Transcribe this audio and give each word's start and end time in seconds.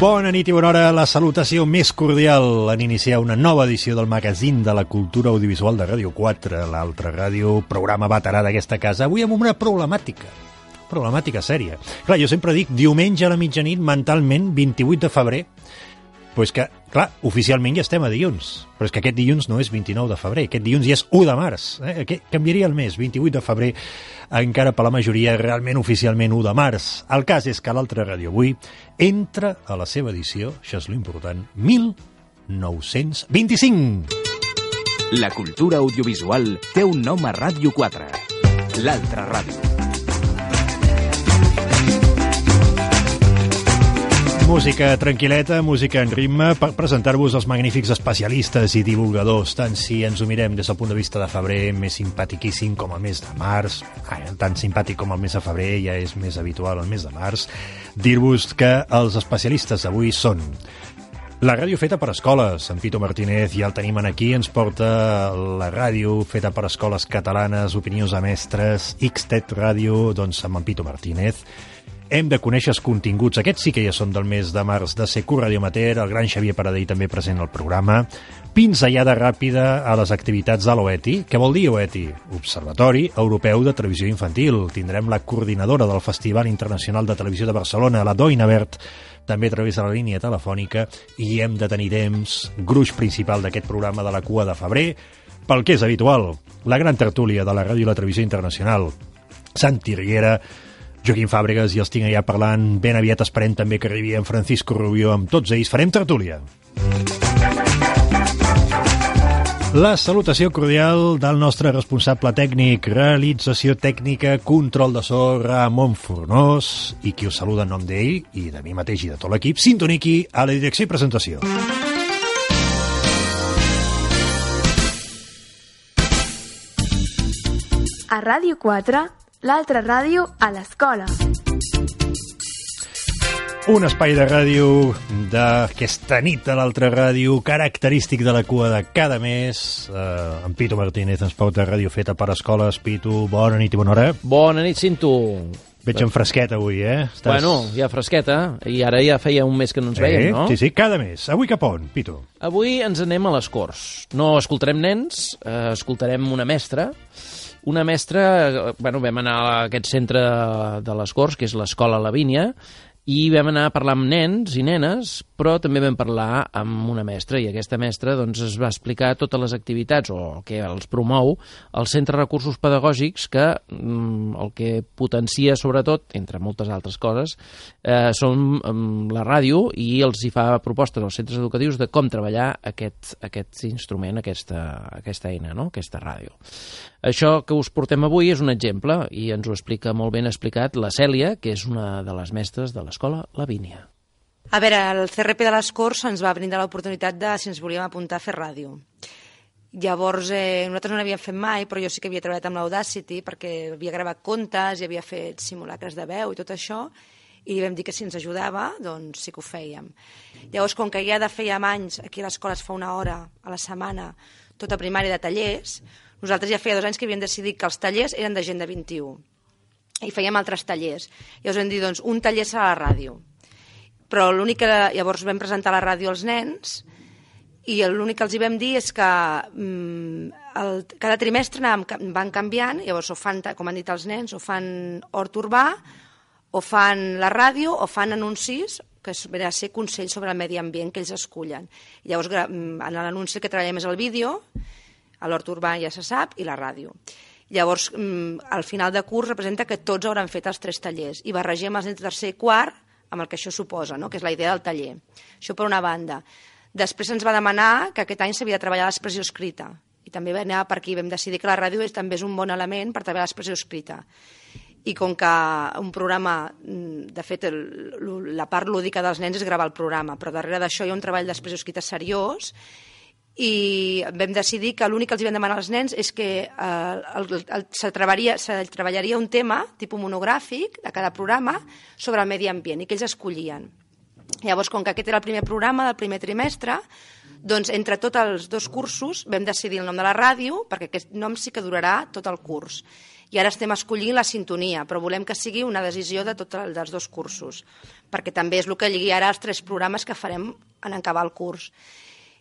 Bona 0.00 0.30
nit 0.32 0.48
i 0.48 0.52
bona 0.56 0.70
hora. 0.70 0.82
La 0.96 1.02
salutació 1.04 1.66
més 1.68 1.90
cordial 1.92 2.70
en 2.72 2.80
iniciar 2.80 3.18
una 3.20 3.34
nova 3.36 3.66
edició 3.66 3.92
del 3.98 4.06
magazín 4.08 4.62
de 4.64 4.72
la 4.72 4.86
cultura 4.88 5.28
audiovisual 5.28 5.76
de 5.76 5.84
Ràdio 5.90 6.14
4, 6.16 6.62
l'altra 6.72 7.12
ràdio, 7.12 7.58
programa 7.68 8.08
veterà 8.08 8.40
d'aquesta 8.40 8.78
casa. 8.80 9.04
Avui 9.04 9.26
amb 9.26 9.36
una 9.36 9.52
problemàtica 9.52 10.32
problemàtica 10.88 11.42
sèria. 11.44 11.76
Clar, 12.06 12.16
jo 12.16 12.30
sempre 12.32 12.56
dic 12.56 12.72
diumenge 12.72 13.28
a 13.28 13.30
la 13.30 13.36
mitjanit, 13.36 13.78
mentalment, 13.78 14.48
28 14.56 15.04
de 15.04 15.12
febrer, 15.12 15.42
pues 16.34 16.50
que, 16.50 16.64
clar, 16.92 17.08
oficialment 17.26 17.76
ja 17.78 17.84
estem 17.84 18.04
a 18.04 18.10
dilluns, 18.12 18.66
però 18.78 18.86
és 18.88 18.92
que 18.94 19.00
aquest 19.02 19.18
dilluns 19.18 19.48
no 19.50 19.56
és 19.62 19.68
29 19.72 20.08
de 20.10 20.18
febrer, 20.20 20.44
aquest 20.48 20.64
dilluns 20.66 20.86
ja 20.88 20.94
és 20.98 21.04
1 21.10 21.24
de 21.28 21.34
març. 21.38 21.62
Eh? 21.86 21.94
Que 22.08 22.16
canviaria 22.32 22.66
el 22.68 22.74
mes, 22.76 22.92
28 23.00 23.34
de 23.38 23.42
febrer, 23.44 23.70
encara 24.42 24.72
per 24.76 24.84
la 24.86 24.94
majoria 24.94 25.38
realment 25.40 25.80
oficialment 25.80 26.32
1 26.36 26.42
de 26.48 26.54
març. 26.56 26.84
El 27.10 27.22
cas 27.28 27.44
és 27.50 27.58
que 27.62 27.74
l'altra 27.76 28.06
ràdio 28.08 28.28
avui 28.34 28.50
entra 28.98 29.48
a 29.66 29.74
la 29.78 29.86
seva 29.86 30.10
edició, 30.14 30.44
això 30.60 30.76
és 30.82 30.88
l'important, 30.92 31.40
1925. 31.54 34.04
La 35.18 35.30
cultura 35.34 35.76
audiovisual 35.82 36.44
té 36.74 36.82
un 36.86 37.02
nom 37.02 37.24
a 37.26 37.32
Ràdio 37.34 37.70
4, 37.74 38.06
l'altra 38.84 39.26
ràdio. 39.26 39.69
Música 44.50 44.96
tranquil·leta, 44.98 45.60
música 45.62 46.00
en 46.02 46.10
ritme, 46.10 46.48
per 46.58 46.72
presentar-vos 46.74 47.36
els 47.38 47.44
magnífics 47.46 47.92
especialistes 47.94 48.74
i 48.74 48.82
divulgadors, 48.82 49.52
tant 49.54 49.76
si 49.78 50.00
ens 50.02 50.18
ho 50.18 50.26
mirem 50.26 50.56
des 50.58 50.66
del 50.66 50.76
punt 50.76 50.90
de 50.90 50.96
vista 50.98 51.22
de 51.22 51.28
febrer, 51.30 51.70
més 51.70 51.94
simpatiquíssim 52.00 52.74
com 52.74 52.90
el 52.96 53.04
mes 53.04 53.22
de 53.22 53.30
març, 53.38 53.78
ai, 54.10 54.26
tant 54.42 54.58
simpàtic 54.58 54.98
com 54.98 55.14
el 55.14 55.22
mes 55.22 55.38
de 55.38 55.44
febrer, 55.44 55.70
ja 55.86 55.94
és 55.94 56.16
més 56.18 56.34
habitual 56.42 56.82
el 56.82 56.90
mes 56.90 57.06
de 57.06 57.14
març, 57.14 57.46
dir-vos 57.94 58.50
que 58.58 58.72
els 58.98 59.22
especialistes 59.22 59.86
d'avui 59.86 60.10
són 60.10 60.42
la 61.46 61.54
ràdio 61.54 61.78
feta 61.78 62.02
per 62.02 62.10
escoles, 62.10 62.66
en 62.74 62.82
Pito 62.82 62.98
Martínez 62.98 63.54
ja 63.54 63.70
el 63.70 63.78
tenim 63.78 64.02
aquí, 64.02 64.34
ens 64.34 64.50
porta 64.50 65.30
la 65.30 65.70
ràdio 65.70 66.24
feta 66.26 66.50
per 66.50 66.66
escoles 66.66 67.06
catalanes, 67.06 67.78
opinions 67.78 68.10
de 68.10 68.26
mestres, 68.26 68.96
Xtet 68.98 69.54
Ràdio, 69.54 70.10
doncs 70.12 70.42
amb 70.44 70.58
en 70.58 70.66
Pito 70.66 70.82
Martínez. 70.82 71.46
Hem 72.10 72.26
de 72.26 72.40
conèixer 72.42 72.72
els 72.72 72.80
continguts. 72.82 73.38
Aquests 73.38 73.68
sí 73.68 73.70
que 73.70 73.84
ja 73.84 73.92
són 73.94 74.10
del 74.10 74.24
mes 74.26 74.48
de 74.50 74.62
març 74.66 74.96
de 74.98 75.06
Secu 75.06 75.36
Radio 75.38 75.60
Mater, 75.62 75.92
el 76.02 76.08
gran 76.10 76.26
Xavier 76.26 76.56
Paradell 76.58 76.88
també 76.90 77.06
present 77.06 77.38
al 77.38 77.52
programa. 77.54 78.00
Pinzellada 78.50 79.14
ràpida 79.14 79.84
a 79.86 79.92
les 79.94 80.10
activitats 80.10 80.66
de 80.66 80.74
l'OETI. 80.74 81.14
Què 81.30 81.38
vol 81.38 81.54
dir 81.54 81.68
OETI? 81.70 82.02
Observatori 82.34 83.04
Europeu 83.14 83.62
de 83.62 83.74
Televisió 83.78 84.08
Infantil. 84.10 84.58
Tindrem 84.74 85.06
la 85.06 85.20
coordinadora 85.22 85.86
del 85.86 86.02
Festival 86.02 86.50
Internacional 86.50 87.06
de 87.06 87.14
Televisió 87.14 87.46
de 87.46 87.54
Barcelona, 87.54 88.02
la 88.02 88.16
Doina 88.18 88.48
Bert, 88.50 88.80
també 89.30 89.46
a 89.46 89.54
través 89.54 89.78
de 89.78 89.84
la 89.86 89.92
línia 89.94 90.18
telefònica 90.18 90.88
i 91.22 91.36
hem 91.44 91.54
de 91.60 91.68
tenir 91.70 91.92
temps, 91.92 92.40
gruix 92.58 92.90
principal 92.96 93.46
d'aquest 93.46 93.68
programa 93.68 94.02
de 94.02 94.10
la 94.10 94.22
cua 94.26 94.48
de 94.48 94.56
febrer, 94.58 94.88
pel 95.46 95.62
que 95.62 95.78
és 95.78 95.86
habitual, 95.86 96.32
la 96.66 96.80
gran 96.82 96.98
tertúlia 96.98 97.46
de 97.46 97.54
la 97.54 97.68
ràdio 97.70 97.86
i 97.86 97.88
la 97.92 97.94
televisió 97.94 98.26
internacional. 98.26 98.88
Santi 99.54 99.94
Riera, 99.94 100.34
Joaquim 101.06 101.28
Fàbregas 101.32 101.74
i 101.76 101.80
els 101.82 101.92
tinc 101.92 102.08
allà 102.08 102.22
parlant. 102.26 102.78
Ben 102.82 102.98
aviat 102.98 103.24
esperem 103.24 103.56
també 103.56 103.78
que 103.80 103.88
arribi 103.88 104.14
en 104.18 104.28
Francisco 104.28 104.76
Rubio. 104.76 105.14
Amb 105.14 105.30
tots 105.30 105.52
ells 105.56 105.70
farem 105.72 105.92
tertúlia. 105.94 106.40
La 109.70 109.92
salutació 109.94 110.50
cordial 110.50 111.20
del 111.22 111.36
nostre 111.38 111.70
responsable 111.70 112.32
tècnic, 112.34 112.88
realització 112.90 113.76
tècnica, 113.78 114.32
control 114.42 114.96
de 114.96 115.02
so, 115.06 115.38
Ramon 115.38 115.94
Fornós, 115.94 116.96
i 117.06 117.12
qui 117.14 117.28
us 117.30 117.38
saluda 117.38 117.62
en 117.62 117.70
nom 117.70 117.84
d'ell 117.86 118.18
i 118.34 118.48
de 118.50 118.64
mi 118.66 118.74
mateix 118.74 119.04
i 119.06 119.12
de 119.12 119.18
tot 119.20 119.30
l'equip, 119.30 119.62
Sintoniqui 119.62 120.24
a 120.32 120.42
la 120.50 120.56
direcció 120.58 120.88
i 120.88 120.90
presentació. 120.90 121.38
A 128.10 128.18
Ràdio 128.26 128.58
4, 128.58 129.06
l'altra 129.42 129.80
ràdio 129.80 130.26
a 130.38 130.50
l'escola. 130.52 131.06
Un 133.70 133.84
espai 133.86 134.12
de 134.16 134.24
ràdio 134.28 134.66
d'aquesta 135.32 136.18
nit 136.24 136.48
a 136.50 136.56
l'altra 136.58 136.90
ràdio, 136.92 137.38
característic 137.44 138.24
de 138.26 138.34
la 138.34 138.42
cua 138.44 138.68
de 138.72 138.82
cada 138.92 139.20
mes. 139.22 139.88
Uh, 139.88 140.44
en 140.44 140.56
Pitu 140.58 140.76
Martínez 140.76 141.22
ens 141.24 141.36
porta 141.38 141.64
ràdio 141.64 141.92
feta 141.92 142.16
per 142.18 142.32
escoles. 142.34 142.80
Pitu, 142.84 143.26
bona 143.32 143.60
nit 143.60 143.72
i 143.72 143.80
bona 143.80 143.94
hora. 143.94 144.06
Bona 144.22 144.64
nit, 144.66 144.80
Cinto. 144.80 145.12
Veig 145.86 146.02
en 146.04 146.12
fresquet 146.12 146.52
avui, 146.52 146.82
eh? 146.84 147.06
Estàs... 147.06 147.30
Bueno, 147.30 147.54
ja 147.72 147.88
fresqueta, 147.88 148.58
i 148.68 148.82
ara 148.84 149.00
ja 149.00 149.16
feia 149.22 149.46
un 149.48 149.56
mes 149.56 149.72
que 149.72 149.80
no 149.80 149.94
ens 149.94 150.00
eh? 150.02 150.04
veiem, 150.04 150.34
no? 150.36 150.44
Sí, 150.50 150.58
sí, 150.60 150.74
cada 150.76 150.98
mes. 151.00 151.24
Avui 151.32 151.48
cap 151.48 151.64
on, 151.64 151.86
Pitu? 151.94 152.18
Avui 152.44 152.82
ens 152.84 153.00
anem 153.00 153.30
a 153.30 153.32
les 153.38 153.48
Corts. 153.48 153.86
No 154.12 154.34
escoltarem 154.36 154.82
nens, 154.82 155.30
eh, 155.40 155.70
escoltarem 155.72 156.28
una 156.34 156.44
mestra, 156.44 156.90
una 157.68 157.84
mestra, 157.84 158.74
bueno, 158.78 159.00
vam 159.00 159.18
anar 159.22 159.34
a 159.40 159.56
aquest 159.64 159.90
centre 159.90 160.22
de 160.86 160.94
les 160.96 161.12
Corts, 161.16 161.36
que 161.36 161.48
és 161.48 161.56
l'escola 161.58 162.00
Lavínia, 162.00 162.50
i 163.10 163.30
vam 163.32 163.48
anar 163.50 163.64
a 163.66 163.72
parlar 163.72 163.94
amb 163.96 164.06
nens 164.10 164.54
i 164.60 164.62
nenes, 164.62 165.20
però 165.40 165.56
també 165.62 165.80
vam 165.80 165.96
parlar 165.98 166.44
amb 166.56 166.90
una 166.92 167.02
mestra, 167.06 167.40
i 167.40 167.48
aquesta 167.48 167.78
mestra 167.80 168.14
doncs, 168.18 168.42
es 168.44 168.58
va 168.60 168.68
explicar 168.68 169.14
totes 169.18 169.40
les 169.40 169.54
activitats, 169.56 170.12
o 170.12 170.42
que 170.46 170.60
els 170.62 170.86
promou, 170.90 171.32
el 171.80 171.88
Centre 171.90 172.14
de 172.14 172.22
Recursos 172.22 172.60
Pedagògics, 172.60 173.26
que 173.32 173.46
mm, 173.72 174.36
el 174.44 174.52
que 174.54 174.70
potencia, 174.84 175.56
sobretot, 175.56 176.10
entre 176.20 176.42
moltes 176.44 176.68
altres 176.68 177.00
coses, 177.00 177.34
eh, 177.82 178.12
són 178.16 178.60
mm, 178.60 179.10
la 179.16 179.24
ràdio, 179.26 179.64
i 179.74 180.04
els 180.06 180.22
hi 180.26 180.30
fa 180.34 180.52
propostes 180.62 181.02
als 181.02 181.18
centres 181.22 181.40
educatius 181.40 181.80
de 181.80 181.88
com 181.88 182.12
treballar 182.12 182.52
aquest, 182.62 183.16
aquest 183.26 183.64
instrument, 183.72 184.20
aquesta, 184.20 184.62
aquesta 185.00 185.32
eina, 185.32 185.56
no? 185.56 185.70
aquesta 185.72 186.04
ràdio. 186.04 186.36
Això 187.00 187.40
que 187.48 187.56
us 187.56 187.70
portem 187.72 188.04
avui 188.04 188.28
és 188.28 188.42
un 188.44 188.52
exemple, 188.52 189.06
i 189.10 189.30
ens 189.32 189.48
ho 189.48 189.54
explica 189.56 189.94
molt 189.96 190.12
ben 190.12 190.28
explicat 190.28 190.76
la 190.76 190.90
Cèlia, 190.92 191.36
que 191.40 191.54
és 191.56 191.64
una 191.64 192.02
de 192.04 192.12
les 192.16 192.32
mestres 192.36 192.74
de 192.76 192.84
l'escola 192.84 193.22
Lavínia. 193.38 193.86
A 194.50 194.58
veure, 194.60 194.80
el 194.92 195.08
CRP 195.08 195.46
de 195.46 195.54
les 195.54 195.70
Corts 195.72 196.04
ens 196.10 196.20
va 196.24 196.34
brindar 196.36 196.60
l'oportunitat 196.60 197.16
de 197.16 197.36
si 197.38 197.48
ens 197.48 197.60
volíem 197.62 197.86
apuntar 197.86 198.18
a 198.18 198.24
fer 198.24 198.34
ràdio. 198.36 198.74
Llavors, 199.72 200.32
eh, 200.34 200.66
nosaltres 200.66 200.90
no 200.90 200.98
n'havíem 200.98 201.22
fet 201.22 201.36
mai, 201.38 201.64
però 201.70 201.80
jo 201.80 201.88
sí 201.88 202.02
que 202.02 202.10
havia 202.10 202.20
treballat 202.20 202.48
amb 202.50 202.58
l'Audacity 202.58 203.20
perquè 203.22 203.52
havia 203.72 203.94
gravat 203.94 204.20
contes 204.20 204.80
i 204.80 204.84
havia 204.84 205.02
fet 205.06 205.40
simulacres 205.40 205.94
de 205.94 206.06
veu 206.10 206.32
i 206.32 206.36
tot 206.36 206.50
això, 206.50 206.88
i 207.46 207.60
vam 207.62 207.74
dir 207.78 207.84
que 207.86 207.92
si 207.92 208.04
ens 208.04 208.18
ajudava, 208.18 208.72
doncs 208.82 209.22
sí 209.22 209.32
que 209.32 209.40
ho 209.40 209.46
fèiem. 209.46 209.86
Llavors, 210.52 210.74
com 210.74 210.90
que 210.90 211.04
ja 211.06 211.20
de 211.22 211.30
fèiem 211.30 211.64
anys, 211.64 212.00
aquí 212.04 212.20
a 212.20 212.26
l'escola 212.26 212.58
es 212.58 212.64
fa 212.66 212.74
una 212.74 212.92
hora 212.98 213.22
a 213.22 213.50
la 213.54 213.56
setmana, 213.56 214.10
tota 214.60 214.78
primària 214.80 215.12
de 215.12 215.22
tallers, 215.22 215.80
nosaltres 216.20 216.52
ja 216.52 216.60
feia 216.60 216.76
dos 216.76 216.86
anys 216.86 217.00
que 217.00 217.08
havíem 217.08 217.22
decidit 217.22 217.58
que 217.58 217.68
els 217.68 217.80
tallers 217.80 218.14
eren 218.18 218.36
de 218.36 218.44
gent 218.44 218.60
de 218.60 218.68
21 218.68 219.18
i 220.06 220.12
fèiem 220.14 220.36
altres 220.38 220.64
tallers. 220.64 221.08
Llavors 221.42 221.60
vam 221.60 221.72
dir, 221.72 221.80
doncs, 221.82 222.00
un 222.04 222.20
taller 222.24 222.46
serà 222.48 222.70
la 222.70 222.78
ràdio. 222.78 223.18
Però 224.10 224.30
l'únic 224.32 224.62
que... 224.62 224.70
Llavors 224.96 225.24
vam 225.28 225.40
presentar 225.40 225.74
la 225.74 225.82
ràdio 225.84 226.10
als 226.12 226.24
nens 226.26 226.80
i 227.70 227.76
l'únic 227.84 228.18
que 228.18 228.24
els 228.24 228.34
hi 228.34 228.40
vam 228.40 228.56
dir 228.58 228.72
és 228.80 228.88
que 228.96 229.08
mm, 229.52 230.30
el, 230.62 230.84
cada 230.98 231.18
trimestre 231.20 231.60
anàvem, 231.62 232.12
van 232.16 232.32
canviant, 232.34 232.80
llavors 232.86 233.12
o 233.12 233.18
fan, 233.18 233.42
com 233.56 233.68
han 233.68 233.78
dit 233.78 233.92
els 233.92 234.06
nens, 234.10 234.32
o 234.34 234.40
fan 234.42 234.64
hort 235.12 235.36
urbà, 235.42 235.66
o 236.50 236.62
fan 236.64 237.20
la 237.20 237.30
ràdio, 237.30 237.76
o 237.76 237.86
fan 237.86 238.16
anuncis, 238.16 238.80
que 239.02 239.14
ve 239.30 239.44
a 239.44 239.52
ser 239.52 239.70
consell 239.72 240.08
sobre 240.08 240.30
el 240.30 240.36
medi 240.36 240.58
ambient 240.58 240.92
que 240.92 241.00
ells 241.00 241.14
escullen. 241.16 241.68
Llavors, 242.04 242.28
mm, 242.28 242.80
en 242.80 242.94
l'anunci 242.94 243.40
que 243.40 243.48
treballem 243.48 243.78
és 243.78 243.84
el 243.84 243.96
vídeo, 243.96 244.42
a 245.20 245.28
l'hort 245.28 245.48
urbà 245.48 245.78
ja 245.80 245.90
se 245.90 246.02
sap, 246.02 246.38
i 246.38 246.44
la 246.44 246.56
ràdio. 246.56 246.92
Llavors, 247.50 247.90
mm, 247.92 248.46
al 248.50 248.64
final 248.64 248.92
de 248.92 249.02
curs 249.02 249.28
representa 249.28 249.64
que 249.64 249.78
tots 249.78 250.06
hauran 250.06 250.28
fet 250.28 250.46
els 250.46 250.60
tres 250.60 250.80
tallers 250.80 251.22
i 251.24 251.32
barregem 251.32 251.76
els 251.76 251.86
nens 251.86 251.98
de 251.98 252.04
tercer 252.04 252.28
i 252.28 252.38
quart 252.38 252.74
amb 253.10 253.22
el 253.22 253.28
que 253.28 253.36
això 253.36 253.50
suposa, 253.50 253.98
no? 253.98 254.08
que 254.08 254.18
és 254.18 254.22
la 254.22 254.30
idea 254.30 254.50
del 254.50 254.62
taller. 254.62 254.96
Això 255.40 255.54
per 255.54 255.66
una 255.66 255.80
banda. 255.80 256.22
Després 256.72 257.10
ens 257.10 257.24
va 257.26 257.34
demanar 257.34 257.92
que 257.92 258.02
aquest 258.02 258.20
any 258.20 258.32
s'havia 258.32 258.58
de 258.58 258.62
treballar 258.62 258.86
l'expressió 258.86 259.20
escrita. 259.20 259.72
I 260.06 260.10
també 260.10 260.32
va 260.32 260.44
anar 260.46 260.66
per 260.68 260.78
aquí. 260.78 260.94
Vam 260.94 261.08
decidir 261.10 261.40
que 261.40 261.50
la 261.50 261.58
ràdio 261.58 261.82
és, 261.82 261.92
també 261.92 262.14
és 262.14 262.22
un 262.22 262.36
bon 262.36 262.50
element 262.50 262.92
per 262.92 263.02
treballar 263.02 263.26
l'expressió 263.26 263.54
escrita. 263.58 264.04
I 264.88 264.94
com 264.96 265.12
que 265.18 265.30
un 265.80 265.90
programa, 265.92 266.52
de 266.60 267.24
fet, 267.26 267.44
el, 267.50 267.58
la 268.36 268.46
part 268.48 268.68
lúdica 268.68 269.02
dels 269.04 269.20
nens 269.20 269.36
és 269.36 269.44
gravar 269.44 269.66
el 269.68 269.74
programa, 269.76 270.16
però 270.16 270.32
darrere 270.32 270.60
d'això 270.62 270.86
hi 270.86 270.92
ha 270.92 270.96
un 270.96 271.02
treball 271.04 271.28
d'expressió 271.28 271.60
escrita 271.60 271.84
seriós 271.84 272.54
i 273.40 274.02
vam 274.16 274.32
decidir 274.34 274.74
que 274.76 274.88
l'únic 274.88 275.10
que 275.10 275.16
els 275.16 275.24
vam 275.24 275.36
demanar 275.36 275.58
als 275.60 275.70
nens 275.72 275.94
és 275.96 276.10
que 276.12 276.30
eh, 276.48 276.96
el, 277.20 277.28
el, 277.40 277.66
se, 277.72 277.92
treballaria, 277.94 278.36
se 278.40 278.56
treballaria 278.72 279.18
un 279.18 279.28
tema, 279.28 279.62
tipus 279.78 280.00
monogràfic, 280.00 280.80
de 280.84 280.92
cada 280.92 281.12
programa, 281.12 281.58
sobre 281.96 282.24
el 282.24 282.28
medi 282.28 282.50
ambient, 282.50 282.82
i 282.82 282.88
que 282.88 282.96
ells 282.98 283.06
escollien. 283.06 283.68
Llavors, 284.44 284.70
com 284.72 284.84
que 284.84 284.92
aquest 284.92 285.08
era 285.08 285.20
el 285.20 285.24
primer 285.24 285.44
programa 285.44 285.86
del 285.88 285.96
primer 286.00 286.20
trimestre, 286.22 286.78
doncs 287.40 287.70
entre 287.72 287.96
tots 287.96 288.20
els 288.20 288.48
dos 288.52 288.68
cursos 288.68 289.24
vam 289.30 289.46
decidir 289.48 289.80
el 289.80 289.88
nom 289.88 289.96
de 289.96 290.04
la 290.04 290.16
ràdio, 290.16 290.64
perquè 290.68 290.90
aquest 290.90 291.14
nom 291.16 291.36
sí 291.40 291.52
que 291.54 291.64
durarà 291.64 292.10
tot 292.12 292.28
el 292.28 292.40
curs. 292.44 292.82
I 293.30 293.38
ara 293.38 293.50
estem 293.52 293.70
escollint 293.70 294.16
la 294.18 294.26
sintonia, 294.26 294.82
però 294.90 294.98
volem 295.02 295.24
que 295.26 295.36
sigui 295.38 295.62
una 295.62 295.82
decisió 295.84 296.24
de 296.26 296.34
tots 296.34 296.58
els 296.58 296.74
dels 296.74 296.90
dos 296.90 297.06
cursos, 297.08 297.62
perquè 298.10 298.32
també 298.34 298.58
és 298.58 298.66
el 298.66 298.76
que 298.76 298.90
lligarà 298.90 299.28
els 299.30 299.38
tres 299.38 299.60
programes 299.62 300.04
que 300.04 300.18
farem 300.18 300.48
en 300.82 300.96
acabar 300.96 301.22
el 301.28 301.30
curs. 301.30 301.68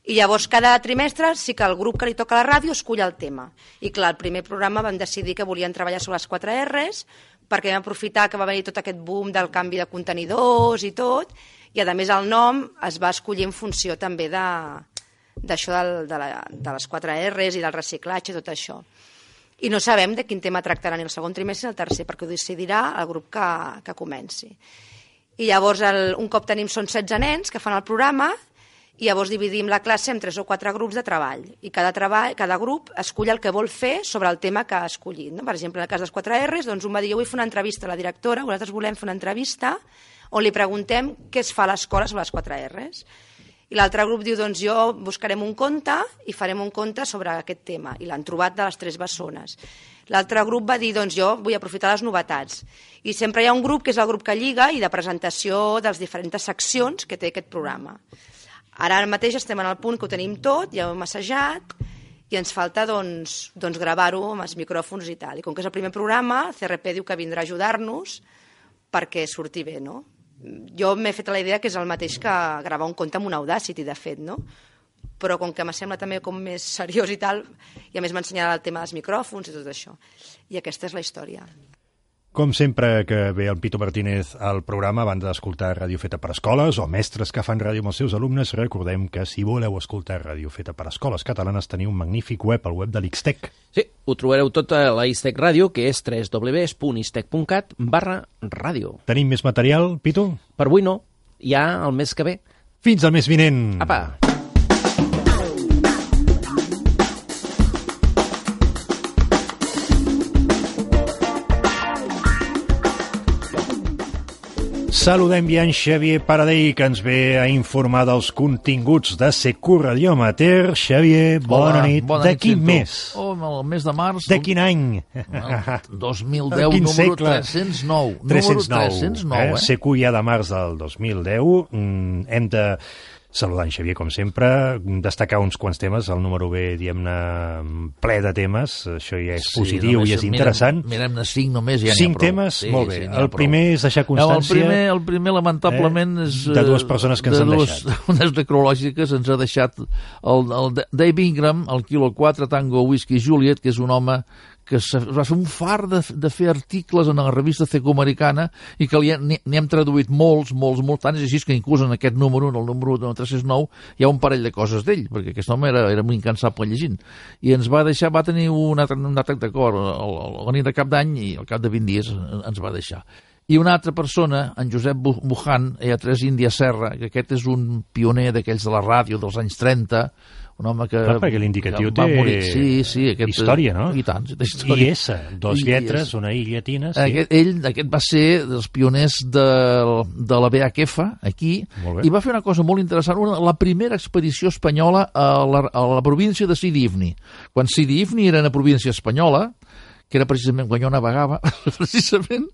I 0.10 0.16
llavors 0.18 0.48
cada 0.50 0.72
trimestre 0.82 1.36
sí 1.38 1.54
que 1.54 1.68
el 1.68 1.76
grup 1.78 2.00
que 2.00 2.08
li 2.10 2.16
toca 2.18 2.40
la 2.40 2.48
ràdio 2.48 2.74
escull 2.74 3.04
el 3.06 3.14
tema. 3.20 3.52
I 3.86 3.92
clar, 3.94 4.16
el 4.16 4.18
primer 4.18 4.42
programa 4.48 4.82
vam 4.82 4.98
decidir 4.98 5.36
que 5.38 5.46
volien 5.46 5.76
treballar 5.76 6.00
sobre 6.02 6.18
les 6.18 6.26
4 6.32 6.56
R's, 6.66 7.04
perquè 7.50 7.70
vam 7.70 7.84
aprofitar 7.84 8.26
que 8.30 8.40
va 8.40 8.48
haver 8.48 8.64
tot 8.66 8.82
aquest 8.82 8.98
boom 9.06 9.30
del 9.36 9.52
canvi 9.54 9.78
de 9.78 9.86
contenidors 9.92 10.86
i 10.88 10.94
tot, 10.98 11.36
i 11.74 11.84
a 11.84 11.94
més 11.94 12.10
el 12.10 12.26
nom 12.30 12.64
es 12.88 12.98
va 12.98 13.14
escollir 13.14 13.46
en 13.46 13.54
funció 13.54 13.98
també 13.98 14.30
de 14.30 14.48
d'això 15.40 15.72
de, 16.04 16.18
la, 16.20 16.42
de 16.50 16.72
les 16.76 16.88
4 16.92 17.14
R's 17.30 17.56
i 17.56 17.62
del 17.64 17.76
reciclatge, 17.78 18.34
tot 18.36 18.50
això 18.52 18.82
i 19.62 19.70
no 19.72 19.80
sabem 19.84 20.16
de 20.16 20.26
quin 20.28 20.42
tema 20.42 20.62
tractaran 20.64 21.02
el 21.04 21.10
segon 21.12 21.36
trimestre 21.36 21.68
ni 21.68 21.74
el 21.74 21.80
tercer, 21.80 22.06
perquè 22.08 22.28
ho 22.28 22.30
decidirà 22.30 22.84
el 23.00 23.08
grup 23.10 23.30
que, 23.34 23.48
que 23.84 23.96
comenci. 23.98 24.52
I 25.40 25.48
llavors, 25.48 25.82
el, 25.88 26.14
un 26.20 26.28
cop 26.32 26.48
tenim, 26.48 26.68
són 26.68 26.88
16 26.88 27.20
nens 27.24 27.52
que 27.52 27.62
fan 27.64 27.76
el 27.76 27.86
programa, 27.88 28.32
i 29.00 29.08
llavors 29.08 29.32
dividim 29.32 29.70
la 29.72 29.80
classe 29.80 30.12
en 30.12 30.20
tres 30.20 30.36
o 30.42 30.44
quatre 30.44 30.74
grups 30.76 30.98
de 30.98 31.04
treball. 31.08 31.46
I 31.64 31.72
cada, 31.72 31.94
treball, 31.96 32.36
cada 32.36 32.58
grup 32.60 32.92
escull 33.00 33.32
el 33.32 33.40
que 33.40 33.54
vol 33.56 33.70
fer 33.72 34.02
sobre 34.04 34.28
el 34.28 34.42
tema 34.44 34.66
que 34.68 34.76
ha 34.76 34.90
escollit. 34.92 35.32
No? 35.38 35.46
Per 35.48 35.56
exemple, 35.56 35.80
en 35.80 35.88
el 35.88 35.92
cas 35.92 36.04
dels 36.04 36.12
4 36.12 36.42
R's, 36.50 36.68
doncs 36.68 36.84
un 36.84 36.96
va 36.96 37.00
dir, 37.00 37.14
jo 37.14 37.22
vull 37.22 37.30
fer 37.30 37.40
una 37.40 37.48
entrevista 37.48 37.88
a 37.88 37.94
la 37.94 37.98
directora, 38.00 38.44
nosaltres 38.44 38.76
volem 38.76 39.00
fer 39.00 39.08
una 39.08 39.16
entrevista 39.16 39.78
on 40.36 40.44
li 40.44 40.52
preguntem 40.54 41.14
què 41.32 41.42
es 41.42 41.54
fa 41.56 41.64
a 41.64 41.72
l'escola 41.72 42.10
sobre 42.12 42.26
les 42.26 42.34
4 42.36 42.60
R's. 42.68 43.06
I 43.70 43.78
l'altre 43.78 44.06
grup 44.10 44.24
diu, 44.26 44.34
doncs 44.38 44.62
jo 44.64 44.76
buscarem 44.98 45.44
un 45.46 45.54
conte 45.54 45.94
i 46.26 46.34
farem 46.34 46.62
un 46.64 46.72
conte 46.74 47.06
sobre 47.06 47.36
aquest 47.36 47.62
tema. 47.68 47.94
I 48.02 48.08
l'han 48.10 48.26
trobat 48.26 48.56
de 48.58 48.66
les 48.66 48.80
tres 48.82 48.98
bessones. 48.98 49.58
L'altre 50.10 50.42
grup 50.48 50.66
va 50.72 50.80
dir, 50.82 50.90
doncs 50.96 51.14
jo 51.14 51.36
vull 51.44 51.54
aprofitar 51.54 51.92
les 51.94 52.02
novetats. 52.02 52.64
I 53.06 53.14
sempre 53.14 53.44
hi 53.44 53.50
ha 53.50 53.54
un 53.54 53.62
grup 53.62 53.86
que 53.86 53.94
és 53.94 54.02
el 54.02 54.10
grup 54.10 54.26
que 54.26 54.34
lliga 54.34 54.72
i 54.74 54.82
de 54.82 54.90
presentació 54.90 55.78
de 55.84 55.92
les 55.92 56.02
diferents 56.02 56.50
seccions 56.50 57.06
que 57.06 57.18
té 57.18 57.30
aquest 57.30 57.52
programa. 57.54 57.94
Ara 58.80 59.04
mateix 59.06 59.38
estem 59.38 59.60
en 59.60 59.70
el 59.70 59.78
punt 59.78 60.00
que 60.00 60.08
ho 60.08 60.12
tenim 60.12 60.38
tot, 60.42 60.74
ja 60.74 60.88
ho 60.88 60.96
hem 60.96 61.06
assajat, 61.06 61.78
i 62.30 62.38
ens 62.40 62.54
falta 62.54 62.86
doncs, 62.90 63.52
doncs 63.58 63.78
gravar-ho 63.82 64.22
amb 64.32 64.46
els 64.46 64.56
micròfons 64.58 65.10
i 65.10 65.18
tal. 65.20 65.40
I 65.40 65.46
com 65.46 65.54
que 65.54 65.62
és 65.62 65.70
el 65.70 65.76
primer 65.76 65.92
programa, 65.94 66.48
CRP 66.58 66.96
diu 66.98 67.06
que 67.06 67.18
vindrà 67.20 67.44
a 67.44 67.50
ajudar-nos 67.50 68.20
perquè 68.90 69.26
surti 69.30 69.66
bé, 69.66 69.78
no? 69.82 70.04
Jo 70.80 70.96
m'he 70.96 71.14
fet 71.16 71.30
la 71.32 71.40
idea 71.42 71.60
que 71.60 71.68
és 71.68 71.78
el 71.80 71.88
mateix 71.90 72.18
que 72.22 72.36
gravar 72.66 72.88
un 72.88 72.96
conte 72.98 73.20
amb 73.20 73.28
un 73.28 73.36
Audacity, 73.36 73.84
de 73.84 73.96
fet, 73.96 74.20
no? 74.24 74.38
Però 75.20 75.36
com 75.40 75.52
que 75.54 75.66
me 75.68 75.76
sembla 75.76 75.98
també 76.00 76.22
com 76.24 76.38
més 76.40 76.64
seriós 76.64 77.12
i 77.12 77.18
tal, 77.20 77.44
i 77.92 78.00
a 78.00 78.04
més 78.04 78.16
m'ensenyarà 78.16 78.56
el 78.56 78.64
tema 78.64 78.84
dels 78.84 78.96
micròfons 78.96 79.52
i 79.52 79.56
tot 79.58 79.68
això. 79.68 79.96
I 80.50 80.62
aquesta 80.62 80.88
és 80.88 80.96
la 80.96 81.04
història. 81.04 81.44
Com 82.40 82.54
sempre 82.54 83.04
que 83.04 83.34
ve 83.36 83.50
el 83.52 83.58
Pito 83.60 83.78
Martínez 83.78 84.30
al 84.40 84.62
programa, 84.64 85.02
abans 85.04 85.26
d'escoltar 85.26 85.74
Ràdio 85.76 86.00
Feta 86.00 86.22
per 86.24 86.30
Escoles 86.32 86.78
o 86.80 86.86
mestres 86.88 87.34
que 87.36 87.44
fan 87.44 87.60
ràdio 87.60 87.84
amb 87.84 87.92
els 87.92 88.00
seus 88.00 88.16
alumnes, 88.16 88.54
recordem 88.56 89.10
que 89.12 89.26
si 89.28 89.44
voleu 89.44 89.76
escoltar 89.76 90.22
Ràdio 90.22 90.48
Feta 90.48 90.72
per 90.72 90.88
Escoles 90.88 91.28
catalanes 91.28 91.68
teniu 91.68 91.92
un 91.92 91.98
magnífic 92.00 92.46
web, 92.48 92.64
al 92.64 92.78
web 92.80 92.96
de 92.96 93.04
l'Ixtec. 93.04 93.52
Sí, 93.76 93.84
ho 94.08 94.16
trobareu 94.16 94.54
tot 94.56 94.72
a 94.72 94.86
la 94.96 95.10
Ixtec 95.12 95.36
Ràdio, 95.36 95.68
que 95.76 95.90
és 95.92 96.00
www.istec.cat 96.00 97.76
barra 97.76 98.22
ràdio. 98.40 98.96
Tenim 99.04 99.36
més 99.36 99.44
material, 99.44 99.98
Pito? 100.00 100.30
Per 100.56 100.72
avui 100.72 100.80
no, 100.80 101.02
ja 101.44 101.84
el 101.84 101.92
mes 101.92 102.16
que 102.16 102.24
ve. 102.24 102.40
Fins 102.80 103.04
al 103.04 103.12
mes 103.20 103.28
vinent! 103.28 103.82
Apa! 103.84 104.29
Saludem 114.92 115.46
ja 115.50 115.64
en 115.64 115.72
Xavier 115.72 116.20
Paradell, 116.26 116.74
que 116.76 116.84
ens 116.88 117.00
ve 117.06 117.38
a 117.38 117.46
informar 117.48 118.08
dels 118.10 118.32
continguts 118.36 119.14
de 119.20 119.28
Secur 119.36 119.84
Radio 119.86 120.16
Amateur. 120.16 120.72
Xavier, 120.76 121.40
bona 121.46 121.76
Hola, 121.78 121.84
nit. 121.86 122.06
bona 122.10 122.24
de 122.26 122.32
nit, 122.34 122.42
quin 122.42 122.56
sento. 122.58 122.66
mes? 122.66 122.96
Oh, 123.16 123.36
el 123.60 123.68
mes 123.70 123.86
de 123.86 123.94
març. 123.94 124.26
De 124.28 124.40
quin 124.42 124.58
any? 124.58 125.04
El 125.14 126.00
2010, 126.02 126.72
Quin 126.74 126.84
número 126.84 126.96
segle? 126.96 127.36
309. 127.44 128.18
309. 128.26 128.26
Número 128.26 128.66
309, 128.90 129.54
eh? 129.54 129.62
Secu 129.68 129.96
ja 130.00 130.12
de 130.12 130.24
març 130.26 130.50
del 130.50 130.78
2010. 130.82 131.68
Mm, 131.70 132.26
hem 132.28 132.50
de 132.50 132.66
saludar 133.32 133.66
en 133.68 133.72
Xavier, 133.72 133.94
com 133.94 134.10
sempre, 134.10 134.48
destacar 135.06 135.38
uns 135.40 135.56
quants 135.62 135.78
temes, 135.78 136.08
el 136.10 136.18
número 136.24 136.48
B, 136.50 136.76
diguem-ne, 136.80 137.14
ple 138.02 138.16
de 138.26 138.32
temes, 138.34 138.74
això 138.90 139.20
ja 139.22 139.36
és 139.38 139.46
positiu 139.54 140.00
només 140.00 140.10
i 140.10 140.16
és 140.18 140.24
interessant. 140.26 140.80
Mirem, 140.82 141.12
mirem-ne 141.12 141.26
cinc 141.30 141.54
només, 141.54 141.82
ja 141.84 141.92
n'hi 141.92 141.92
ha 141.94 141.98
Cinc 142.00 142.18
prou. 142.18 142.26
temes, 142.26 142.58
molt 142.74 142.90
bé. 142.90 142.98
ha 143.06 143.20
el 143.22 143.30
prou. 143.30 143.38
primer 143.38 143.62
és 143.76 143.86
deixar 143.86 144.06
No, 144.10 144.16
el 144.16 144.18
constància... 144.18 144.56
primer, 144.56 144.80
el 144.96 145.02
primer 145.06 145.34
lamentablement, 145.38 146.18
Eh, 146.20 146.26
és... 146.26 146.40
de 146.58 146.64
dues 146.66 146.84
eh, 146.84 146.88
persones 146.90 147.22
que 147.22 147.30
ens 147.30 147.40
han 147.44 147.54
dues, 147.54 147.76
deixat. 147.86 148.10
Unes 148.16 148.34
necrològiques 148.34 149.14
ens 149.20 149.30
ha 149.30 149.38
deixat 149.38 149.78
el, 149.80 150.52
el 150.52 150.74
Dave 150.92 151.22
Ingram, 151.22 151.68
el 151.70 151.86
quilo 151.86 152.10
4 152.18 152.48
Tango 152.50 152.82
Whisky 152.90 153.20
Juliet, 153.22 153.60
que 153.62 153.70
és 153.70 153.78
un 153.78 153.92
home 153.94 154.24
que 154.70 154.78
se- 154.80 155.00
va 155.02 155.24
fer 155.26 155.36
un 155.36 155.48
far 155.50 155.88
de, 155.90 156.00
de 156.14 156.30
fer 156.30 156.48
articles 156.52 157.08
en 157.10 157.18
la 157.18 157.32
revista 157.34 157.66
Ceco 157.66 157.92
Americana 157.96 158.46
i 158.78 158.88
que 158.88 159.00
ha- 159.02 159.18
n'hi 159.18 159.40
hem 159.58 159.68
traduït 159.72 160.12
molts, 160.14 160.54
molts, 160.54 160.84
molts, 160.86 161.02
tant 161.04 161.18
és 161.18 161.26
així 161.26 161.42
que 161.48 161.56
inclús 161.58 161.82
en 161.82 161.96
aquest 161.98 162.16
número, 162.16 162.52
en 162.54 162.60
el 162.62 162.68
número 162.70 162.98
369, 163.02 163.68
hi 163.98 164.06
ha 164.06 164.12
un 164.14 164.20
parell 164.22 164.46
de 164.46 164.52
coses 164.54 164.86
d'ell, 164.86 165.08
perquè 165.10 165.34
aquest 165.34 165.50
home 165.50 165.68
era, 165.74 165.88
era 165.92 166.04
molt 166.06 166.16
incansable 166.20 166.70
llegint. 166.70 167.00
I 167.42 167.56
ens 167.58 167.68
va 167.74 167.82
deixar, 167.88 168.14
va 168.14 168.22
tenir 168.24 168.48
un, 168.54 168.78
atac- 168.86 169.02
un 169.10 169.18
atac 169.18 169.42
de 169.42 169.50
cor 169.52 169.74
la 169.76 170.54
nit 170.54 170.64
de 170.70 170.74
cap 170.78 170.88
d'any 170.92 171.18
i 171.18 171.32
al 171.42 171.50
cap 171.50 171.62
de 171.66 171.70
20 171.74 171.86
dies 171.90 172.14
ens 172.14 172.62
va 172.62 172.72
deixar. 172.72 173.02
I 173.50 173.58
una 173.58 173.72
altra 173.74 173.90
persona, 173.98 174.54
en 174.62 174.70
Josep 174.70 174.94
Bu- 175.02 175.16
Bujan, 175.26 175.72
EA3 175.82 176.22
Índia 176.28 176.52
Serra, 176.54 176.92
que 177.00 177.08
aquest 177.10 177.32
és 177.34 177.48
un 177.50 177.82
pioner 177.92 178.28
d'aquells 178.36 178.68
de 178.68 178.70
la 178.76 178.84
ràdio 178.86 179.18
dels 179.18 179.40
anys 179.42 179.58
30, 179.58 180.04
un 180.60 180.68
home 180.68 180.88
que... 180.92 181.00
Clar, 181.00 181.18
perquè 181.24 181.40
l'indicatiu 181.40 181.92
té 181.96 182.06
morir. 182.12 182.38
Sí, 182.44 182.84
sí, 182.84 183.06
aquest, 183.14 183.32
història, 183.32 183.72
no? 183.78 183.86
I 183.96 184.04
tant, 184.04 184.26
té 184.28 184.44
història. 184.44 184.92
IS, 184.92 185.04
dos 185.40 185.62
I 185.62 185.68
lletres, 185.70 186.08
és- 186.10 186.14
una 186.20 186.34
I 186.36 186.42
llatina, 186.50 186.92
sí. 186.94 187.00
aquest, 187.06 187.32
ell, 187.34 187.54
aquest 187.72 187.90
va 187.94 188.02
ser 188.04 188.26
dels 188.50 188.68
pioners 188.68 189.20
de, 189.32 189.46
de 190.32 190.40
la 190.44 190.50
BHF 190.52 190.98
aquí 191.32 191.54
i 192.04 192.12
va 192.12 192.20
fer 192.22 192.34
una 192.36 192.44
cosa 192.46 192.64
molt 192.68 192.84
interessant, 192.84 193.18
una, 193.24 193.40
la 193.40 193.56
primera 193.60 193.96
expedició 193.96 194.52
espanyola 194.52 195.06
a 195.14 195.28
la, 195.48 195.64
a 195.72 195.86
la 195.96 196.02
província 196.06 196.48
de 196.48 196.56
Sidi 196.60 196.84
Ifni. 196.90 197.14
Quan 197.54 197.68
Sidi 197.72 198.02
Ifni 198.04 198.28
era 198.28 198.42
una 198.44 198.52
província 198.52 198.92
espanyola, 198.92 199.54
que 200.10 200.18
era 200.18 200.26
precisament 200.26 200.68
quan 200.70 200.82
jo 200.82 200.90
navegava, 200.90 201.38
precisament, 201.78 202.48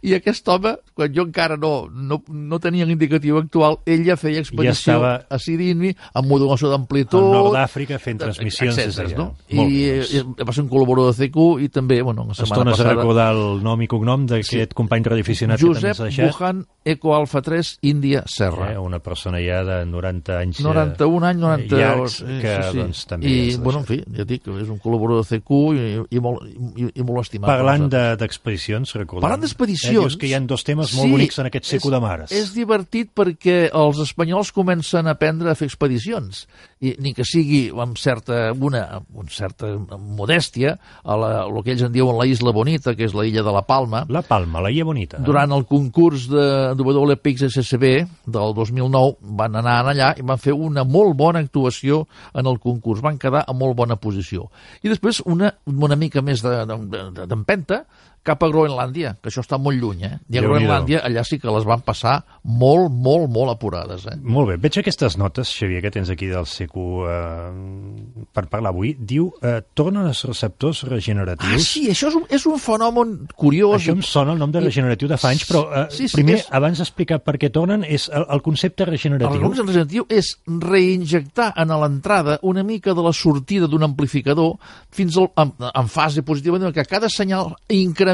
i 0.00 0.14
aquest 0.16 0.48
home, 0.48 0.74
quan 0.96 1.12
jo 1.12 1.26
encara 1.28 1.58
no, 1.60 1.86
no, 1.92 2.22
no 2.24 2.60
tenia 2.62 2.86
l'indicatiu 2.88 3.36
actual, 3.42 3.78
ell 3.84 4.06
ja 4.06 4.16
feia 4.16 4.40
expedició 4.40 4.72
estava 4.72 5.12
a 5.28 5.38
Sidini 5.42 5.92
amb 6.16 6.30
modulació 6.30 6.70
d'amplitud... 6.72 7.20
Al 7.20 7.36
nord 7.36 7.56
d'Àfrica 7.58 7.98
fent 8.00 8.22
transmissions 8.22 8.80
etcètera. 8.80 9.18
No? 9.18 9.26
Molt 9.52 9.74
I, 9.76 9.82
bé, 9.84 10.06
i, 10.08 10.22
va 10.40 10.56
ser 10.56 10.64
un 10.64 10.70
col·laborador 10.72 11.12
de 11.12 11.28
CQ 11.28 11.46
i 11.66 11.68
també, 11.72 12.00
bueno, 12.00 12.24
la 12.30 12.36
setmana 12.38 12.72
a 12.72 12.76
passada... 12.76 12.94
recordar 12.96 13.28
el 13.36 13.60
nom 13.66 13.84
i 13.84 13.90
cognom 13.92 14.24
d'aquest 14.30 14.72
company 14.78 15.04
radioaficionat 15.12 15.60
que 15.60 15.68
també 15.68 15.76
Josep 15.76 15.92
ens 15.92 16.00
ha 16.00 16.08
deixat? 16.08 16.32
Bujan, 16.32 16.64
Eco 16.94 17.14
Alfa 17.18 17.44
3, 17.44 17.74
Índia, 17.92 18.24
Serra. 18.26 18.72
Eh, 18.72 18.78
una 18.80 19.02
persona 19.04 19.42
ja 19.44 19.60
de 19.68 19.78
90 19.90 20.38
anys... 20.38 20.62
eh, 20.62 20.66
91 20.66 21.28
anys, 21.28 21.44
90 21.44 21.82
llargs, 21.82 22.18
sí, 22.22 22.40
que 22.40 22.56
sí, 22.56 22.70
sí. 22.70 22.80
doncs 22.80 23.04
també 23.10 23.32
I, 23.36 23.56
bueno, 23.60 23.84
en 23.84 23.88
fi, 23.88 24.00
ja 24.16 24.26
dic 24.28 24.48
és 24.56 24.72
un 24.72 24.80
col·laborador 24.82 25.22
de 25.26 25.38
CQ 25.38 25.60
i, 25.76 25.86
i, 26.16 26.22
molt, 26.24 26.48
i, 26.48 26.88
i 26.88 27.01
molt 27.04 27.24
estimat. 27.26 27.48
Parlant 27.50 27.84
nosaltres. 27.86 28.10
de- 28.10 28.16
d'expedicions, 28.22 28.94
recordem. 28.94 29.22
Parlant 29.22 29.42
Eh, 29.42 29.46
d'expedicions... 29.46 29.92
dius 29.98 30.16
que 30.16 30.26
hi 30.26 30.34
ha 30.34 30.40
dos 30.40 30.64
temes 30.64 30.94
molt 30.94 31.10
bonics 31.10 31.38
en 31.38 31.46
aquest 31.46 31.64
seco 31.64 31.88
és, 31.88 31.92
de 31.92 32.00
mares. 32.00 32.32
És 32.32 32.52
divertit 32.54 33.10
perquè 33.14 33.70
els 33.72 33.98
espanyols 34.04 34.52
comencen 34.52 35.06
a 35.06 35.10
aprendre 35.16 35.50
a 35.50 35.54
fer 35.54 35.66
expedicions, 35.66 36.46
i 36.82 36.96
ni 36.98 37.12
que 37.14 37.22
sigui 37.24 37.68
amb 37.78 37.94
certa, 37.96 38.50
una, 38.58 38.80
amb 38.98 39.30
certa 39.30 39.68
modèstia, 39.96 40.72
a 41.04 41.16
la, 41.16 41.28
el 41.46 41.62
que 41.62 41.72
ells 41.76 41.84
en 41.86 41.92
diuen 41.94 42.18
la 42.18 42.26
Isla 42.26 42.50
Bonita, 42.52 42.96
que 42.98 43.06
és 43.06 43.14
la 43.14 43.22
illa 43.28 43.44
de 43.46 43.52
la 43.54 43.62
Palma, 43.62 44.04
La 44.10 44.22
Palma, 44.26 44.60
la 44.60 44.70
Illa 44.74 44.84
Bonita. 44.88 45.20
eh? 45.20 45.24
durant 45.24 45.52
el 45.54 45.64
concurs 45.70 46.26
de 46.28 46.74
WPXSCB 46.74 47.84
del 48.26 48.54
2009 48.54 49.16
van 49.38 49.56
anar 49.60 49.78
allà 49.92 50.12
i 50.18 50.24
van 50.26 50.38
fer 50.42 50.52
una 50.54 50.84
molt 50.84 51.14
bona 51.16 51.40
actuació 51.44 52.06
en 52.34 52.46
el 52.50 52.58
concurs, 52.58 53.00
van 53.02 53.18
quedar 53.18 53.44
a 53.46 53.52
molt 53.54 53.76
bona 53.78 53.96
posició. 53.96 54.48
I 54.82 54.88
després 54.90 55.22
una, 55.26 55.52
una 55.66 55.96
mica 55.96 56.22
més 56.22 56.42
de- 56.42 56.64
de- 56.66 57.10
de- 57.14 57.26
d'empenta, 57.26 57.84
cap 58.22 58.42
a 58.42 58.48
Groenlàndia, 58.48 59.16
que 59.20 59.30
això 59.32 59.42
està 59.42 59.58
molt 59.58 59.80
lluny, 59.82 60.04
eh? 60.06 60.18
I 60.30 60.38
a. 60.38 60.42
Groenlàndia, 60.44 61.00
allà 61.04 61.24
sí 61.26 61.40
que 61.42 61.50
les 61.50 61.64
van 61.66 61.80
passar 61.82 62.20
molt, 62.44 62.92
molt, 62.92 63.28
molt 63.34 63.50
apurades, 63.50 64.04
eh? 64.06 64.16
Molt 64.22 64.48
bé, 64.52 64.56
veig 64.62 64.78
aquestes 64.78 65.16
notes, 65.18 65.50
Xavier, 65.58 65.80
que 65.82 65.90
tens 65.90 66.10
aquí 66.10 66.28
del 66.30 66.46
secu 66.46 67.02
eh, 67.10 68.26
per 68.32 68.46
parlar 68.52 68.70
avui. 68.70 68.92
Diu, 68.98 69.32
eh, 69.42 69.60
tornen 69.74 70.06
els 70.06 70.22
receptors 70.28 70.84
regeneratius. 70.86 71.52
Ah, 71.54 71.58
sí, 71.58 71.88
això 71.90 72.12
és 72.12 72.18
un, 72.20 72.26
és 72.30 72.46
un 72.46 72.58
fenomen 72.62 73.16
curiós. 73.34 73.80
Això 73.80 73.96
em 73.96 74.02
sona 74.06 74.36
el 74.36 74.38
nom 74.38 74.52
de 74.54 74.62
regeneratiu 74.62 75.10
de 75.10 75.18
fa 75.18 75.32
anys, 75.34 75.42
però 75.50 75.64
eh, 75.82 75.86
Sí, 75.90 76.06
sí, 76.08 76.14
primer, 76.20 76.38
és- 76.40 76.46
abans 76.54 76.78
d'explicar 76.78 77.18
per 77.26 77.36
què 77.42 77.50
tornen, 77.50 77.82
és 77.84 78.08
el, 78.12 78.24
el 78.30 78.42
concepte 78.42 78.84
El 78.86 78.92
regeneratiu. 78.94 79.34
recurs 79.40 79.58
regeneratiu 79.64 80.06
és 80.08 80.36
reinjectar 80.46 81.52
en 81.56 81.74
l'entrada 81.74 82.38
una 82.42 82.62
mica 82.62 82.94
de 82.94 83.02
la 83.02 83.12
sortida 83.12 83.66
d'un 83.66 83.82
amplificador 83.82 84.54
fins 84.90 85.16
al, 85.18 85.30
en, 85.36 85.52
en 85.74 85.88
fase 85.88 86.22
positiva, 86.22 86.60
que 86.72 86.84
cada 86.86 87.08
senyal 87.10 87.56
incrementa... 87.68 88.11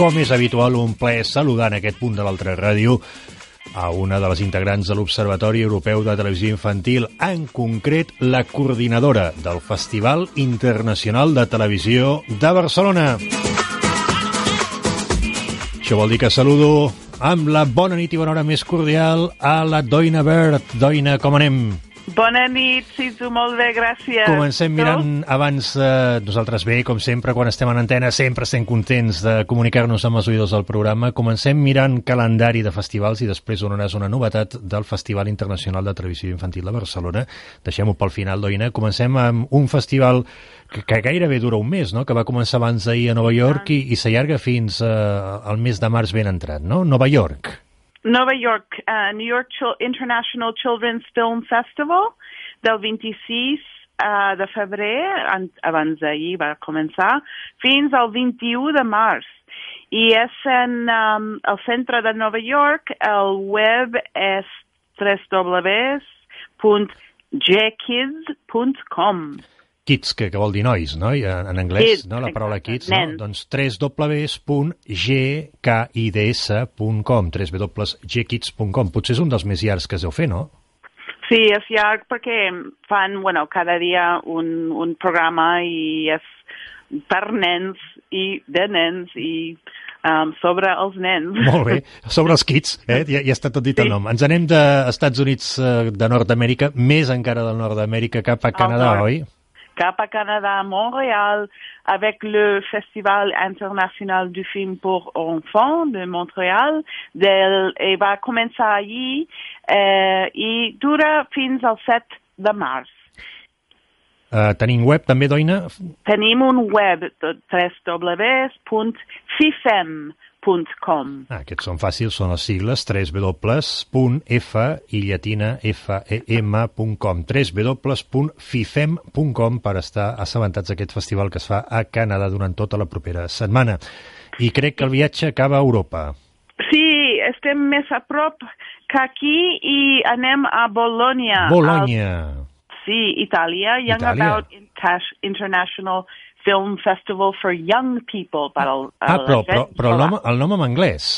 Com 0.00 0.16
és 0.16 0.30
habitual, 0.32 0.78
un 0.80 0.94
plaer 0.96 1.26
saludar 1.28 1.66
en 1.68 1.74
aquest 1.76 1.98
punt 2.00 2.14
de 2.16 2.24
l'altra 2.24 2.54
ràdio 2.56 2.94
a 3.76 3.90
una 3.92 4.16
de 4.16 4.30
les 4.32 4.40
integrants 4.40 4.88
de 4.88 4.94
l'Observatori 4.96 5.60
Europeu 5.60 6.00
de 6.06 6.14
Televisió 6.16 6.54
Infantil, 6.54 7.04
en 7.20 7.44
concret 7.44 8.14
la 8.18 8.40
coordinadora 8.48 9.26
del 9.44 9.60
Festival 9.60 10.24
Internacional 10.40 11.34
de 11.36 11.44
Televisió 11.52 12.22
de 12.30 12.54
Barcelona. 12.62 13.06
Això 15.76 16.00
vol 16.00 16.16
dir 16.16 16.22
que 16.24 16.32
saludo 16.32 16.88
amb 17.20 17.52
la 17.52 17.66
bona 17.68 18.00
nit 18.00 18.16
i 18.16 18.24
bona 18.24 18.32
hora 18.32 18.46
més 18.54 18.64
cordial 18.64 19.28
a 19.36 19.58
la 19.68 19.84
Doina 19.84 20.24
Bert. 20.24 20.78
Doina, 20.80 21.20
com 21.20 21.36
anem? 21.36 21.89
Bona 22.10 22.46
nit, 22.50 22.88
Sisu, 22.96 23.28
molt 23.30 23.54
bé, 23.58 23.70
gràcies. 23.76 24.26
Comencem 24.26 24.72
Tu? 24.72 24.76
mirant 24.80 25.20
abans 25.30 25.68
eh, 25.78 26.18
nosaltres 26.24 26.64
bé, 26.66 26.80
com 26.86 26.98
sempre, 27.00 27.34
quan 27.36 27.48
estem 27.50 27.70
en 27.70 27.78
antena, 27.82 28.10
sempre 28.10 28.48
estem 28.48 28.64
contents 28.66 29.20
de 29.22 29.34
comunicar-nos 29.50 30.04
amb 30.08 30.18
els 30.20 30.30
oïdors 30.32 30.54
del 30.56 30.66
programa. 30.66 31.12
Comencem 31.16 31.60
mirant 31.60 32.00
calendari 32.06 32.64
de 32.66 32.72
festivals 32.74 33.22
i 33.22 33.30
després 33.30 33.62
donaràs 33.62 33.94
una 33.98 34.10
novetat 34.10 34.58
del 34.58 34.88
Festival 34.88 35.30
Internacional 35.30 35.86
de 35.86 35.94
Televisió 35.94 36.32
Infantil 36.32 36.66
de 36.66 36.74
Barcelona. 36.74 37.24
Deixem-ho 37.64 37.94
pel 37.94 38.12
final, 38.16 38.42
Doina. 38.42 38.72
Comencem 38.74 39.16
amb 39.20 39.54
un 39.54 39.70
festival 39.70 40.24
que, 40.70 40.82
que 40.82 41.02
gairebé 41.06 41.38
dura 41.38 41.62
un 41.62 41.70
mes, 41.70 41.94
no? 41.94 42.04
que 42.04 42.16
va 42.16 42.26
començar 42.26 42.58
abans 42.58 42.90
d'ahir 42.90 43.10
a 43.12 43.18
Nova 43.18 43.32
York 43.36 43.70
i, 43.70 43.84
i 43.94 43.98
s'allarga 44.00 44.40
fins 44.42 44.82
eh, 44.82 44.90
al 44.90 45.62
mes 45.62 45.78
de 45.80 45.92
març 45.92 46.16
ben 46.16 46.30
entrat, 46.32 46.62
no? 46.64 46.82
Nova 46.84 47.08
York. 47.08 47.60
Nova 48.04 48.34
York, 48.34 48.80
uh, 48.88 49.10
New 49.12 49.26
York 49.26 49.48
Chil 49.58 49.74
International 49.80 50.52
Children's 50.54 51.04
Film 51.14 51.42
Festival, 51.48 52.14
del 52.62 52.78
26 52.78 53.60
uh, 54.02 54.36
de 54.40 54.46
febrer, 54.54 55.04
an- 55.34 55.50
abans 55.62 55.98
d'ahir 56.00 56.36
va 56.40 56.54
començar, 56.64 57.20
fins 57.60 57.92
al 57.92 58.10
21 58.14 58.72
de 58.78 58.84
març. 58.84 59.26
I 59.90 60.12
és 60.14 60.30
en 60.46 60.88
um, 60.88 61.40
el 61.50 61.58
centre 61.66 62.00
de 62.06 62.12
Nova 62.14 62.38
York, 62.38 62.92
el 63.02 63.36
web 63.50 63.96
és 64.14 64.46
www.gkids.com. 68.00 69.18
Kids, 69.90 70.14
que, 70.14 70.30
que 70.30 70.38
vol 70.38 70.54
dir 70.54 70.62
nois, 70.66 70.94
no? 71.00 71.10
I 71.18 71.24
en, 71.26 71.58
anglès, 71.58 71.84
Kids, 71.88 72.06
no? 72.10 72.22
La 72.22 72.30
paraula 72.34 72.60
kids, 72.62 72.86
no? 72.92 73.02
Doncs 73.18 73.44
www.gkids.com 75.90 77.30
www.gkids.com 77.34 78.90
Potser 78.94 79.16
és 79.16 79.22
un 79.22 79.30
dels 79.32 79.44
més 79.48 79.62
llargs 79.66 79.86
que 79.90 79.98
es 79.98 80.04
deu 80.06 80.12
fer, 80.14 80.28
no? 80.30 80.46
Sí, 81.30 81.38
és 81.54 81.66
llarg 81.70 82.06
perquè 82.10 82.36
fan, 82.90 83.20
bueno, 83.22 83.44
cada 83.50 83.76
dia 83.78 84.16
un, 84.26 84.70
un 84.74 84.96
programa 84.98 85.60
i 85.62 86.08
és 86.10 86.24
per 87.10 87.28
nens 87.36 87.78
i 88.10 88.40
de 88.50 88.64
nens 88.66 89.12
i 89.14 89.54
um, 90.02 90.32
sobre 90.40 90.72
els 90.74 90.96
nens. 90.98 91.30
Molt 91.46 91.66
bé. 91.68 91.76
Sobre 92.16 92.34
els 92.34 92.42
kids, 92.48 92.80
eh? 92.90 93.04
Ja, 93.06 93.20
ja 93.22 93.36
està 93.36 93.52
tot 93.54 93.62
dit 93.62 93.78
el 93.78 93.86
Sí. 93.86 93.92
nom. 93.92 94.08
Ens 94.10 94.24
anem 94.26 94.48
dels 94.50 94.90
Estats 94.96 95.22
Units 95.22 95.52
eh, 95.62 95.90
de 95.94 96.08
Nord-Amèrica, 96.10 96.72
més 96.74 97.12
encara 97.14 97.44
del 97.46 97.60
Nord-Amèrica, 97.62 98.24
cap 98.26 98.42
a 98.48 98.50
Canadà, 98.56 98.96
nord. 98.96 99.06
oi? 99.06 99.20
Cap 99.80 99.96
a 99.98 100.06
Canada, 100.12 100.60
à 100.60 100.62
Montréal, 100.62 101.48
avec 101.86 102.22
le 102.22 102.60
Festival 102.70 103.32
international 103.40 104.30
du 104.30 104.44
film 104.44 104.76
pour 104.76 105.10
enfants 105.14 105.86
de 105.86 106.04
Montréal. 106.04 106.82
Del, 107.14 107.72
i 107.80 107.96
va 107.96 108.18
començar 108.20 108.76
allí 108.76 109.26
eh, 109.72 110.28
i 110.36 110.76
dura 110.82 111.24
fins 111.32 111.64
al 111.64 111.78
7 111.86 112.04
de 112.44 112.52
març. 112.52 112.90
Uh, 114.30 114.54
tenim 114.54 114.86
web 114.86 115.02
també, 115.08 115.26
Doina? 115.32 115.66
Tenim 116.06 116.42
un 116.46 116.70
web, 116.70 117.08
www.fifem.com. 117.50 120.12
Ah, 121.28 121.40
aquests 121.42 121.64
són 121.68 121.78
fàcils, 121.80 122.16
són 122.16 122.30
les 122.32 122.44
sigles 122.48 122.84
www.f 122.88 124.50
i 124.96 124.98
llatina 125.04 125.48
fem.com 125.60 127.16
www.fifem.com 127.28 128.72
per 129.60 129.74
estar 129.80 130.08
assabentats 130.24 130.68
d'aquest 130.72 130.92
festival 130.96 131.28
que 131.30 131.38
es 131.42 131.48
fa 131.50 131.60
a 131.68 131.84
Canadà 131.84 132.26
durant 132.32 132.54
tota 132.56 132.80
la 132.80 132.88
propera 132.88 133.28
setmana. 133.28 133.74
I 134.40 134.50
crec 134.56 134.74
que 134.78 134.84
el 134.88 134.94
viatge 134.94 135.28
acaba 135.28 135.56
a 135.58 135.64
Europa. 135.66 136.14
Sí, 136.70 136.86
estem 137.28 137.58
més 137.68 137.88
a 137.92 138.00
prop 138.04 138.36
que 138.90 139.00
aquí 139.00 139.58
i 139.60 140.02
anem 140.08 140.46
a 140.48 140.68
Bologna. 140.72 141.48
Bologna. 141.52 142.08
Al, 142.30 142.46
sí, 142.84 143.14
Itàlia. 143.24 143.78
Young 143.80 144.00
Itàlia. 144.00 144.26
About 144.26 144.46
International 145.22 146.06
Film 146.44 146.78
Festival 146.84 147.34
for 147.40 147.52
Young 147.52 148.00
People. 148.10 148.50
Per 148.54 148.66
al, 148.68 148.88
Ah, 149.00 149.18
però, 149.26 149.42
però, 149.46 149.66
però 149.76 149.92
el, 149.94 150.00
nom, 150.04 150.16
el 150.24 150.40
nom 150.40 150.56
en 150.56 150.64
anglès. 150.70 151.10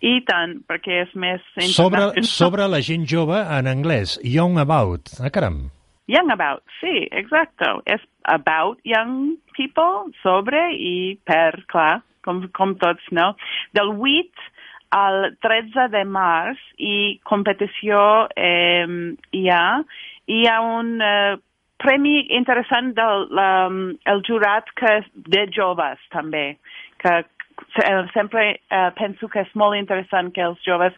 I 0.00 0.22
tant, 0.24 0.62
perquè 0.64 1.02
és 1.02 1.10
més 1.12 1.42
Sobre, 1.74 2.22
sobre 2.24 2.64
la 2.72 2.80
gent 2.80 3.04
jove 3.08 3.36
en 3.36 3.68
anglès. 3.68 4.16
Young 4.24 4.56
About. 4.62 5.12
Ah, 5.20 5.28
caram. 5.32 5.66
Young 6.10 6.32
About, 6.32 6.64
sí, 6.80 7.04
exacto. 7.12 7.82
És 7.86 8.00
about 8.24 8.80
young 8.84 9.36
people, 9.56 10.08
sobre 10.24 10.70
i 10.74 11.18
per, 11.28 11.60
clar, 11.70 12.00
com, 12.24 12.46
com 12.56 12.74
tots, 12.80 13.04
no? 13.14 13.34
Del 13.76 13.92
8 13.94 14.48
al 14.96 15.36
13 15.44 15.86
de 15.92 16.02
març 16.08 16.58
i 16.82 17.20
competició 17.28 18.00
eh, 18.34 18.86
hi 19.36 19.44
ha. 19.52 19.64
Hi 20.30 20.42
ha 20.50 20.58
un 20.64 20.96
eh, 21.02 21.38
premi 21.80 22.26
interessant 22.36 22.92
del 22.96 23.26
um, 23.40 23.76
el 24.12 24.20
jurat 24.28 24.64
que 24.78 24.92
de 25.32 25.42
joves, 25.54 25.98
també, 26.12 26.44
que 27.00 27.12
eh, 27.24 28.02
sempre 28.14 28.42
eh, 28.70 28.90
penso 28.98 29.28
que 29.32 29.40
és 29.46 29.52
molt 29.58 29.74
interessant 29.78 30.28
que 30.36 30.42
els 30.44 30.60
joves 30.66 30.94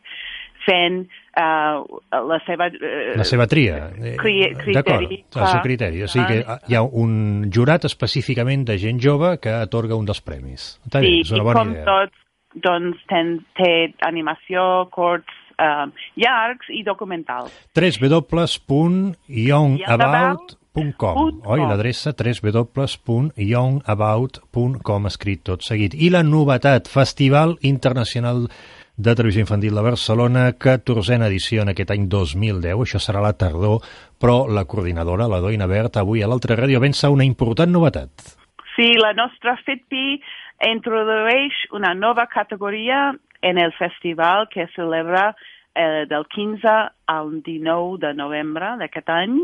fent 0.67 0.99
eh, 1.35 1.75
la 2.12 2.39
seva... 2.47 2.67
Eh, 2.71 3.17
La 3.19 3.25
seva 3.27 3.47
tria. 3.51 3.77
D'acord, 3.99 5.11
el 5.11 5.47
seu 5.49 5.61
criteri. 5.65 6.03
O 6.07 6.09
sigui 6.11 6.27
que 6.29 6.45
hi 6.71 6.75
ha 6.79 6.83
un 6.87 7.12
jurat 7.55 7.83
específicament 7.89 8.62
de 8.69 8.77
gent 8.79 9.01
jove 9.03 9.29
que 9.43 9.51
atorga 9.62 9.99
un 9.99 10.07
dels 10.07 10.23
premis. 10.23 10.61
Està 10.87 10.99
bé, 11.03 11.07
Sí, 11.09 11.15
és 11.27 11.33
una 11.35 11.43
i 11.43 11.45
bona 11.49 11.59
com 11.61 11.71
idea. 11.75 11.85
tots, 11.91 12.17
doncs, 12.62 12.97
ten, 13.11 13.27
té 13.59 13.73
animació, 14.07 14.87
curts, 14.95 15.35
eh, 15.59 15.87
llargs 16.23 16.67
i 16.71 16.85
documentals. 16.87 17.51
www.youngabout.com 17.75 20.62
Oi, 20.73 21.61
l'adreça 21.61 22.14
www.youngabout.com 22.17 25.09
escrit 25.11 25.43
tot 25.45 25.61
seguit. 25.67 25.93
I 25.93 26.09
la 26.09 26.23
novetat, 26.25 26.88
Festival 26.88 27.61
Internacional 27.61 28.49
de 28.97 29.12
Televisió 29.12 29.45
Infantil 29.45 29.76
de 29.76 29.85
Barcelona, 29.85 30.57
14a 30.57 31.29
edició 31.29 31.61
en 31.61 31.69
aquest 31.75 31.93
any 31.93 32.09
2010, 32.09 32.81
això 32.87 32.97
serà 33.05 33.21
la 33.21 33.37
tardor, 33.37 33.85
però 34.17 34.49
la 34.49 34.64
coordinadora, 34.64 35.29
la 35.29 35.45
Doina 35.45 35.69
Bert, 35.69 36.00
avui 36.00 36.25
a 36.25 36.29
l'altra 36.33 36.57
ràdio 36.57 36.81
vença 36.81 37.12
una 37.12 37.29
important 37.29 37.69
novetat. 37.69 38.41
Sí, 38.73 38.97
la 38.97 39.12
nostra 39.12 39.61
FITPI 39.67 40.25
introdueix 40.73 41.69
una 41.76 41.93
nova 41.93 42.25
categoria 42.33 43.12
en 43.43 43.59
el 43.61 43.75
festival 43.76 44.49
que 44.49 44.73
celebra 44.73 45.37
eh, 45.75 46.05
del 46.11 46.26
15 46.35 46.75
al 47.12 47.33
19 47.43 48.00
de 48.02 48.12
novembre 48.19 48.75
d'aquest 48.81 49.09
any 49.12 49.38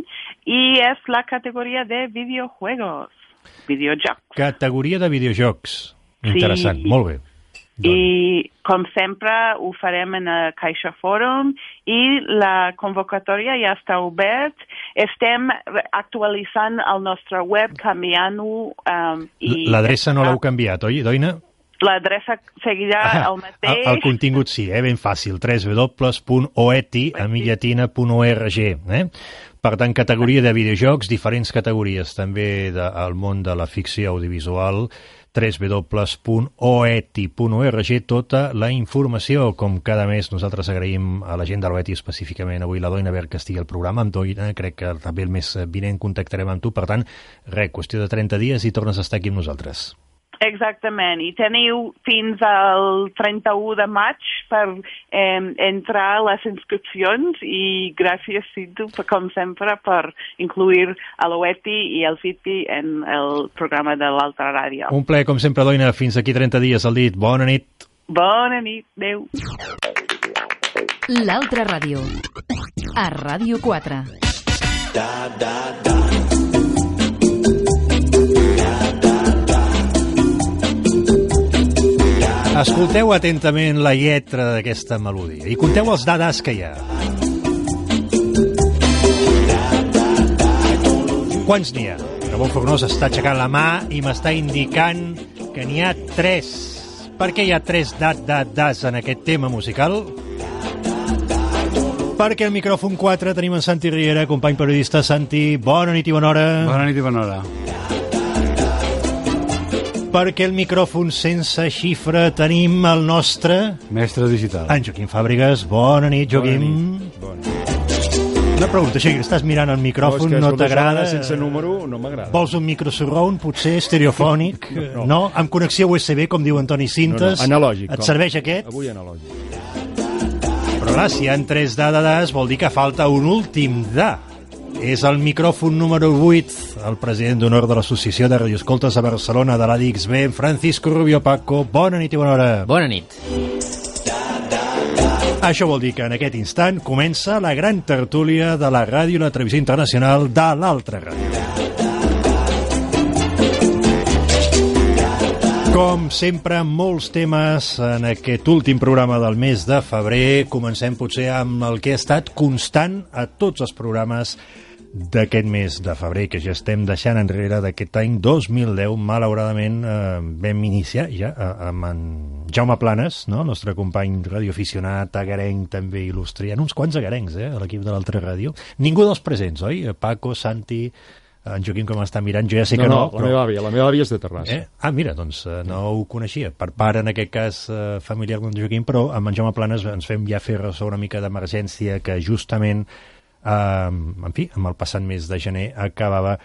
i 0.47 0.61
és 0.85 1.08
la 1.08 1.25
categoria 1.28 1.85
de 1.88 2.06
videojuegos, 2.12 3.14
videojocs. 3.68 4.25
Categoria 4.37 4.99
de 4.99 5.08
videojocs. 5.12 5.78
Sí. 6.18 6.35
Interessant, 6.35 6.82
molt 6.87 7.06
bé. 7.12 7.18
I, 7.78 8.50
com 8.66 8.82
sempre, 8.90 9.30
ho 9.62 9.68
farem 9.78 10.16
en 10.18 10.26
el 10.26 10.54
Caixa 10.58 10.90
Fòrum 10.99 11.52
i 11.87 11.99
la 12.26 12.73
convocatòria 12.80 13.54
ja 13.61 13.76
està 13.78 14.00
obert. 14.02 14.66
Estem 14.99 15.47
actualitzant 15.94 16.82
el 16.82 17.04
nostre 17.06 17.44
web, 17.47 17.76
canviant-ho. 17.78 18.73
Um, 18.82 19.28
L'adreça 19.70 20.14
no 20.16 20.26
l'heu 20.26 20.42
canviat, 20.42 20.88
oi, 20.90 21.04
Doina? 21.06 21.37
L'adreça 21.85 22.38
seguirà 22.64 23.02
el 23.20 23.26
el, 23.28 23.37
mateix. 23.42 23.85
el 23.87 24.00
contingut 24.02 24.50
sí, 24.50 24.66
eh? 24.70 24.80
ben 24.82 24.99
fàcil, 24.99 25.38
www.oeti, 25.38 27.04
amillatina.org. 27.14 28.58
Eh? 28.58 29.04
Per 29.58 29.75
tant, 29.78 29.95
categoria 29.95 30.43
de 30.43 30.52
videojocs, 30.54 31.08
diferents 31.10 31.50
categories 31.54 32.14
també 32.19 32.71
del 32.75 33.14
món 33.19 33.43
de 33.47 33.54
la 33.58 33.67
ficció 33.71 34.12
audiovisual, 34.17 34.88
www.oeti.org, 35.38 36.50
tota 38.10 38.43
la 38.54 38.71
informació, 38.75 39.54
com 39.54 39.78
cada 39.84 40.06
mes 40.10 40.32
nosaltres 40.32 40.69
agraïm 40.73 41.23
a 41.23 41.36
la 41.38 41.47
gent 41.47 41.62
de 41.62 41.69
l'Oeti 41.71 41.93
específicament 41.95 42.62
avui 42.64 42.80
la 42.82 42.91
Doina 42.91 43.14
Bert 43.14 43.30
que 43.30 43.38
estigui 43.38 43.60
al 43.62 43.71
programa, 43.71 44.02
amb 44.02 44.14
Doina 44.14 44.50
crec 44.58 44.75
que 44.82 44.95
també 45.04 45.23
el 45.26 45.30
mes 45.30 45.54
vinent 45.71 45.99
contactarem 46.02 46.49
amb 46.49 46.62
tu, 46.64 46.75
per 46.75 46.86
tant, 46.91 47.06
res, 47.47 47.71
qüestió 47.71 48.02
de 48.02 48.08
30 48.10 48.38
dies 48.43 48.64
i 48.64 48.75
tornes 48.75 48.99
a 48.99 49.02
estar 49.06 49.19
aquí 49.21 49.28
amb 49.30 49.38
nosaltres. 49.45 50.07
Exactament, 50.44 51.20
i 51.24 51.32
teniu 51.34 51.88
fins 52.06 52.42
al 52.46 53.08
31 53.18 53.74
de 53.80 53.86
maig 53.90 54.28
per 54.50 54.66
eh, 54.70 55.40
entrar 55.66 56.06
a 56.18 56.24
les 56.28 56.44
inscripcions 56.46 57.42
i 57.42 57.92
gràcies, 57.98 58.46
per, 58.94 59.06
com 59.10 59.26
sempre, 59.34 59.74
per 59.82 60.14
incluir 60.38 60.94
a 61.18 61.28
l'OETI 61.30 61.78
i 61.98 62.04
el 62.06 62.20
FITPI 62.22 62.58
en 62.78 63.02
el 63.02 63.48
programa 63.58 63.96
de 63.98 64.12
l'altra 64.14 64.52
ràdio. 64.54 64.92
Un 64.94 65.04
plaer, 65.08 65.26
com 65.26 65.42
sempre, 65.42 65.66
Doina, 65.66 65.90
fins 65.92 66.16
aquí 66.20 66.32
30 66.36 66.62
dies 66.62 66.86
al 66.86 66.94
dit. 66.94 67.18
Bona 67.18 67.48
nit. 67.48 67.66
Bona 68.06 68.62
nit, 68.62 68.86
adeu. 68.96 69.26
L'altra 71.08 71.64
ràdio. 71.66 71.98
A 72.94 73.10
Ràdio 73.10 73.58
4. 73.64 74.02
Escolteu 82.58 83.12
atentament 83.14 83.78
la 83.84 83.92
lletra 83.94 84.49
d'aquesta 84.49 84.97
melodia 84.99 85.47
i 85.47 85.54
conteu 85.54 85.92
els 85.92 86.02
dades 86.02 86.40
que 86.42 86.56
hi 86.56 86.64
ha. 86.66 86.73
Quants 91.47 91.71
n'hi 91.76 91.84
ha? 91.92 91.94
Ramon 92.32 92.50
Fornós 92.50 92.82
està 92.88 93.06
aixecant 93.06 93.38
la 93.38 93.47
mà 93.47 93.84
i 93.94 94.02
m'està 94.02 94.34
indicant 94.34 95.04
que 95.54 95.68
n'hi 95.68 95.84
ha 95.86 95.92
tres. 96.16 96.50
Per 97.21 97.30
què 97.36 97.47
hi 97.47 97.54
ha 97.54 97.62
tres 97.62 97.94
dat 98.00 98.25
dat 98.26 98.50
das 98.58 98.82
en 98.90 98.99
aquest 98.99 99.23
tema 99.28 99.47
musical? 99.52 100.00
Perquè 102.18 102.49
al 102.49 102.56
micròfon 102.58 102.99
4 102.99 103.38
tenim 103.38 103.54
en 103.54 103.62
Santi 103.62 103.94
Riera, 103.94 104.26
company 104.26 104.58
periodista. 104.58 105.04
Santi, 105.06 105.52
bona 105.62 105.94
nit 105.94 106.10
i 106.10 106.18
bona 106.18 106.34
hora. 106.34 106.47
Bona 106.66 106.90
nit 106.90 106.99
i 106.99 107.06
bona 107.06 107.23
hora. 107.23 107.40
Perquè 110.08 110.47
el 110.49 110.54
micròfon 110.56 111.10
sense 111.12 111.66
xifra 111.73 112.28
tenim 112.36 112.80
el 112.88 113.02
nostre... 113.06 113.58
Mestre 113.92 114.28
digital. 114.30 114.64
En 114.73 114.84
Joaquim 114.86 115.08
Fàbregas. 115.10 115.66
Bona 115.68 116.08
nit, 116.12 116.30
Joaquim. 116.32 116.64
Bona 117.21 117.36
nit. 117.42 117.58
Una 118.58 118.66
pregunta, 118.73 118.99
així, 118.99 119.12
estàs 119.23 119.44
mirant 119.47 119.71
el 119.71 119.78
micròfon, 119.78 120.32
no 120.32 120.38
escolta, 120.40 120.64
t'agrada? 120.64 121.04
Sense 121.06 121.36
número 121.38 121.84
no 121.86 122.00
m'agrada. 122.02 122.32
Vols 122.34 122.56
un 122.58 122.64
micro 122.66 122.90
surround, 122.90 123.38
potser 123.38 123.76
estereofònic? 123.78 124.71
no, 124.75 124.86
no. 124.97 125.04
no, 125.06 125.18
amb 125.38 125.52
connexió 125.52 125.86
USB, 125.92 126.25
com 126.32 126.42
diu 126.42 126.58
Antoni 126.58 126.88
Cintes. 126.90 127.38
No, 127.38 127.44
no, 127.44 127.50
analògic. 127.52 127.92
Et 127.92 128.00
com- 128.00 128.08
serveix 128.08 128.34
aquest? 128.40 128.73
Avui 128.73 128.90
analògic. 128.90 129.36
Però 130.78 130.88
clar, 130.97 131.06
si 131.12 131.26
hi 131.26 131.30
ha 131.30 131.36
tres 131.47 131.76
da 131.78 131.92
de 131.94 132.02
das, 132.02 132.32
vol 132.34 132.50
dir 132.50 132.58
que 132.64 132.73
falta 132.75 133.06
un 133.12 133.28
últim 133.30 133.84
da. 133.94 134.16
És 134.82 135.02
el 135.02 135.19
micròfon 135.19 135.75
número 135.75 136.12
8, 136.14 136.84
el 136.86 136.97
president 137.02 137.41
d'honor 137.43 137.67
de 137.67 137.75
l'Associació 137.78 138.28
de 138.30 138.38
Radioescoltes 138.38 138.97
a 138.97 139.02
Barcelona 139.02 139.56
de 139.58 139.67
l'ADXB, 139.67 140.28
Francisco 140.32 140.93
Rubio 140.95 141.19
Paco. 141.23 141.64
Bona 141.73 141.99
nit 141.99 142.14
i 142.14 142.21
bona 142.21 142.36
hora. 142.36 142.49
Bona 142.64 142.86
nit. 142.86 143.17
Això 145.43 145.67
vol 145.67 145.82
dir 145.82 145.95
que 145.97 146.06
en 146.06 146.14
aquest 146.14 146.36
instant 146.38 146.78
comença 146.84 147.41
la 147.43 147.54
gran 147.58 147.82
tertúlia 147.82 148.56
de 148.56 148.71
la 148.71 148.84
ràdio 148.86 149.19
i 149.19 149.23
la 149.23 149.32
televisió 149.34 149.58
internacional 149.58 150.28
de 150.34 150.49
l'altra 150.58 151.02
ràdio. 151.02 151.28
Com 155.75 156.08
sempre, 156.10 156.62
molts 156.67 157.06
temes 157.14 157.76
en 157.82 158.06
aquest 158.08 158.49
últim 158.50 158.80
programa 158.82 159.21
del 159.23 159.36
mes 159.38 159.62
de 159.67 159.78
febrer. 159.82 160.49
Comencem 160.50 160.97
potser 160.99 161.28
amb 161.30 161.62
el 161.69 161.78
que 161.78 161.95
ha 161.95 162.00
estat 162.00 162.32
constant 162.34 163.04
a 163.12 163.28
tots 163.30 163.62
els 163.62 163.75
programes 163.78 164.34
d'aquest 164.92 165.46
mes 165.46 165.78
de 165.84 165.94
febrer, 165.98 166.26
que 166.32 166.40
ja 166.40 166.54
estem 166.56 166.86
deixant 166.88 167.18
enrere 167.20 167.60
d'aquest 167.64 167.98
any 168.00 168.18
2010. 168.24 168.96
Malauradament 169.10 169.82
eh, 169.84 170.00
vam 170.44 170.64
iniciar 170.68 171.08
ja 171.12 171.32
eh, 171.34 171.52
amb 171.68 171.88
en 171.90 172.02
Jaume 172.54 172.78
Planes, 172.80 173.26
no? 173.28 173.42
el 173.44 173.52
nostre 173.52 173.76
company 173.78 174.18
radioaficionat, 174.24 175.14
agarenc 175.20 175.70
també 175.76 176.06
il·lustri. 176.08 176.52
Ha 176.52 176.58
uns 176.58 176.76
quants 176.76 176.96
agarencs, 176.98 177.36
eh, 177.36 177.52
a 177.52 177.62
l'equip 177.62 177.84
de 177.84 177.94
l'altra 177.94 178.22
ràdio. 178.24 178.56
Ningú 178.84 179.06
dels 179.06 179.22
presents, 179.24 179.64
oi? 179.68 179.84
Paco, 179.98 180.34
Santi, 180.34 180.86
En 181.48 181.64
Joaquim, 181.64 181.86
com 181.88 182.00
està 182.02 182.20
mirant, 182.24 182.48
jo 182.50 182.58
ja 182.58 182.64
sé 182.68 182.76
no, 182.76 182.82
que 182.82 182.88
no, 182.90 182.98
no, 183.08 183.20
la 183.20 183.24
meva 183.24 183.42
àvia, 183.46 183.62
la 183.64 183.70
meva 183.72 183.86
àvia 183.88 184.04
és 184.04 184.10
de 184.12 184.18
Terrassa. 184.20 184.56
Eh? 184.56 184.66
Ah, 184.84 184.90
mira, 184.92 185.14
doncs 185.16 185.44
eh, 185.46 185.60
no 185.64 185.80
ho 185.92 186.02
coneixia. 186.10 186.50
Per 186.52 186.70
part, 186.76 187.00
en 187.00 187.12
aquest 187.12 187.30
cas, 187.32 187.60
eh, 187.72 187.84
familiar 188.04 188.40
amb 188.40 188.50
en 188.50 188.58
Joaquim, 188.58 188.84
però 188.88 189.06
amb 189.16 189.30
en 189.30 189.38
Jaume 189.38 189.54
Planes 189.56 189.86
ens 189.88 190.08
fem 190.08 190.26
ja 190.28 190.42
fer 190.44 190.58
ressò 190.60 190.88
una 190.90 191.00
mica 191.00 191.22
d'emergència 191.24 192.00
que 192.04 192.18
justament, 192.24 192.84
eh, 193.44 193.90
en 193.90 194.34
fi, 194.36 194.48
amb 194.54 194.72
el 194.72 194.78
passat 194.78 195.04
mes 195.04 195.28
de 195.28 195.38
gener 195.42 195.68
acabava 195.76 196.38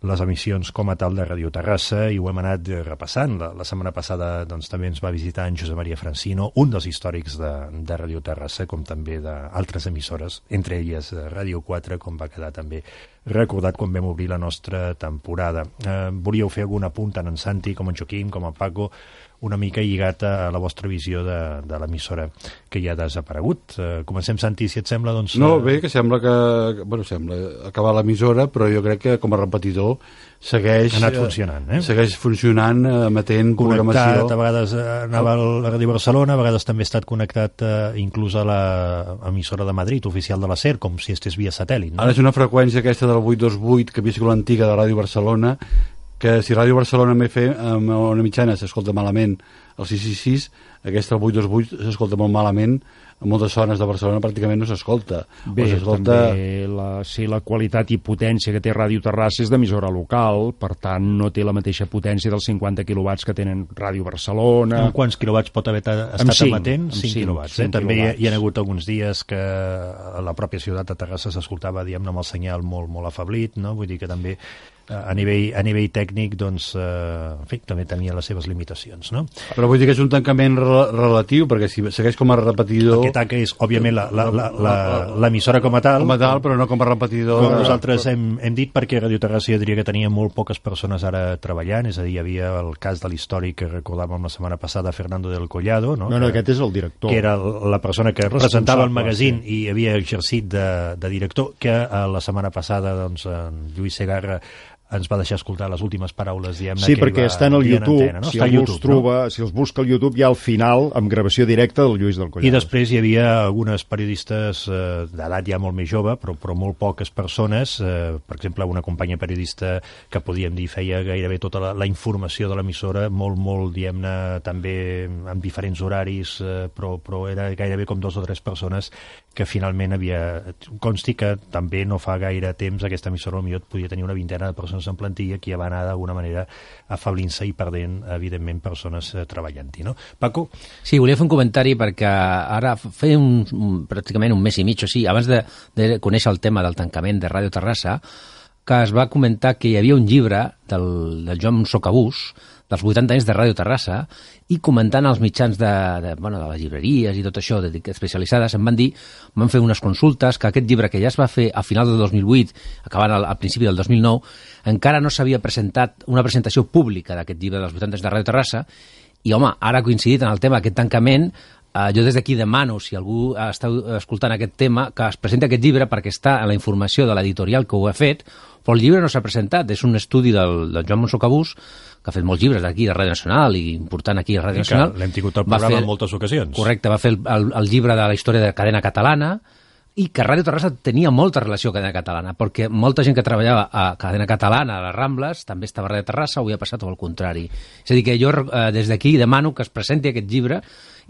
les 0.00 0.20
emissions 0.24 0.70
com 0.72 0.88
a 0.88 0.96
tal 0.96 1.14
de 1.16 1.26
Radio 1.26 1.50
Terrassa 1.52 2.06
i 2.08 2.16
ho 2.16 2.28
hem 2.30 2.38
anat 2.40 2.68
repassant. 2.86 3.36
La, 3.40 3.50
la 3.56 3.66
setmana 3.68 3.92
passada 3.92 4.46
doncs, 4.48 4.70
també 4.72 4.88
ens 4.88 5.02
va 5.04 5.12
visitar 5.12 5.44
en 5.50 5.58
Josep 5.60 5.76
Maria 5.76 5.98
Francino, 6.00 6.50
un 6.56 6.72
dels 6.72 6.86
històrics 6.88 7.36
de, 7.40 7.52
de 7.84 7.98
Radio 8.00 8.22
Terrassa, 8.24 8.64
com 8.70 8.84
també 8.88 9.20
d'altres 9.20 9.90
emissores, 9.90 10.40
entre 10.48 10.80
elles 10.80 11.12
eh, 11.12 11.26
Radio 11.28 11.60
4, 11.66 12.00
com 12.00 12.16
va 12.20 12.30
quedar 12.32 12.52
també 12.56 12.80
recordat 13.28 13.76
quan 13.76 13.92
vam 13.92 14.08
obrir 14.08 14.30
la 14.32 14.40
nostra 14.40 14.94
temporada. 14.94 15.66
Eh, 15.84 15.98
volíeu 16.16 16.48
fer 16.48 16.64
algun 16.64 16.88
apunt 16.88 17.12
tant 17.18 17.28
en 17.28 17.36
Santi 17.36 17.76
com 17.76 17.92
en 17.92 18.00
Joaquim 18.00 18.32
com 18.32 18.48
en 18.48 18.56
Paco 18.56 18.88
una 19.46 19.56
mica 19.56 19.80
lligat 19.80 20.22
a 20.28 20.50
la 20.52 20.60
vostra 20.60 20.88
visió 20.88 21.22
de, 21.24 21.38
de 21.64 21.78
l'emissora 21.80 22.26
que 22.68 22.82
ja 22.82 22.92
ha 22.92 22.98
desaparegut. 22.98 23.76
Uh, 23.78 24.02
comencem, 24.08 24.38
Santi, 24.40 24.68
si 24.68 24.82
et 24.82 24.88
sembla, 24.90 25.14
doncs... 25.16 25.38
No, 25.40 25.54
bé, 25.64 25.78
que 25.80 25.88
sembla 25.88 26.20
que... 26.20 26.34
Bueno, 26.84 27.06
sembla 27.08 27.38
acabar 27.70 27.94
l'emissora, 27.96 28.50
però 28.52 28.68
jo 28.70 28.82
crec 28.84 29.00
que 29.06 29.14
com 29.22 29.32
a 29.32 29.40
repetidor 29.40 29.96
segueix... 30.40 30.92
Ha 30.94 31.00
anat 31.00 31.16
funcionant, 31.16 31.68
eh? 31.72 31.80
Segueix 31.84 32.16
funcionant, 32.20 32.82
emetent 33.08 33.54
connectat, 33.56 33.86
programació... 33.86 34.26
a 34.28 34.40
vegades 34.40 34.74
eh, 34.76 34.84
anava 35.06 35.32
a 35.32 35.46
la 35.64 35.72
Ràdio 35.74 35.92
Barcelona, 35.92 36.36
a 36.36 36.40
vegades 36.40 36.68
també 36.68 36.84
ha 36.84 36.88
estat 36.90 37.08
connectat 37.08 37.64
eh, 37.64 37.72
inclús 38.02 38.36
a 38.40 38.44
l'emissora 38.48 39.68
de 39.68 39.76
Madrid, 39.76 40.08
oficial 40.10 40.40
de 40.40 40.50
la 40.52 40.58
SER, 40.60 40.76
com 40.82 41.00
si 41.00 41.16
estés 41.16 41.36
via 41.40 41.52
satèl·lit. 41.54 41.94
No? 41.94 42.04
Ara 42.04 42.16
és 42.16 42.20
una 42.20 42.34
freqüència 42.36 42.84
aquesta 42.84 43.08
del 43.08 43.20
828, 43.20 43.92
que 43.94 44.04
havia 44.04 44.16
sigut 44.16 44.32
l'antiga 44.32 44.68
de 44.68 44.76
Ràdio 44.80 45.00
Barcelona, 45.00 45.56
que 46.20 46.40
si 46.44 46.56
Ràdio 46.56 46.76
Barcelona 46.76 47.16
FM 47.26 47.70
amb 47.74 47.92
una 47.96 48.24
mitjana 48.24 48.56
s'escolta 48.60 48.92
malament 48.96 49.38
el 49.80 49.86
666, 49.88 50.50
aquesta 50.90 51.16
el 51.16 51.24
828 51.24 51.86
s'escolta 51.86 52.18
molt 52.20 52.34
malament 52.34 52.80
en 53.20 53.28
moltes 53.28 53.52
zones 53.52 53.78
de 53.78 53.84
Barcelona 53.84 54.20
pràcticament 54.24 54.62
no 54.62 54.66
s'escolta. 54.68 55.20
Bé, 55.52 55.66
també 55.84 56.64
la, 56.68 56.88
sí, 57.04 57.26
la 57.28 57.42
qualitat 57.44 57.92
i 57.92 57.98
potència 58.00 58.54
que 58.54 58.62
té 58.64 58.72
Ràdio 58.72 59.02
Terrassa 59.04 59.44
és 59.44 59.52
d'emissora 59.52 59.90
local, 59.92 60.54
per 60.56 60.72
tant 60.80 61.04
no 61.18 61.28
té 61.28 61.44
la 61.44 61.52
mateixa 61.56 61.84
potència 61.90 62.32
dels 62.32 62.48
50 62.48 62.86
quilowatts 62.88 63.28
que 63.28 63.36
tenen 63.36 63.66
Ràdio 63.76 64.06
Barcelona. 64.08 64.86
En 64.88 64.96
quants 64.96 65.20
quilowatts 65.20 65.52
pot 65.52 65.68
haver 65.68 65.84
estat 65.84 66.16
amb 66.16 66.32
5, 66.32 66.48
emetent? 66.48 66.88
5, 66.96 67.02
5 67.02 67.20
quilowatts. 67.20 67.58
5 67.60 67.66
eh? 67.66 67.74
També 67.76 67.96
hi 67.96 68.00
ha, 68.00 68.00
quilowatts. 68.00 68.24
hi 68.24 68.30
ha 68.30 68.36
hagut 68.40 68.64
alguns 68.64 68.88
dies 68.88 69.24
que 69.28 69.40
a 69.40 70.24
la 70.24 70.36
pròpia 70.38 70.64
ciutat 70.64 70.88
de 70.88 70.96
Terrassa 71.04 71.34
s'escoltava, 71.34 71.84
diguem-ne, 71.84 72.14
amb 72.14 72.24
el 72.24 72.28
senyal 72.28 72.64
molt, 72.64 72.88
molt 72.88 73.12
afablit, 73.12 73.60
no? 73.60 73.76
Vull 73.76 73.90
dir 73.90 74.00
que 74.00 74.08
també 74.08 74.38
a 74.90 75.14
nivell, 75.14 75.52
a 75.54 75.62
nivell 75.66 75.88
tècnic 75.94 76.34
doncs, 76.40 76.72
eh, 76.74 77.36
en 77.36 77.46
fi, 77.50 77.60
també 77.66 77.86
tenia 77.88 78.14
les 78.16 78.26
seves 78.26 78.48
limitacions 78.50 79.12
no? 79.14 79.24
Però 79.54 79.68
vull 79.70 79.80
dir 79.80 79.88
que 79.88 79.94
és 79.94 80.02
un 80.02 80.10
tancament 80.12 80.58
re 80.58 80.80
relatiu 80.90 81.46
perquè 81.50 81.68
si 81.70 81.84
segueix 81.94 82.18
com 82.18 82.32
a 82.34 82.38
repetidor 82.40 83.00
el 83.00 83.08
que 83.08 83.14
tanca 83.14 83.38
és, 83.38 83.54
òbviament, 83.58 83.96
l'emissora 85.20 85.60
com 85.62 85.74
a 85.76 85.82
tal 85.84 86.04
com 86.04 86.14
a 86.14 86.18
tal, 86.20 86.42
però 86.44 86.56
no 86.58 86.66
com 86.70 86.82
a 86.82 86.88
repetidor 86.90 87.44
com 87.44 87.56
nosaltres 87.60 88.06
hem, 88.10 88.26
hem 88.42 88.56
dit 88.56 88.72
perquè 88.74 89.00
Radio 89.00 89.20
Terrassa 89.22 89.54
jo 89.54 89.60
diria 89.62 89.78
que 89.78 89.86
tenia 89.86 90.10
molt 90.12 90.34
poques 90.36 90.60
persones 90.62 91.04
ara 91.06 91.36
treballant, 91.42 91.88
és 91.90 91.98
a 91.98 92.06
dir, 92.06 92.16
hi 92.16 92.20
havia 92.22 92.52
el 92.60 92.74
cas 92.82 93.02
de 93.02 93.10
l'històric 93.12 93.60
que 93.62 93.70
recordàvem 93.70 94.26
la 94.26 94.32
setmana 94.32 94.58
passada 94.60 94.92
Fernando 94.92 95.30
del 95.30 95.48
Collado 95.48 95.96
no, 95.96 96.08
No, 96.10 96.18
no, 96.18 96.26
que, 96.26 96.40
aquest 96.40 96.56
és 96.56 96.60
el 96.64 96.72
director. 96.72 97.10
que 97.10 97.18
era 97.18 97.36
la 97.36 97.80
persona 97.80 98.12
que 98.12 98.28
representava 98.28 98.84
el 98.84 98.90
magazín 98.90 99.42
i 99.44 99.62
havia 99.70 99.94
exercit 99.98 100.48
de, 100.50 100.96
de 100.96 101.12
director, 101.12 101.54
que 101.58 101.72
eh, 101.72 102.04
la 102.10 102.20
setmana 102.24 102.50
passada 102.50 102.94
doncs, 102.98 103.26
en 103.26 103.66
Lluís 103.76 103.94
Segarra 104.00 104.40
ens 104.90 105.08
va 105.10 105.18
deixar 105.20 105.38
escoltar 105.38 105.68
les 105.70 105.82
últimes 105.86 106.12
paraules, 106.16 106.58
diguem-ne, 106.58 106.82
Sí, 106.82 106.96
perquè 106.98 107.26
va 107.26 107.30
dir 107.30 107.46
en 107.46 107.56
YouTube, 107.60 108.02
antena, 108.02 108.20
no? 108.20 108.30
si 108.30 108.38
Està 108.38 108.46
al 108.46 108.50
algú 108.50 108.60
els 108.60 108.70
YouTube, 108.70 108.82
troba, 108.84 109.16
si 109.30 109.42
els 109.44 109.52
busca 109.54 109.82
al 109.82 109.90
YouTube, 109.90 110.18
hi 110.18 110.24
ha 110.24 110.30
al 110.30 110.38
final, 110.38 110.90
amb 110.98 111.10
gravació 111.12 111.46
directa 111.46 111.86
del 111.86 111.98
Lluís 112.00 112.18
del 112.18 112.28
I 112.28 112.34
Collado. 112.34 112.54
després 112.56 112.90
hi 112.90 112.98
havia 112.98 113.26
algunes 113.44 113.84
periodistes 113.84 114.64
eh, 114.68 115.06
d'edat 115.12 115.46
ja 115.46 115.60
molt 115.62 115.76
més 115.78 115.90
jove, 115.90 116.16
però, 116.20 116.34
però 116.34 116.56
molt 116.58 116.78
poques 116.80 117.10
persones, 117.14 117.78
eh, 117.80 118.18
per 118.26 118.36
exemple, 118.36 118.66
una 118.66 118.82
companya 118.82 119.18
periodista 119.20 119.78
que 120.10 120.20
podíem 120.20 120.54
dir 120.58 120.68
feia 120.68 121.02
gairebé 121.06 121.38
tota 121.38 121.62
la, 121.62 121.72
la 121.74 121.86
informació 121.86 122.50
de 122.50 122.58
l'emissora, 122.58 123.08
molt, 123.10 123.38
molt, 123.38 123.74
diguem-ne, 123.74 124.40
també 124.46 125.06
amb 125.06 125.42
diferents 125.42 125.80
horaris, 125.80 126.38
eh, 126.42 126.68
però, 126.74 126.96
però 126.98 127.26
era 127.30 127.50
gairebé 127.54 127.86
com 127.86 128.00
dos 128.00 128.18
o 128.18 128.24
tres 128.26 128.42
persones 128.42 128.90
que 129.34 129.46
finalment 129.46 129.94
havia... 129.94 130.20
Consti 130.82 131.14
que 131.18 131.34
també 131.52 131.84
no 131.86 132.00
fa 132.02 132.16
gaire 132.20 132.52
temps 132.58 132.82
aquesta 132.84 133.10
emissora 133.10 133.40
potser 133.40 133.60
podia 133.70 133.88
tenir 133.88 134.04
una 134.04 134.16
vintena 134.16 134.48
de 134.50 134.56
persones 134.56 134.86
en 134.90 134.96
plantilla 134.96 135.38
que 135.38 135.52
ja 135.52 135.58
va 135.60 135.68
anar 135.70 135.84
d'alguna 135.86 136.14
manera 136.14 136.46
afablint-se 136.88 137.46
i 137.46 137.52
perdent, 137.52 138.00
evidentment, 138.10 138.60
persones 138.60 139.14
eh, 139.14 139.24
treballant-hi, 139.30 139.86
no? 139.86 139.94
Paco? 140.18 140.48
Sí, 140.82 140.98
volia 140.98 141.16
fer 141.16 141.26
un 141.28 141.32
comentari 141.32 141.76
perquè 141.78 142.10
ara 142.10 142.74
feia 142.76 143.18
un, 143.18 143.46
un, 143.54 143.80
pràcticament 143.90 144.34
un 144.34 144.42
mes 144.42 144.58
i 144.58 144.66
mig 144.66 144.82
o 144.84 144.90
sí, 144.90 145.06
abans 145.06 145.30
de, 145.30 145.42
de 145.76 145.98
conèixer 146.02 146.32
el 146.32 146.40
tema 146.40 146.64
del 146.66 146.78
tancament 146.78 147.22
de 147.22 147.30
Ràdio 147.30 147.54
Terrassa, 147.54 148.00
que 148.66 148.82
es 148.84 148.94
va 148.94 149.08
comentar 149.10 149.56
que 149.58 149.70
hi 149.70 149.76
havia 149.78 149.96
un 149.96 150.06
llibre 150.06 150.44
del, 150.68 151.24
del 151.26 151.40
Joan 151.42 151.64
Socabús, 151.66 152.30
dels 152.70 152.84
80 152.86 153.16
anys 153.16 153.26
de 153.26 153.34
Ràdio 153.34 153.56
Terrassa, 153.58 154.04
i 154.50 154.60
comentant 154.62 155.06
als 155.06 155.20
mitjans 155.22 155.58
de, 155.58 155.72
de, 156.04 156.14
bueno, 156.20 156.38
de 156.40 156.48
les 156.52 156.62
llibreries 156.62 157.18
i 157.18 157.24
tot 157.26 157.40
això, 157.42 157.60
de, 157.64 157.72
especialitzades, 157.92 158.54
em 158.54 158.70
van 158.70 158.78
dir, 158.78 158.88
van 159.38 159.50
fer 159.52 159.62
unes 159.62 159.82
consultes, 159.82 160.38
que 160.38 160.50
aquest 160.50 160.70
llibre 160.70 160.90
que 160.90 161.02
ja 161.02 161.10
es 161.10 161.18
va 161.20 161.28
fer 161.30 161.50
a 161.54 161.64
final 161.66 161.90
del 161.90 162.00
2008, 162.06 162.56
acabant 162.86 163.18
al, 163.18 163.28
al 163.28 163.38
principi 163.42 163.68
del 163.68 163.78
2009, 163.78 164.34
encara 164.72 165.02
no 165.02 165.10
s'havia 165.10 165.42
presentat 165.42 166.06
una 166.06 166.24
presentació 166.26 166.66
pública 166.70 167.18
d'aquest 167.18 167.42
llibre 167.42 167.62
dels 167.62 167.74
80 167.74 167.98
anys 167.98 168.06
de 168.06 168.12
Ràdio 168.14 168.30
Terrassa, 168.32 168.66
i 169.22 169.34
home, 169.36 169.50
ara 169.60 169.82
coincidit 169.84 170.22
en 170.22 170.30
el 170.32 170.40
tema 170.40 170.62
aquest 170.62 170.78
tancament, 170.78 171.32
Uh, 171.70 171.92
jo 171.94 172.02
des 172.02 172.16
d'aquí 172.18 172.34
demano, 172.34 172.80
si 172.82 172.96
algú 172.98 173.28
està 173.38 173.68
escoltant 173.94 174.32
aquest 174.34 174.56
tema, 174.58 174.88
que 174.90 175.06
es 175.06 175.14
presenti 175.22 175.46
aquest 175.46 175.62
llibre 175.62 175.86
perquè 175.86 176.10
està 176.10 176.40
en 176.42 176.48
la 176.50 176.56
informació 176.56 177.04
de 177.06 177.14
l'editorial 177.14 177.62
que 177.70 177.78
ho 177.78 177.86
ha 177.86 177.92
fet, 177.94 178.24
però 178.64 178.76
el 178.76 178.82
llibre 178.82 179.00
no 179.00 179.08
s'ha 179.08 179.22
presentat, 179.24 179.70
és 179.70 179.84
un 179.84 179.96
estudi 179.96 180.32
del, 180.32 180.72
del 180.72 180.84
Joan 180.88 181.00
Monsocabús, 181.06 181.54
que 182.00 182.08
ha 182.10 182.12
fet 182.16 182.24
molts 182.24 182.42
llibres 182.42 182.64
aquí 182.64 182.86
de 182.88 182.94
Ràdio 182.96 183.12
Nacional 183.16 183.56
i 183.56 183.74
important 183.74 184.18
aquí 184.22 184.36
a 184.36 184.42
Ràdio 184.42 184.62
Nacional. 184.64 184.92
l'hem 184.96 185.12
tingut 185.12 185.36
al 185.36 185.44
programa 185.44 185.74
fer- 185.76 185.82
en 185.82 185.88
moltes 185.88 186.12
ocasions. 186.16 186.56
Correcte, 186.56 186.88
va 186.88 186.98
fer 186.98 187.12
el, 187.14 187.18
el, 187.26 187.50
el 187.60 187.68
llibre 187.68 187.96
de 187.96 188.06
la 188.08 188.14
història 188.14 188.40
de 188.40 188.54
cadena 188.54 188.80
catalana, 188.80 189.34
i 190.00 190.06
que 190.14 190.22
Ràdio 190.24 190.44
Terrassa 190.46 190.70
tenia 190.70 191.10
molta 191.10 191.40
relació 191.42 191.68
amb 191.72 191.74
Cadena 191.76 191.92
Catalana, 191.92 192.32
perquè 192.38 192.68
molta 192.70 193.02
gent 193.04 193.16
que 193.18 193.24
treballava 193.26 193.66
a 193.74 193.96
Cadena 194.00 194.24
Catalana, 194.24 194.78
a 194.78 194.84
les 194.86 194.94
Rambles, 194.94 195.42
també 195.44 195.66
estava 195.66 195.88
a 195.88 195.90
Ràdio 195.90 196.06
Terrassa, 196.06 196.40
ho 196.40 196.44
havia 196.46 196.60
passat 196.62 196.84
o 196.86 196.88
al 196.88 196.96
contrari. 196.96 197.42
És 197.84 197.90
a 197.90 197.94
dir, 197.98 198.04
que 198.06 198.14
jo 198.16 198.30
eh, 198.30 198.70
des 198.72 198.88
d'aquí 198.88 199.16
demano 199.18 199.50
que 199.52 199.66
es 199.66 199.68
presenti 199.68 200.08
aquest 200.14 200.30
llibre 200.30 200.60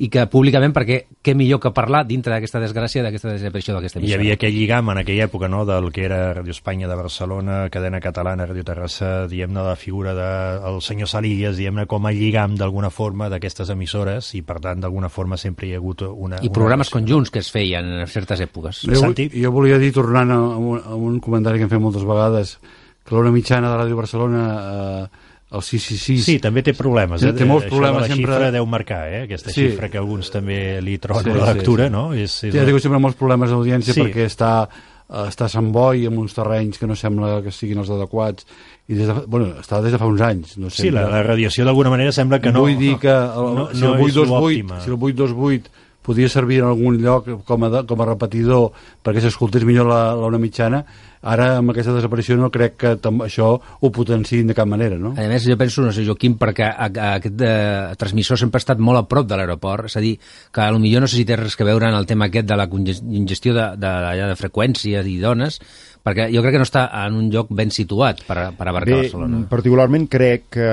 i 0.01 0.09
que 0.09 0.23
públicament, 0.33 0.73
perquè 0.73 0.97
què 1.21 1.35
millor 1.37 1.59
que 1.61 1.75
parlar 1.77 2.07
dintre 2.09 2.33
d'aquesta 2.33 2.61
desgràcia, 2.63 3.03
d'aquesta 3.05 3.35
desaparició 3.35 3.75
d'aquesta 3.77 3.99
Hi 3.99 4.07
emissora. 4.07 4.21
havia 4.23 4.37
aquell 4.39 4.55
lligam 4.57 4.89
en 4.95 5.01
aquella 5.03 5.27
època 5.29 5.51
no, 5.53 5.67
del 5.69 5.91
que 5.93 6.07
era 6.07 6.33
Radio 6.39 6.55
Espanya 6.57 6.89
de 6.89 6.97
Barcelona, 6.97 7.59
Cadena 7.69 8.01
Catalana, 8.01 8.47
Radio 8.49 8.65
Terrassa, 8.65 9.27
diguem-ne, 9.29 9.61
la 9.61 9.77
figura 9.77 10.15
del 10.17 10.81
de, 10.81 10.87
senyor 10.87 11.11
Salillas, 11.13 11.61
diguem-ne, 11.61 11.85
com 11.91 12.09
a 12.09 12.15
lligam 12.17 12.57
d'alguna 12.57 12.89
forma 12.89 13.29
d'aquestes 13.29 13.69
emissores 13.77 14.33
i, 14.39 14.41
per 14.41 14.57
tant, 14.65 14.81
d'alguna 14.81 15.13
forma 15.13 15.37
sempre 15.37 15.69
hi 15.69 15.75
ha 15.75 15.83
hagut 15.83 16.07
una... 16.09 16.41
I 16.41 16.49
una 16.49 16.57
programes 16.57 16.89
relació. 16.89 17.01
conjunts 17.01 17.35
que 17.35 17.45
es 17.45 17.53
feien 17.53 17.93
en 18.01 18.09
certes 18.09 18.41
èpoques. 18.41 18.87
Jo, 18.89 19.13
jo 19.13 19.53
volia 19.53 19.77
dir, 19.83 19.93
tornant 19.93 20.33
a 20.33 20.41
un, 20.57 20.81
a 20.81 20.97
un 20.97 21.21
comentari 21.21 21.61
que 21.61 21.69
hem 21.69 21.75
fet 21.77 21.85
moltes 21.85 22.09
vegades, 22.09 22.57
que 23.05 23.15
l'hora 23.15 23.35
mitjana 23.35 23.69
de 23.69 23.83
Ràdio 23.83 24.01
Barcelona, 24.01 24.47
eh, 24.65 25.29
el 25.51 25.63
666... 25.67 26.25
Sí, 26.25 26.37
també 26.39 26.63
té 26.63 26.75
problemes. 26.79 27.23
Eh? 27.27 27.33
té 27.35 27.45
molts 27.49 27.67
Això 27.67 27.73
problemes. 27.75 28.03
de 28.03 28.09
la 28.09 28.15
sempre... 28.15 28.35
xifra 28.37 28.51
deu 28.55 28.67
marcar, 28.71 29.01
eh? 29.11 29.23
Aquesta 29.25 29.51
Sí. 29.51 29.65
xifra 29.71 29.89
que 29.91 29.99
alguns 29.99 30.31
també 30.31 30.81
li 30.81 30.99
troben 31.03 31.25
Sí, 31.25 31.31
a 31.31 31.41
la 31.41 31.49
sí, 31.53 31.59
lectura, 31.59 31.89
sí. 31.89 31.91
no? 31.97 32.05
És, 32.15 32.37
és 32.45 32.53
Sí, 32.55 32.59
ha 32.59 32.65
tingut 32.69 32.83
sempre 32.85 33.01
molts 33.03 33.19
problemes 33.19 33.51
d'audiència 33.51 33.93
Sí. 33.97 34.01
perquè 34.05 34.27
està, 34.31 34.69
eh, 35.11 35.25
està 35.27 35.47
a 35.49 35.49
Sant 35.49 35.73
Boi 35.75 36.07
amb 36.07 36.19
uns 36.23 36.35
terrenys 36.39 36.79
que 36.79 36.87
no 36.87 36.95
sembla 36.95 37.41
que 37.43 37.51
siguin 37.51 37.79
els 37.83 37.91
adequats 37.91 38.47
i 38.89 38.95
des 38.95 39.07
de, 39.11 39.15
bueno, 39.27 39.57
està 39.61 39.83
des 39.83 39.91
de 39.93 39.99
fa 39.99 40.07
uns 40.07 40.21
anys 40.23 40.57
no 40.59 40.71
Sí, 40.71 40.91
la, 40.95 41.09
la 41.11 41.23
radiació 41.27 41.65
d'alguna 41.65 41.91
manera 41.91 42.13
sembla 42.13 42.39
que 42.41 42.53
no... 42.53 42.61
vull 42.61 42.79
dir 42.79 42.97
que 43.03 43.11
el, 43.11 43.55
no, 43.59 43.69
si, 43.75 43.81
no 43.83 43.95
el 43.97 44.07
és 44.07 44.17
828, 44.17 44.31
l'òptima. 44.31 44.81
si 44.83 44.91
el 44.91 44.99
828 44.99 45.71
podia 46.03 46.29
servir 46.33 46.63
en 46.63 46.71
algun 46.71 46.97
lloc 47.03 47.27
com 47.45 47.65
a, 47.65 47.69
de- 47.71 47.85
com 47.87 48.01
a 48.01 48.07
repetidor 48.09 48.71
perquè 49.05 49.21
s'escoltés 49.21 49.65
millor 49.69 49.87
la, 49.91 50.03
la 50.17 50.27
una 50.31 50.39
mitjana 50.41 50.85
ara 51.21 51.59
amb 51.59 51.75
aquesta 51.75 51.93
desaparició 51.93 52.39
no 52.41 52.49
crec 52.49 52.79
que 52.81 52.95
això 53.27 53.51
ho 53.61 53.91
potenciïn 53.93 54.49
de 54.49 54.55
cap 54.57 54.65
manera 54.67 54.97
no? 54.97 55.11
A 55.21 55.27
més, 55.29 55.45
jo 55.45 55.59
penso, 55.61 55.83
no 55.85 55.93
sé, 55.93 56.07
Joaquim, 56.07 56.39
perquè 56.41 56.65
a, 56.65 56.87
a, 56.89 57.11
aquest 57.19 57.43
eh, 57.45 57.93
transmissor 58.01 58.41
sempre 58.41 58.57
ha 58.57 58.65
estat 58.65 58.81
molt 58.81 59.03
a 59.03 59.05
prop 59.05 59.29
de 59.29 59.37
l'aeroport, 59.37 59.91
és 59.91 59.99
a 59.99 60.01
dir, 60.01 60.15
que 60.17 60.71
potser 60.73 61.01
no 61.05 61.11
sé 61.13 61.19
si 61.21 61.27
té 61.29 61.37
res 61.37 61.59
que 61.61 61.67
veure 61.69 61.91
en 61.93 61.99
el 61.99 62.09
tema 62.09 62.31
aquest 62.31 62.49
de 62.49 62.57
la 62.57 62.67
conges- 62.73 63.03
ingestió 63.05 63.53
de, 63.53 63.67
de, 63.77 63.93
de, 64.07 64.31
de 64.33 64.39
freqüències 64.41 65.05
i 65.13 65.19
dones, 65.21 65.61
perquè 66.01 66.31
jo 66.33 66.41
crec 66.41 66.57
que 66.57 66.63
no 66.65 66.69
està 66.71 66.87
en 67.05 67.21
un 67.21 67.29
lloc 67.29 67.53
ben 67.53 67.69
situat 67.69 68.25
per, 68.25 68.55
per 68.57 68.71
abarcar 68.73 68.95
Bé, 68.97 69.03
Barcelona. 69.11 69.43
particularment 69.53 70.09
crec 70.09 70.49
que 70.57 70.71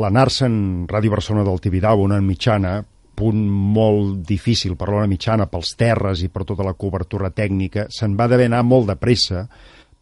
l'anar-se'n 0.00 0.86
Ràdio 0.88 1.12
Barcelona 1.12 1.44
del 1.50 1.60
Tibidabo, 1.60 2.08
una 2.08 2.22
mitjana, 2.24 2.78
punt 3.14 3.44
molt 3.48 4.24
difícil 4.28 4.74
per 4.76 4.90
l'hora 4.90 5.10
mitjana, 5.10 5.46
pels 5.50 5.74
terres 5.78 6.24
i 6.24 6.30
per 6.32 6.44
tota 6.48 6.66
la 6.66 6.74
cobertura 6.74 7.30
tècnica, 7.30 7.88
se'n 7.90 8.16
va 8.18 8.28
d'haver 8.30 8.50
anar 8.50 8.64
molt 8.66 8.90
de 8.90 8.98
pressa 9.00 9.46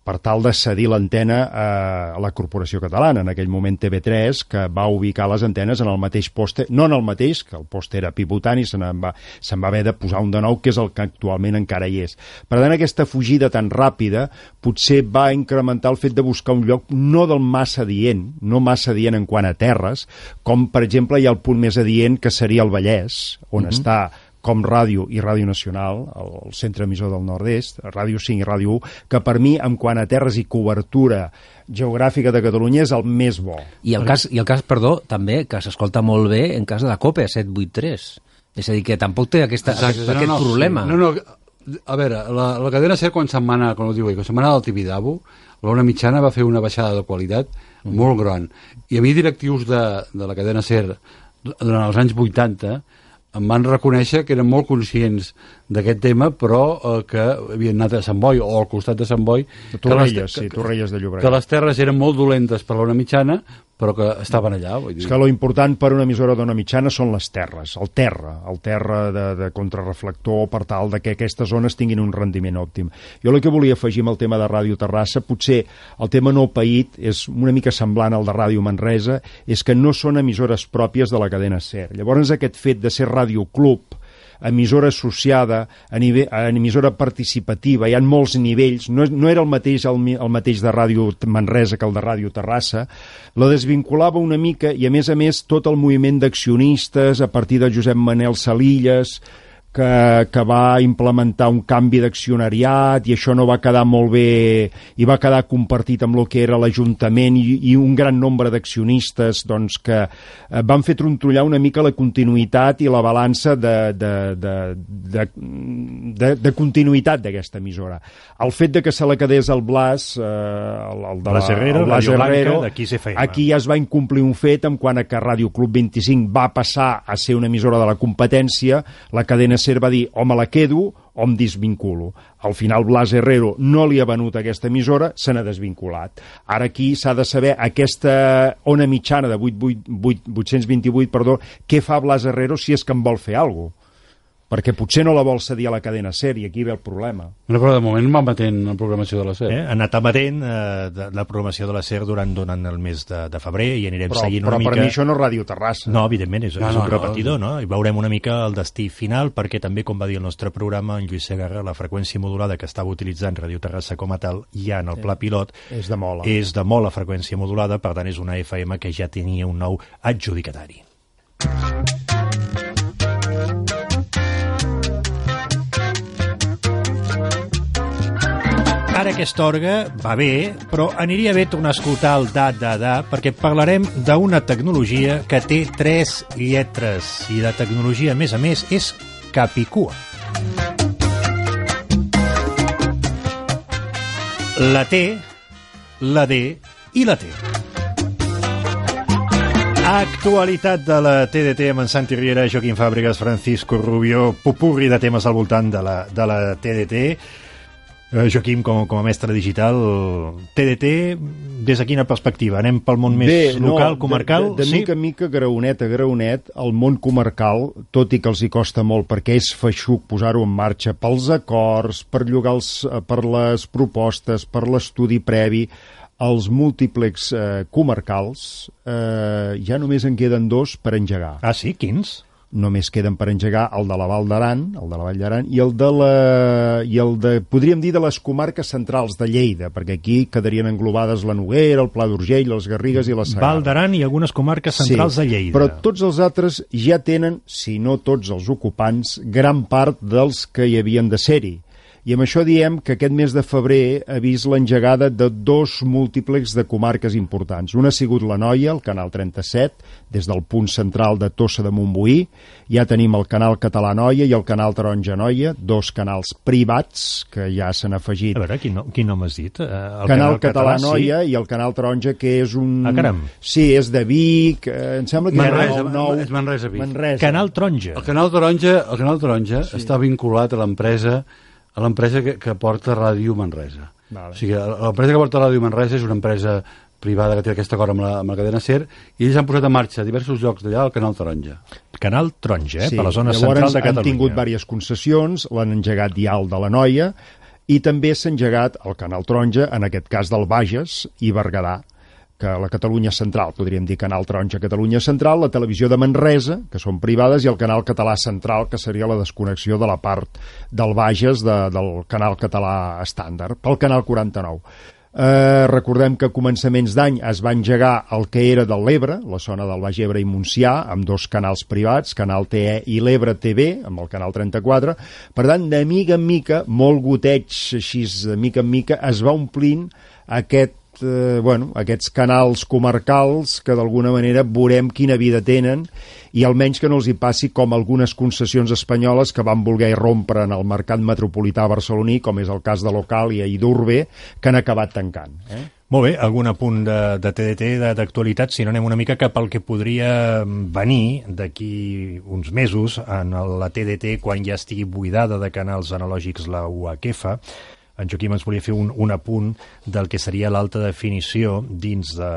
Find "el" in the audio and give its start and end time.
5.93-6.01, 6.97-7.05, 7.59-7.67, 10.83-10.91, 15.95-16.01, 21.37-21.43, 22.67-22.75, 26.19-26.55, 32.97-33.07, 33.99-34.07, 34.43-34.49, 67.83-67.91, 68.51-68.61, 73.35-73.41, 74.15-74.21, 75.99-76.13, 89.45-89.51, 89.87-90.01, 90.17-90.33, 91.87-91.95, 95.71-95.79, 106.21-106.29, 118.45-118.53, 119.53-119.65, 120.23-121.07, 121.15-121.25, 121.81-121.91, 146.75-146.81, 152.69-152.77, 158.45-158.59, 160.21-160.27, 164.93-165.01, 182.21-182.29, 216.61-216.75, 233.77-233.89, 234.77-234.91, 235.65-235.73, 237.03-237.17, 241.83-241.91, 258.73-258.81, 263.15-263.29, 264.35-264.43, 269.69-269.71, 271.39-271.47, 277.95-278.11, 278.83-279.03, 290.87-290.93, 296.19-296.49, 298.85-298.97, 307.53-307.61, 318.17-318.31, 324.01-324.09, 340.53-340.65, 342.53-342.63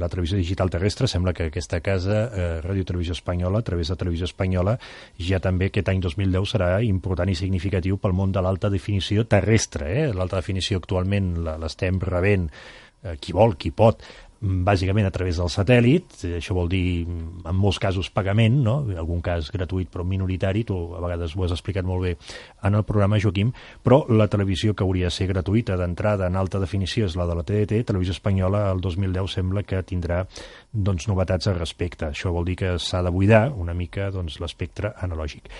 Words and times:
la 0.00 0.08
televisió 0.12 0.38
digital 0.40 0.72
terrestre. 0.72 1.08
Sembla 1.10 1.34
que 1.36 1.50
aquesta 1.50 1.82
casa, 1.84 2.24
eh, 2.32 2.48
Ràdio 2.64 2.86
Televisió 2.88 3.16
Espanyola, 3.16 3.60
a 3.60 3.66
través 3.66 3.92
de 3.92 3.98
Televisió 4.00 4.28
Espanyola, 4.30 4.78
ja 5.18 5.42
també 5.44 5.70
aquest 5.70 5.92
any 5.92 6.02
2010 6.02 6.56
serà 6.56 6.72
important 6.86 7.30
i 7.30 7.38
significatiu 7.38 8.00
pel 8.00 8.16
món 8.16 8.32
de 8.32 8.42
l'alta 8.44 8.72
definició 8.72 9.26
terrestre. 9.28 9.92
Eh? 9.92 10.10
L'alta 10.16 10.40
definició 10.40 10.80
actualment 10.80 11.34
l'estem 11.62 12.00
rebent 12.00 12.48
eh, 12.50 13.16
qui 13.20 13.36
vol, 13.36 13.56
qui 13.56 13.70
pot, 13.70 14.02
bàsicament 14.42 15.06
a 15.06 15.12
través 15.14 15.38
del 15.38 15.50
satèl·lit, 15.52 16.16
això 16.38 16.54
vol 16.56 16.68
dir 16.70 17.04
en 17.06 17.54
molts 17.54 17.78
casos 17.82 18.10
pagament, 18.10 18.56
no? 18.64 18.80
en 18.90 18.98
algun 18.98 19.22
cas 19.22 19.52
gratuït 19.54 19.90
però 19.92 20.02
minoritari, 20.06 20.64
tu 20.66 20.78
a 20.96 21.02
vegades 21.04 21.36
ho 21.36 21.44
has 21.46 21.54
explicat 21.54 21.86
molt 21.86 22.02
bé 22.02 22.16
en 22.66 22.74
el 22.74 22.82
programa, 22.88 23.20
Joaquim, 23.22 23.52
però 23.84 24.02
la 24.10 24.26
televisió 24.32 24.74
que 24.74 24.82
hauria 24.82 25.10
de 25.10 25.14
ser 25.14 25.28
gratuïta 25.30 25.76
d'entrada 25.78 26.26
en 26.26 26.38
alta 26.40 26.58
definició 26.62 27.06
és 27.06 27.16
la 27.18 27.28
de 27.30 27.38
la 27.38 27.46
TDT, 27.46 27.84
Televisió 27.86 28.16
Espanyola 28.16 28.64
el 28.72 28.82
2010 28.82 29.36
sembla 29.38 29.62
que 29.62 29.82
tindrà 29.86 30.24
doncs, 30.72 31.06
novetats 31.06 31.46
al 31.46 31.60
respecte. 31.60 32.10
Això 32.10 32.34
vol 32.34 32.48
dir 32.48 32.58
que 32.58 32.74
s'ha 32.82 33.02
de 33.06 33.14
buidar 33.14 33.44
una 33.54 33.76
mica 33.78 34.10
doncs, 34.10 34.40
l'espectre 34.42 34.94
analògic. 35.06 35.50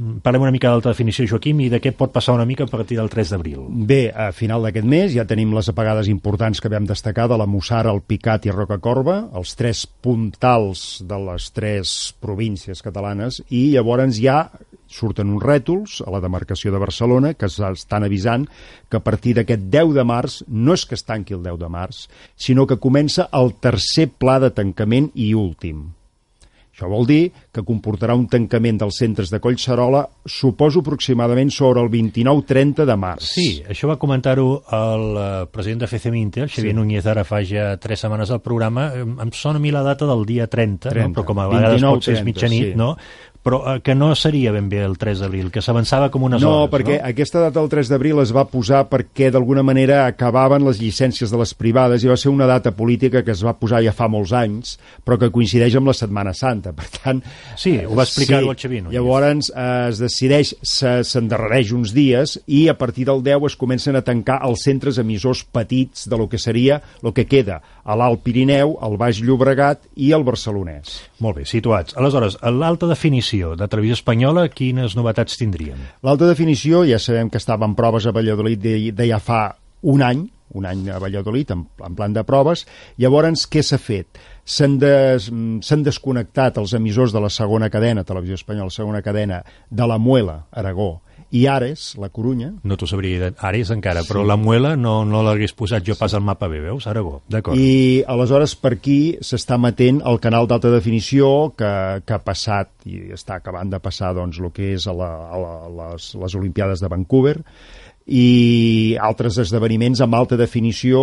Mm, 0.00 0.22
parlem 0.24 0.46
una 0.46 0.52
mica 0.54 0.70
d'alta 0.72 0.94
definició, 0.94 1.26
Joaquim, 1.28 1.58
i 1.60 1.68
de 1.68 1.80
què 1.82 1.92
pot 1.92 2.12
passar 2.14 2.32
una 2.32 2.46
mica 2.48 2.64
a 2.64 2.70
partir 2.72 2.96
del 2.96 3.10
3 3.12 3.34
d'abril. 3.34 3.66
Bé, 3.68 4.06
a 4.08 4.30
final 4.32 4.64
d'aquest 4.64 4.88
mes 4.88 5.12
ja 5.12 5.26
tenim 5.28 5.52
les 5.52 5.68
apagades 5.68 6.08
importants 6.08 6.62
que 6.62 6.72
vam 6.72 6.88
destacar 6.88 7.28
de 7.28 7.36
la 7.36 7.46
Mussara, 7.46 7.92
el 7.92 8.00
Picat 8.00 8.48
i 8.48 8.54
Rocacorba, 8.54 9.18
els 9.36 9.52
tres 9.60 9.84
puntals 9.84 11.02
de 11.04 11.20
les 11.26 11.50
tres 11.52 11.92
províncies 12.20 12.80
catalanes, 12.80 13.42
i 13.50 13.68
llavors 13.74 14.16
ja 14.16 14.46
surten 14.90 15.28
uns 15.30 15.44
rètols 15.44 16.00
a 16.02 16.10
la 16.10 16.22
demarcació 16.24 16.72
de 16.72 16.80
Barcelona 16.82 17.34
que 17.38 17.46
estan 17.46 18.08
avisant 18.08 18.48
que 18.88 18.98
a 18.98 19.04
partir 19.04 19.36
d'aquest 19.36 19.68
10 19.70 19.94
de 19.94 20.04
març 20.08 20.40
no 20.48 20.74
és 20.74 20.88
que 20.88 20.96
es 20.98 21.06
tanqui 21.06 21.36
el 21.36 21.44
10 21.44 21.60
de 21.60 21.70
març, 21.70 22.08
sinó 22.34 22.66
que 22.66 22.80
comença 22.80 23.28
el 23.30 23.54
tercer 23.60 24.08
pla 24.18 24.40
de 24.40 24.50
tancament 24.50 25.12
i 25.14 25.34
últim 25.36 25.90
això 26.80 26.88
vol 26.88 27.04
dir 27.04 27.30
que 27.52 27.62
comportarà 27.66 28.14
un 28.16 28.26
tancament 28.30 28.78
dels 28.80 28.96
centres 28.96 29.30
de 29.30 29.40
Collserola, 29.40 30.06
suposo 30.24 30.80
aproximadament 30.80 31.50
sobre 31.52 31.82
el 31.84 31.90
29-30 31.92 32.86
de 32.88 32.96
març. 32.96 33.26
Sí, 33.34 33.62
això 33.68 33.90
va 33.90 33.98
comentar-ho 34.00 34.46
el 34.72 35.04
uh, 35.12 35.26
president 35.52 35.84
de 35.84 35.90
FCMINTE, 35.90 36.44
el 36.46 36.48
Xavier 36.48 36.72
sí. 36.72 36.78
Núñez, 36.78 37.06
ara 37.10 37.24
fa 37.28 37.42
ja 37.44 37.74
tres 37.80 38.00
setmanes 38.00 38.32
al 38.32 38.40
programa. 38.40 38.88
Em 38.96 39.32
sona 39.36 39.60
a 39.60 39.62
mi 39.62 39.72
la 39.74 39.84
data 39.84 40.08
del 40.08 40.24
dia 40.24 40.48
30, 40.48 40.88
30 40.88 41.08
no? 41.10 41.14
però 41.18 41.26
com 41.28 41.42
a 41.42 41.48
vegades 41.50 41.82
29, 41.82 42.00
pot 42.00 42.08
ser 42.08 42.16
30, 42.20 42.28
mitjanit, 42.30 42.70
sí. 42.72 42.78
no? 42.78 42.94
Però 43.42 43.60
eh, 43.64 43.80
que 43.84 43.94
no 43.94 44.12
seria 44.14 44.52
ben 44.52 44.68
bé 44.68 44.82
el 44.84 44.96
3 45.00 45.22
d'abril, 45.24 45.50
que 45.52 45.62
s'avançava 45.64 46.10
com 46.12 46.26
unes 46.28 46.42
no, 46.42 46.52
hores. 46.52 46.72
Perquè 46.72 46.96
no, 46.96 46.98
perquè 47.00 47.12
aquesta 47.12 47.42
data 47.46 47.58
del 47.60 47.70
3 47.72 47.92
d'abril 47.92 48.20
es 48.22 48.34
va 48.36 48.44
posar 48.50 48.84
perquè 48.90 49.30
d'alguna 49.32 49.64
manera 49.66 50.04
acabaven 50.06 50.66
les 50.66 50.80
llicències 50.82 51.32
de 51.32 51.40
les 51.40 51.54
privades 51.56 52.04
i 52.04 52.10
va 52.10 52.18
ser 52.20 52.32
una 52.32 52.48
data 52.50 52.72
política 52.76 53.24
que 53.24 53.32
es 53.32 53.44
va 53.46 53.56
posar 53.56 53.82
ja 53.84 53.94
fa 53.96 54.10
molts 54.12 54.34
anys, 54.36 54.76
però 55.04 55.18
que 55.20 55.32
coincideix 55.32 55.76
amb 55.80 55.90
la 55.90 55.96
Setmana 55.96 56.34
Santa. 56.36 56.74
Per 56.76 56.88
tant... 57.00 57.22
Sí, 57.56 57.76
ho 57.80 57.96
va 57.96 58.06
explicar 58.08 58.42
sí, 58.42 58.48
el 58.48 58.56
Xavino. 58.60 58.94
Llavors 58.94 59.50
eh, 59.50 59.68
es 59.90 60.02
decideix, 60.02 60.54
s'endarrereix 60.62 61.74
uns 61.76 61.94
dies 61.96 62.36
i 62.46 62.66
a 62.68 62.76
partir 62.78 63.08
del 63.08 63.24
10 63.26 63.50
es 63.50 63.58
comencen 63.60 63.96
a 63.96 64.04
tancar 64.06 64.40
els 64.46 64.64
centres 64.66 65.00
emissors 65.00 65.44
petits 65.44 66.08
de 66.10 66.20
lo 66.20 66.28
que 66.28 66.38
seria 66.38 66.80
el 67.02 67.14
que 67.16 67.26
queda 67.28 67.60
a 67.84 67.96
l'Alt 67.96 68.22
Pirineu, 68.24 68.76
al 68.84 68.98
Baix 69.00 69.22
Llobregat 69.24 69.88
i 69.96 70.12
al 70.12 70.26
Barcelonès. 70.26 71.09
Molt 71.20 71.36
bé, 71.36 71.44
situats. 71.44 71.92
Aleshores, 72.00 72.38
l'alta 72.56 72.88
definició 72.88 73.52
de 73.58 73.68
Televisió 73.68 73.98
Espanyola, 73.98 74.46
quines 74.48 74.96
novetats 74.96 75.36
tindríem? 75.36 75.80
L'alta 76.06 76.28
definició, 76.30 76.80
ja 76.88 76.98
sabem 76.98 77.28
que 77.28 77.40
estava 77.40 77.68
en 77.68 77.76
proves 77.76 78.08
a 78.08 78.14
Valladolid 78.16 78.62
de, 78.62 78.76
de 78.96 79.08
ja 79.10 79.18
fa 79.20 79.42
un 79.82 80.00
any, 80.02 80.24
un 80.56 80.66
any 80.66 80.88
a 80.90 80.98
Valladolid, 80.98 81.52
en, 81.52 81.66
en 81.86 81.98
plan 81.98 82.16
de 82.16 82.24
proves. 82.24 82.64
Llavors, 82.98 83.44
què 83.52 83.62
s'ha 83.62 83.78
fet? 83.78 84.18
S'han 84.48 84.78
des, 84.80 85.28
desconnectat 85.84 86.58
els 86.58 86.72
emissors 86.74 87.12
de 87.12 87.20
la 87.22 87.30
segona 87.30 87.68
cadena, 87.70 88.04
Televisió 88.08 88.40
Espanyola, 88.40 88.72
segona 88.72 89.04
cadena, 89.04 89.44
de 89.70 89.86
la 89.86 90.00
Muela, 90.00 90.46
Aragó, 90.50 91.02
i 91.30 91.44
Ares, 91.46 91.94
la 92.00 92.08
Corunya... 92.10 92.50
No 92.66 92.76
t'ho 92.78 92.88
sabria, 92.90 93.30
Ares 93.46 93.70
encara, 93.70 94.02
sí. 94.02 94.10
però 94.10 94.24
la 94.26 94.36
Muela 94.40 94.74
no, 94.76 95.00
no 95.06 95.22
l'hagués 95.22 95.54
posat 95.56 95.86
jo 95.86 95.94
pas 95.98 96.14
al 96.16 96.24
mapa 96.26 96.48
bé, 96.50 96.58
veus, 96.64 96.88
Aragó, 96.90 97.20
d'acord. 97.30 97.58
I 97.58 98.02
aleshores 98.10 98.56
per 98.58 98.74
aquí 98.78 99.00
s'està 99.22 99.58
matent 99.60 100.00
el 100.10 100.18
canal 100.22 100.50
d'alta 100.50 100.72
definició 100.74 101.52
que, 101.58 101.70
que 102.02 102.16
ha 102.16 102.22
passat 102.24 102.72
i 102.90 103.12
està 103.14 103.38
acabant 103.38 103.70
de 103.70 103.78
passar 103.82 104.10
doncs, 104.18 104.40
el 104.42 104.50
que 104.56 104.72
és 104.74 104.88
a, 104.90 104.96
la, 104.96 105.12
a 105.30 105.38
la, 105.38 105.54
les, 105.82 106.10
les 106.18 106.36
Olimpiades 106.40 106.82
de 106.82 106.90
Vancouver, 106.90 107.36
i 108.10 108.96
altres 108.98 109.38
esdeveniments 109.38 110.00
amb 110.02 110.16
alta 110.18 110.38
definició 110.40 111.00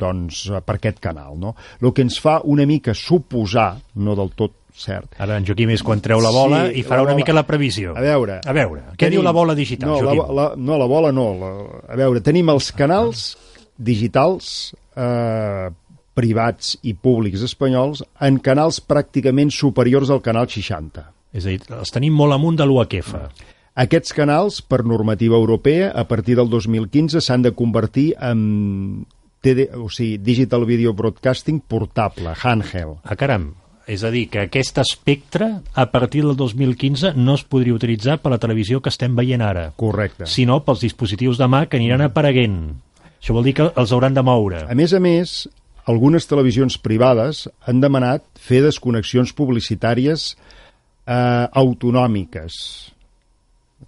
doncs, 0.00 0.48
per 0.66 0.78
aquest 0.80 0.98
canal. 1.02 1.38
No? 1.38 1.54
El 1.80 1.94
que 1.94 2.02
ens 2.02 2.18
fa 2.18 2.40
una 2.42 2.66
mica 2.66 2.94
suposar, 2.98 3.76
no 4.02 4.18
del 4.18 4.34
tot 4.34 4.63
cert. 4.74 5.14
Ara 5.22 5.38
en 5.38 5.46
Joaquim 5.46 5.70
és 5.74 5.82
quan 5.86 6.02
treu 6.02 6.20
la 6.22 6.32
bola 6.34 6.64
sí, 6.66 6.80
i 6.80 6.84
farà 6.86 7.02
bola... 7.02 7.12
una 7.12 7.20
mica 7.20 7.36
la 7.36 7.46
previsió. 7.46 7.94
A 7.94 8.02
veure... 8.02 8.40
A 8.42 8.56
veure, 8.56 8.82
què 8.94 9.06
tenim... 9.06 9.18
diu 9.18 9.26
la 9.26 9.34
bola 9.36 9.54
digital, 9.54 9.92
no, 9.92 10.00
Joaquim? 10.02 10.24
La, 10.24 10.34
la, 10.40 10.46
no, 10.58 10.78
la 10.80 10.90
bola 10.90 11.12
no. 11.14 11.28
La, 11.38 11.52
a 11.94 11.98
veure, 12.00 12.22
tenim 12.24 12.50
els 12.52 12.72
canals 12.74 13.24
digitals 13.78 14.74
eh, 14.96 15.70
privats 16.14 16.76
i 16.86 16.94
públics 16.94 17.42
espanyols 17.46 18.04
en 18.22 18.38
canals 18.42 18.80
pràcticament 18.82 19.50
superiors 19.54 20.12
al 20.14 20.22
canal 20.26 20.50
60. 20.50 21.08
És 21.34 21.46
a 21.46 21.54
dir, 21.54 21.62
els 21.74 21.94
tenim 21.94 22.14
molt 22.14 22.36
amunt 22.36 22.58
de 22.58 22.66
l'UHF. 22.66 23.16
Aquests 23.84 24.14
canals, 24.14 24.60
per 24.62 24.84
normativa 24.86 25.34
europea, 25.34 25.90
a 25.90 26.04
partir 26.06 26.36
del 26.38 26.46
2015 26.50 27.22
s'han 27.22 27.42
de 27.42 27.50
convertir 27.58 28.12
en 28.22 29.02
TD, 29.42 29.72
o 29.74 29.90
sigui, 29.90 30.20
Digital 30.22 30.62
Video 30.64 30.94
Broadcasting 30.94 31.58
portable, 31.66 32.36
handheld. 32.38 33.00
Ah, 33.02 33.18
caram, 33.18 33.50
és 33.86 34.04
a 34.04 34.10
dir, 34.14 34.26
que 34.32 34.44
aquest 34.46 34.78
espectre, 34.82 35.48
a 35.74 35.86
partir 35.92 36.22
del 36.24 36.36
2015, 36.36 37.14
no 37.16 37.34
es 37.38 37.44
podria 37.44 37.76
utilitzar 37.76 38.18
per 38.22 38.32
la 38.32 38.40
televisió 38.42 38.80
que 38.80 38.92
estem 38.92 39.16
veient 39.16 39.44
ara. 39.44 39.68
Correcte. 39.76 40.28
Sinó 40.30 40.60
pels 40.64 40.84
dispositius 40.86 41.40
de 41.40 41.48
mà 41.50 41.64
que 41.68 41.80
aniran 41.80 42.06
apareguent. 42.06 42.58
Això 43.20 43.36
vol 43.36 43.46
dir 43.48 43.56
que 43.58 43.68
els 43.70 43.92
hauran 43.92 44.16
de 44.16 44.24
moure. 44.24 44.64
A 44.68 44.76
més 44.76 44.92
a 44.96 45.00
més, 45.00 45.36
algunes 45.90 46.28
televisions 46.28 46.78
privades 46.80 47.44
han 47.68 47.80
demanat 47.84 48.24
fer 48.40 48.62
desconnexions 48.64 49.32
publicitàries 49.36 50.32
eh, 50.32 51.46
autonòmiques 51.52 52.60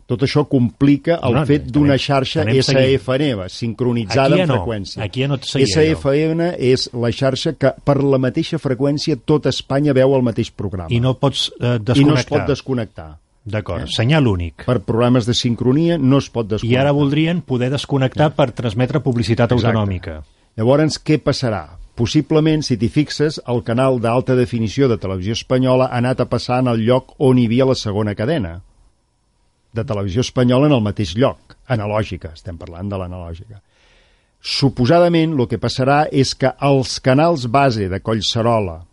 tot 0.06 0.22
això 0.26 0.44
complica 0.50 1.18
el 1.26 1.36
no, 1.36 1.42
fet 1.48 1.68
d'una 1.72 1.96
xarxa 2.00 2.44
SFN, 2.46 3.46
sincronitzada 3.52 4.38
ja 4.38 4.46
en 4.46 4.52
freqüència. 4.52 5.02
Aquí 5.04 5.24
ja 5.24 5.30
no 5.30 5.38
SFN 5.40 6.52
és 6.56 6.88
la 6.94 7.10
xarxa 7.14 7.54
que 7.58 7.72
per 7.84 7.98
la 8.02 8.20
mateixa 8.22 8.60
freqüència 8.62 9.18
tot 9.24 9.48
Espanya 9.50 9.94
veu 9.96 10.16
el 10.16 10.26
mateix 10.26 10.52
programa. 10.52 10.90
I 10.92 11.00
no 11.02 11.16
pots 11.20 11.48
eh, 11.56 11.78
desconnectar. 11.78 12.02
I 12.02 12.08
no 12.10 12.18
es 12.20 12.28
pot 12.28 12.46
desconnectar. 12.50 13.08
D'acord, 13.46 13.86
eh? 13.86 13.90
senyal 13.94 14.26
únic. 14.26 14.64
Per 14.66 14.80
programes 14.82 15.26
de 15.26 15.34
sincronia 15.38 15.96
no 16.02 16.18
es 16.18 16.28
pot 16.30 16.48
desconnectar. 16.50 16.74
I 16.74 16.80
ara 16.82 16.94
voldrien 16.94 17.42
poder 17.46 17.70
desconnectar 17.74 18.32
eh? 18.32 18.36
per 18.36 18.50
transmetre 18.58 19.02
publicitat 19.04 19.52
Exacte. 19.54 19.72
autonòmica. 19.72 20.20
Llavors, 20.58 20.98
què 20.98 21.20
passarà? 21.22 21.64
Possiblement, 21.96 22.60
si 22.66 22.76
t'hi 22.76 22.90
fixes, 22.92 23.38
el 23.48 23.62
canal 23.64 24.02
d'alta 24.04 24.34
definició 24.36 24.90
de 24.90 24.98
televisió 25.00 25.36
espanyola 25.36 25.86
ha 25.88 26.00
anat 26.02 26.20
a 26.20 26.26
passar 26.28 26.58
en 26.60 26.68
el 26.74 26.82
lloc 26.84 27.14
on 27.22 27.38
hi 27.38 27.46
havia 27.48 27.68
la 27.70 27.76
segona 27.78 28.14
cadena 28.18 28.58
de 29.76 29.84
televisió 29.84 30.24
espanyola 30.24 30.70
en 30.70 30.76
el 30.78 30.84
mateix 30.84 31.14
lloc. 31.16 31.54
analògica, 31.66 32.30
estem 32.32 32.56
parlant 32.56 32.88
de 32.88 32.98
l'analògica. 32.98 33.60
Suposadament, 34.40 35.32
el 35.34 35.48
que 35.50 35.58
passarà 35.58 36.04
és 36.12 36.34
que 36.38 36.52
els 36.62 37.00
canals 37.02 37.48
base 37.50 37.88
de 37.90 37.98
Collserola, 37.98 38.84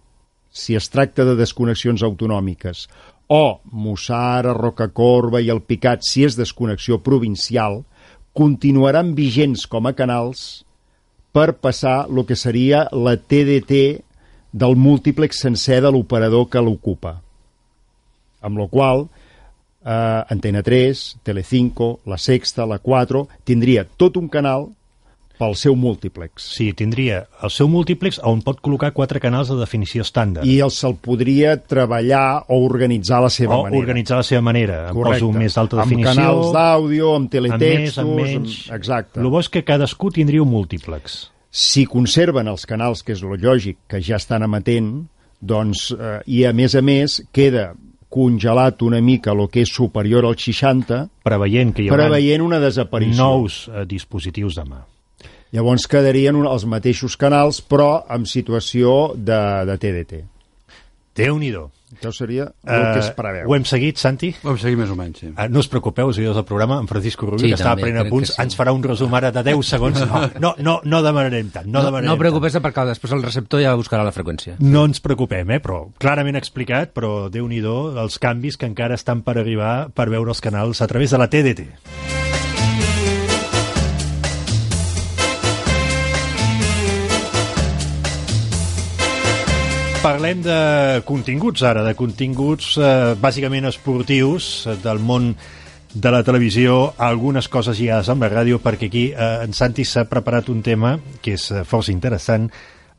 si 0.50 0.74
es 0.74 0.90
tracta 0.90 1.26
de 1.28 1.36
desconnexions 1.38 2.02
autonòmiques, 2.02 2.88
o 3.28 3.60
Mussara, 3.72 4.54
Rocacorba 4.58 5.42
i 5.42 5.52
el 5.54 5.62
Picat, 5.62 6.02
si 6.02 6.26
és 6.26 6.38
desconnexió 6.38 7.00
provincial, 7.06 7.84
continuaran 8.34 9.14
vigents 9.14 9.68
com 9.70 9.86
a 9.86 9.94
canals 9.94 10.64
per 11.34 11.54
passar 11.62 12.08
el 12.10 12.26
que 12.26 12.38
seria 12.38 12.88
la 12.92 13.16
TDT 13.18 13.84
del 14.54 14.76
múltiplex 14.78 15.42
sencer 15.46 15.82
de 15.82 15.92
l'operador 15.94 16.50
que 16.50 16.62
l'ocupa. 16.62 17.20
Amb 18.42 18.60
la 18.62 18.68
qual 18.70 19.08
eh, 19.86 20.34
Antena 20.34 20.64
3, 20.64 21.04
Telecinco, 21.24 22.00
La 22.06 22.18
Sexta, 22.18 22.66
La 22.66 22.80
4, 22.80 23.28
tindria 23.44 23.86
tot 23.86 24.18
un 24.18 24.30
canal 24.30 24.70
pel 25.44 25.56
seu 25.58 25.76
múltiplex. 25.76 26.46
Sí, 26.56 26.70
tindria 26.78 27.24
el 27.44 27.52
seu 27.52 27.68
múltiplex 27.72 28.20
on 28.30 28.44
pot 28.46 28.62
col·locar 28.64 28.92
quatre 28.96 29.20
canals 29.24 29.50
de 29.52 29.58
definició 29.60 30.06
estàndard. 30.06 30.48
I 30.48 30.60
el 30.64 30.72
se'l 30.74 30.96
podria 31.04 31.56
treballar 31.58 32.46
o 32.48 32.60
organitzar 32.64 33.20
a 33.20 33.26
la 33.28 33.32
seva 33.34 33.58
o 33.58 33.66
manera. 33.66 33.82
organitzar 33.82 34.20
la 34.22 34.28
seva 34.28 34.44
manera. 34.46 34.80
Em 34.90 34.96
Correcte. 34.96 35.26
poso 35.26 35.40
més 35.40 35.58
d'alta 35.58 35.80
definició. 35.82 36.12
Amb 36.12 36.22
canals 36.22 36.52
d'àudio, 36.56 37.14
amb 37.18 37.32
teletextos... 37.34 37.98
Amb 38.04 38.14
més, 38.14 38.28
amb 38.28 38.44
menys. 38.46 38.60
Amb... 38.68 38.78
Exacte. 38.78 39.20
El 39.24 39.32
bo 39.34 39.42
és 39.42 39.50
que 39.50 39.66
cadascú 39.68 40.14
tindria 40.14 40.46
un 40.46 40.54
múltiplex. 40.54 41.24
Si 41.54 41.86
conserven 41.86 42.48
els 42.50 42.66
canals, 42.70 43.04
que 43.06 43.14
és 43.14 43.22
lo 43.22 43.36
lògic, 43.38 43.84
que 43.90 44.02
ja 44.02 44.18
estan 44.22 44.46
emetent, 44.46 44.94
doncs, 45.44 45.90
eh, 45.92 46.20
i 46.26 46.46
a 46.48 46.54
més 46.56 46.74
a 46.76 46.82
més 46.82 47.20
queda 47.36 47.74
congelat 48.14 48.84
una 48.86 49.02
mica 49.02 49.34
el 49.34 49.48
que 49.50 49.64
és 49.66 49.72
superior 49.74 50.28
al 50.30 50.38
60, 50.38 51.00
preveient 51.26 51.74
que 51.74 51.86
hi 51.86 51.90
haurà 51.90 52.08
preveient 52.08 52.46
una 52.46 52.60
desaparició. 52.62 53.24
nous 53.24 53.64
eh, 53.72 53.86
dispositius 53.90 54.60
de 54.60 54.68
mà. 54.70 54.84
Llavors 55.54 55.86
quedarien 55.90 56.38
un, 56.38 56.48
els 56.50 56.66
mateixos 56.66 57.18
canals, 57.18 57.62
però 57.62 58.04
amb 58.10 58.30
situació 58.30 59.14
de, 59.14 59.42
de 59.70 59.76
TDT. 59.82 60.22
Déu-n'hi-do. 61.16 61.70
Això 61.94 62.10
seria 62.16 62.48
el 62.66 62.84
que 62.96 63.02
es 63.04 63.10
preveu. 63.14 63.46
Ho 63.50 63.56
hem 63.56 63.66
seguit, 63.70 64.00
Santi? 64.02 64.32
Ho 64.44 64.54
hem 64.54 64.58
seguit 64.62 64.80
més 64.80 64.90
o 64.90 64.96
menys, 64.98 65.20
sí. 65.22 65.28
Uh, 65.30 65.46
no 65.52 65.62
us 65.62 65.70
preocupeu, 65.70 66.10
els 66.10 66.18
seguidors 66.18 66.40
del 66.40 66.48
programa, 66.50 66.80
en 66.82 66.88
Francisco 66.90 67.28
Rubio, 67.28 67.44
Sí, 67.44 67.52
que 67.52 67.60
estava 67.60 67.78
prenent 67.78 68.08
apunts, 68.08 68.32
que 68.32 68.38
sí. 68.38 68.42
ens 68.42 68.58
farà 68.58 68.74
un 68.74 68.82
resum 68.86 69.14
ara 69.14 69.30
de 69.36 69.44
10 69.46 69.62
segons. 69.76 70.02
No, 70.10 70.24
no, 70.42 70.56
no, 70.58 70.80
no 70.84 71.04
demanarem 71.06 71.52
tant. 71.54 71.70
No, 71.70 71.80
No, 71.80 71.86
demanarem 71.92 72.10
no 72.10 72.18
preocupes 72.22 72.58
perquè 72.58 72.88
després 72.90 73.14
el 73.14 73.22
receptor 73.26 73.62
ja 73.62 73.76
buscarà 73.78 74.06
la 74.08 74.16
freqüència. 74.16 74.58
No 74.60 74.88
ens 74.90 75.04
preocupem, 75.06 75.54
eh, 75.54 75.62
però 75.62 75.84
clarament 76.02 76.40
explicat, 76.40 76.96
però 76.98 77.30
déu 77.30 77.48
nhi 77.48 77.62
els 77.64 78.18
canvis 78.20 78.58
que 78.58 78.66
encara 78.66 78.98
estan 78.98 79.22
per 79.22 79.38
arribar 79.38 79.92
per 79.94 80.10
veure 80.10 80.34
els 80.34 80.42
canals 80.42 80.82
a 80.82 80.88
través 80.88 81.12
de 81.14 81.22
la 81.22 81.30
TDT. 81.30 82.13
Parlem 90.04 90.42
de 90.44 91.02
continguts 91.08 91.62
ara, 91.64 91.80
de 91.86 91.94
continguts 91.96 92.74
eh, 92.76 93.14
bàsicament 93.16 93.70
esportius 93.70 94.66
del 94.84 95.00
món 95.00 95.30
de 95.96 96.12
la 96.12 96.20
televisió, 96.28 96.90
algunes 97.00 97.48
coses 97.48 97.80
lligades 97.80 98.10
amb 98.12 98.26
la 98.26 98.30
ràdio, 98.34 98.60
perquè 98.60 98.90
aquí 98.90 99.04
eh, 99.14 99.30
en 99.46 99.56
Santi 99.56 99.86
s'ha 99.88 100.04
preparat 100.12 100.50
un 100.52 100.60
tema 100.66 100.98
que 101.24 101.38
és 101.38 101.46
eh, 101.54 101.62
força 101.64 101.94
interessant. 101.96 102.50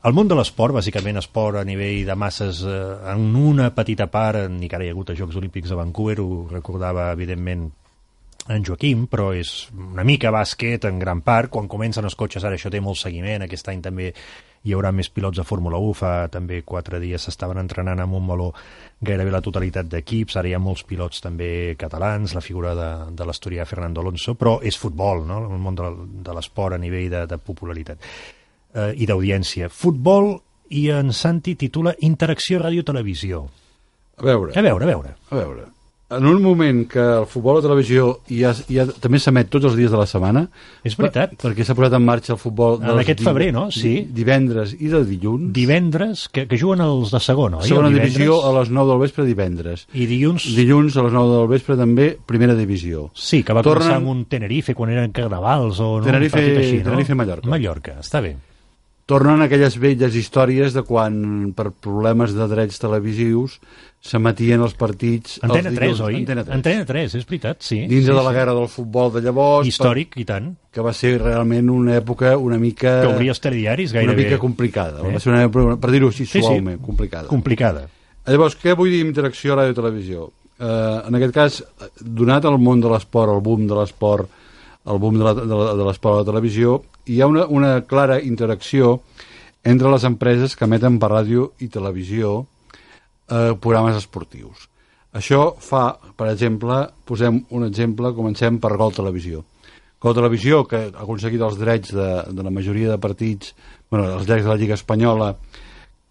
El 0.01 0.17
món 0.17 0.31
de 0.31 0.39
l'esport, 0.39 0.73
bàsicament 0.73 1.21
esport 1.21 1.59
a 1.61 1.63
nivell 1.67 2.09
de 2.09 2.15
masses, 2.17 2.63
eh, 2.65 2.81
en 3.13 3.37
una 3.37 3.69
petita 3.77 4.09
part, 4.09 4.49
ni 4.49 4.65
que 4.65 4.79
ara 4.79 4.87
hi 4.87 4.89
ha 4.89 4.97
hagut 4.97 5.13
els 5.13 5.21
Jocs 5.21 5.37
Olímpics 5.37 5.69
de 5.69 5.77
Vancouver, 5.77 6.17
ho 6.25 6.47
recordava 6.49 7.11
evidentment 7.13 7.67
en 8.49 8.65
Joaquim, 8.65 9.05
però 9.05 9.29
és 9.37 9.53
una 9.77 10.03
mica 10.05 10.33
bàsquet 10.33 10.89
en 10.89 10.97
gran 10.97 11.21
part. 11.21 11.53
Quan 11.53 11.69
comencen 11.69 12.09
els 12.09 12.17
cotxes, 12.17 12.41
ara 12.41 12.57
això 12.57 12.73
té 12.73 12.81
molt 12.81 12.97
seguiment. 12.97 13.45
Aquest 13.45 13.69
any 13.69 13.85
també 13.85 14.09
hi 14.65 14.73
haurà 14.73 14.89
més 14.91 15.11
pilots 15.13 15.37
de 15.37 15.45
Fórmula 15.45 15.77
1. 15.77 15.93
Fa 15.97 16.13
també 16.33 16.63
quatre 16.65 16.99
dies 17.03 17.21
s'estaven 17.27 17.59
entrenant 17.61 18.01
amb 18.01 18.17
un 18.17 18.25
meló 18.25 18.49
gairebé 19.05 19.33
la 19.33 19.43
totalitat 19.45 19.89
d'equips. 19.91 20.39
Ara 20.41 20.49
hi 20.49 20.55
ha 20.57 20.61
molts 20.61 20.83
pilots 20.89 21.21
també 21.21 21.75
catalans, 21.77 22.33
la 22.33 22.41
figura 22.41 22.73
de, 22.77 22.89
de 23.13 23.27
l'asturià 23.29 23.67
Fernando 23.69 24.01
Alonso, 24.01 24.33
però 24.39 24.57
és 24.65 24.79
futbol, 24.81 25.21
no? 25.29 25.43
el 25.45 25.61
món 25.61 25.77
de, 25.77 25.91
de 26.25 26.35
l'esport 26.37 26.75
a 26.75 26.81
nivell 26.81 27.11
de, 27.13 27.25
de 27.29 27.37
popularitat 27.37 28.01
eh, 28.73 28.91
i 28.97 29.05
d'audiència. 29.05 29.69
Futbol 29.69 30.33
i 30.73 30.87
en 30.89 31.13
Santi 31.13 31.53
titula 31.61 31.93
Interacció 32.07 32.59
Ràdio-Televisió. 32.63 33.45
A 34.17 34.23
veure, 34.25 34.53
A 34.57 34.61
veure, 34.65 34.85
a 34.85 34.93
veure. 34.95 35.15
a 35.29 35.35
veure. 35.43 35.69
En 36.07 36.21
un 36.29 36.37
moment 36.37 36.83
que 36.85 37.01
el 37.01 37.23
futbol 37.25 37.55
a 37.57 37.59
la 37.59 37.65
televisió 37.65 38.19
ja, 38.29 38.51
ja 38.69 38.83
també 39.01 39.17
s'emet 39.17 39.47
tots 39.49 39.65
els 39.65 39.73
dies 39.73 39.89
de 39.89 39.97
la 39.97 40.05
setmana... 40.05 40.43
És 40.85 40.93
veritat. 40.99 41.31
Per, 41.33 41.47
perquè 41.49 41.65
s'ha 41.65 41.73
posat 41.73 41.95
en 41.97 42.03
marxa 42.05 42.35
el 42.35 42.37
futbol... 42.37 42.77
En 42.77 43.01
aquest 43.01 43.23
febrer, 43.25 43.47
no? 43.55 43.63
Sí. 43.73 43.95
Divendres 44.13 44.75
i 44.77 44.91
de 44.93 45.01
dilluns. 45.09 45.49
Divendres, 45.57 46.27
que, 46.29 46.45
que 46.45 46.59
juguen 46.61 46.85
els 46.85 47.09
de 47.09 47.23
segona, 47.25 47.63
oi? 47.63 47.67
Segona 47.71 47.89
divendres? 47.89 48.13
divisió 48.19 48.37
a 48.45 48.53
les 48.59 48.69
9 48.69 48.91
del 48.93 49.01
vespre 49.01 49.25
divendres. 49.25 49.87
I 49.97 50.05
dilluns... 50.13 50.45
Dilluns 50.55 50.93
a 51.01 51.07
les 51.09 51.17
9 51.17 51.37
del 51.39 51.49
vespre 51.57 51.79
també 51.81 52.11
primera 52.29 52.53
divisió. 52.53 53.07
Sí, 53.17 53.41
que 53.41 53.57
va 53.57 53.65
Tornen- 53.65 53.89
començar 53.89 54.01
amb 54.03 54.13
un 54.13 54.25
Tenerife 54.29 54.77
quan 54.77 54.93
eren 54.93 55.09
carnavals 55.15 55.81
o 55.81 55.95
no? 55.97 56.05
Tenerife- 56.05 56.37
un 56.37 56.45
partit 56.51 56.61
així, 56.67 56.83
no? 56.83 56.91
Tenerife-Mallorca. 56.91 57.49
Mallorca, 57.49 57.97
està 58.05 58.21
bé. 58.21 58.35
Tornen 59.05 59.43
aquelles 59.45 59.75
velles 59.77 60.15
històries 60.17 60.73
de 60.73 60.81
quan, 60.81 61.17
per 61.53 61.67
problemes 61.69 62.31
de 62.33 62.47
drets 62.49 62.79
televisius, 62.81 63.59
s'emetien 64.05 64.61
els 64.61 64.75
partits... 64.77 65.39
Antena 65.45 65.71
els 65.71 65.77
3, 65.79 65.81
dilluns. 65.81 66.01
oi? 66.05 66.15
Antena 66.21 66.43
3. 66.45 66.53
Antena 66.59 66.85
3, 66.85 67.15
és 67.17 67.25
veritat, 67.25 67.63
sí. 67.65 67.79
Dins 67.89 68.05
sí, 68.05 68.11
de 68.11 68.15
la 68.17 68.27
sí. 68.29 68.35
guerra 68.37 68.53
del 68.57 68.67
futbol 68.69 69.11
de 69.15 69.23
llavors... 69.25 69.67
Històric, 69.71 70.13
i 70.21 70.25
tant. 70.29 70.51
Per, 70.53 70.71
que 70.77 70.85
va 70.85 70.93
ser 70.93 71.15
realment 71.23 71.71
una 71.73 71.95
època 71.97 72.35
una 72.37 72.59
mica... 72.61 72.99
Que 73.01 73.11
obria 73.15 73.33
els 73.33 73.41
telediaris 73.41 73.93
Una 73.95 74.01
gairebé. 74.03 74.23
mica 74.27 74.39
complicada. 74.41 75.01
Eh? 75.01 75.13
Va 75.15 75.21
ser 75.23 75.33
una 75.33 75.43
època, 75.47 75.77
per 75.81 75.91
dir-ho 75.95 76.11
així 76.13 76.25
Sí, 76.27 76.37
sí. 76.37 76.45
suaument, 76.45 76.81
complicada. 76.85 77.29
Complicada. 77.31 77.87
Llavors, 78.27 78.57
què 78.61 78.73
vull 78.77 78.93
dir 78.93 79.01
interacció 79.05 79.53
a 79.55 79.61
ràdio-televisió? 79.63 80.29
Eh, 80.55 80.97
en 81.09 81.17
aquest 81.17 81.33
cas, 81.35 81.61
donat 82.01 82.45
el 82.49 82.57
món 82.61 82.81
de 82.83 82.89
l'esport, 82.93 83.33
el 83.33 83.41
boom 83.45 83.65
de 83.69 83.75
l'esport, 83.77 84.29
el 84.85 84.99
boom 85.01 85.17
de 85.17 85.83
l'esport 85.85 86.13
a 86.13 86.19
la 86.21 86.27
televisió, 86.29 86.79
hi 87.09 87.21
ha 87.21 87.27
una, 87.29 87.47
una 87.49 87.79
clara 87.89 88.19
interacció 88.21 88.99
entre 89.65 89.89
les 89.89 90.03
empreses 90.05 90.53
que 90.55 90.65
emeten 90.69 90.99
per 91.01 91.09
ràdio 91.09 91.51
i 91.65 91.71
televisió 91.73 92.43
eh, 93.29 93.53
programes 93.61 93.97
esportius. 93.99 94.69
Això 95.15 95.53
fa, 95.63 95.95
per 96.17 96.27
exemple, 96.33 96.81
posem 97.07 97.37
un 97.55 97.67
exemple, 97.67 98.11
comencem 98.17 98.59
per 98.59 98.75
Gol 98.75 98.95
Televisió. 98.95 99.43
Gol 100.01 100.17
Televisió, 100.17 100.65
que 100.67 100.81
ha 100.89 101.03
aconseguit 101.05 101.41
els 101.41 101.55
drets 101.57 101.93
de, 101.95 102.09
de 102.35 102.43
la 102.43 102.51
majoria 102.51 102.91
de 102.91 102.99
partits, 103.01 103.53
bueno, 103.89 104.09
els 104.17 104.27
drets 104.27 104.43
de 104.43 104.51
la 104.51 104.57
Lliga 104.59 104.75
Espanyola, 104.75 105.31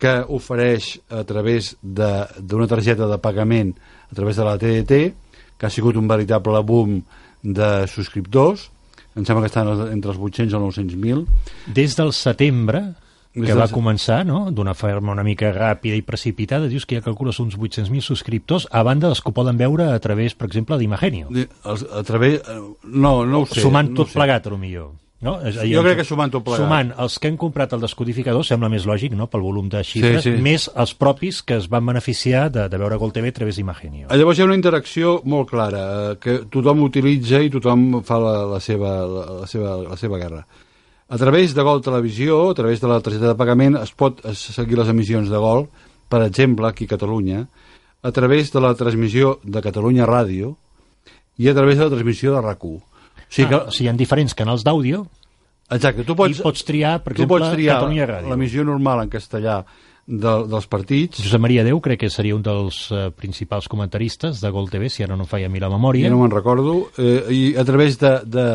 que 0.01 0.15
ofereix 0.37 0.95
a 1.13 1.23
través 1.29 1.75
d'una 1.83 2.67
targeta 2.69 3.07
de 3.09 3.21
pagament 3.23 3.75
a 4.11 4.17
través 4.17 4.41
de 4.41 4.47
la 4.47 4.57
TDT, 4.59 4.99
que 5.59 5.69
ha 5.69 5.73
sigut 5.73 5.97
un 6.01 6.09
veritable 6.09 6.61
boom 6.67 6.97
de 7.45 7.71
subscriptors, 7.93 8.71
em 9.15 9.23
sembla 9.23 9.45
que 9.45 9.53
estan 9.53 9.71
entre 9.93 10.11
els 10.11 10.19
800 10.19 10.57
o 10.59 10.63
900.000. 10.65 11.23
Des 11.77 11.95
del 11.95 12.13
setembre, 12.17 12.83
que 13.35 13.55
va 13.59 13.67
començar, 13.69 14.23
no?, 14.25 14.51
d'una 14.55 14.75
forma 14.79 15.11
una 15.13 15.25
mica 15.27 15.51
ràpida 15.53 15.97
i 15.99 16.03
precipitada, 16.07 16.69
dius 16.71 16.87
que 16.87 16.97
ja 17.01 17.03
calcules 17.03 17.41
uns 17.43 17.59
800.000 17.59 18.01
subscriptors, 18.01 18.69
a 18.71 18.83
banda 18.87 19.09
dels 19.11 19.21
que 19.21 19.29
ho 19.31 19.35
poden 19.35 19.59
veure 19.59 19.91
a 19.91 19.99
través, 19.99 20.35
per 20.39 20.47
exemple, 20.47 20.79
d'Imagenio. 20.79 21.29
A 21.65 22.03
través... 22.07 22.41
eh, 22.47 22.61
No, 22.85 23.25
no 23.27 23.41
ho 23.43 23.47
sé. 23.47 23.61
Sumant 23.61 23.91
no 23.91 23.97
tot 24.03 24.09
sé. 24.13 24.21
plegat, 24.21 24.47
potser. 24.47 24.85
No? 25.25 25.39
És- 25.41 25.57
Jo 25.71 25.81
crec 25.83 25.97
que 26.03 26.05
sumant 26.05 26.29
tot 26.31 26.45
plegat. 26.45 26.61
Sumant 26.61 26.91
els 27.01 27.15
que 27.19 27.29
han 27.31 27.37
comprat 27.41 27.73
el 27.73 27.81
descodificador, 27.81 28.45
sembla 28.45 28.69
més 28.69 28.85
lògic, 28.87 29.15
no?, 29.17 29.27
pel 29.33 29.41
volum 29.41 29.71
de 29.73 29.81
xifres, 29.83 30.23
Sí, 30.23 30.35
sí. 30.37 30.43
més 30.43 30.67
els 30.77 30.93
propis 30.95 31.41
que 31.43 31.57
es 31.57 31.67
van 31.73 31.87
beneficiar 31.87 32.51
de, 32.53 32.69
de 32.69 32.79
veure 32.79 32.99
Gol 33.01 33.11
TV 33.13 33.31
a 33.33 33.33
través 33.33 33.57
d'Imagenio. 33.57 34.07
Eh, 34.11 34.19
Llavors 34.21 34.39
hi 34.39 34.43
ha 34.43 34.45
una 34.51 34.55
interacció 34.59 35.23
molt 35.25 35.49
clara, 35.49 36.13
eh, 36.13 36.19
que 36.21 36.39
tothom 36.53 36.83
utilitza 36.85 37.41
i 37.41 37.49
tothom 37.51 38.03
fa 38.05 38.19
la, 38.21 38.35
la, 38.53 38.61
seva, 38.61 38.99
la, 39.09 39.25
la, 39.41 39.47
seva, 39.49 39.79
la 39.89 39.97
seva 39.97 40.19
guerra. 40.21 40.45
A 41.09 41.19
través 41.21 41.53
de 41.55 41.63
Gol 41.63 41.83
Televisió, 41.85 42.51
a 42.51 42.55
través 42.57 42.81
de 42.81 42.89
la 42.89 43.01
targeta 43.05 43.29
de 43.29 43.37
pagament, 43.37 43.77
es 43.77 43.93
pot 43.93 44.23
seguir 44.33 44.79
les 44.79 44.89
emissions 44.89 45.29
de 45.29 45.41
Gol, 45.41 45.67
per 46.09 46.23
exemple, 46.25 46.67
aquí 46.69 46.89
a 46.89 46.95
Catalunya, 46.95 47.45
a 48.05 48.13
través 48.13 48.53
de 48.53 48.61
la 48.61 48.75
transmissió 48.75 49.39
de 49.45 49.61
Catalunya 49.65 50.09
Ràdio 50.09 50.55
i 51.41 51.49
a 51.49 51.55
través 51.57 51.79
de 51.79 51.85
la 51.85 51.93
transmissió 51.93 52.35
de 52.35 52.41
RAC1. 52.41 52.81
O 52.81 53.29
sigui 53.29 53.49
que, 53.49 53.57
ah, 53.57 53.69
o 53.69 53.75
sigui, 53.75 53.89
hi 53.89 53.93
ha 53.93 53.97
diferents 53.99 54.37
canals 54.37 54.65
d'àudio 54.65 55.07
exacte, 55.73 56.05
tu 56.05 56.15
pots, 56.17 56.39
i 56.39 56.45
pots 56.45 56.65
triar, 56.69 56.99
per 57.03 57.15
tu 57.15 57.23
exemple, 57.23 57.41
pots 57.41 57.57
triar 57.57 57.79
Catalunya 57.81 58.09
Ràdio. 58.11 58.31
l'emissió 58.31 58.65
normal 58.65 59.05
en 59.05 59.13
castellà 59.13 59.63
de, 60.07 60.33
dels 60.51 60.67
partits, 60.69 61.23
Josep 61.25 61.41
Maria 61.41 61.65
Déu 61.65 61.81
crec 61.81 62.01
que 62.05 62.11
seria 62.13 62.37
un 62.37 62.43
dels 62.45 62.89
eh, 62.93 63.11
principals 63.17 63.69
comentaristes 63.73 64.41
de 64.43 64.51
Gol 64.53 64.69
TV, 64.71 64.91
si 64.93 65.03
ara 65.03 65.17
no 65.17 65.25
falla 65.25 65.47
a 65.47 65.53
mi 65.53 65.63
la 65.63 65.71
memòria, 65.73 66.09
ja 66.09 66.13
no 66.13 66.21
me'n 66.23 66.35
recordo, 66.35 66.91
eh, 66.99 67.23
i 67.33 67.43
a 67.57 67.65
través 67.65 67.97
de, 67.99 68.19
de 68.27 68.47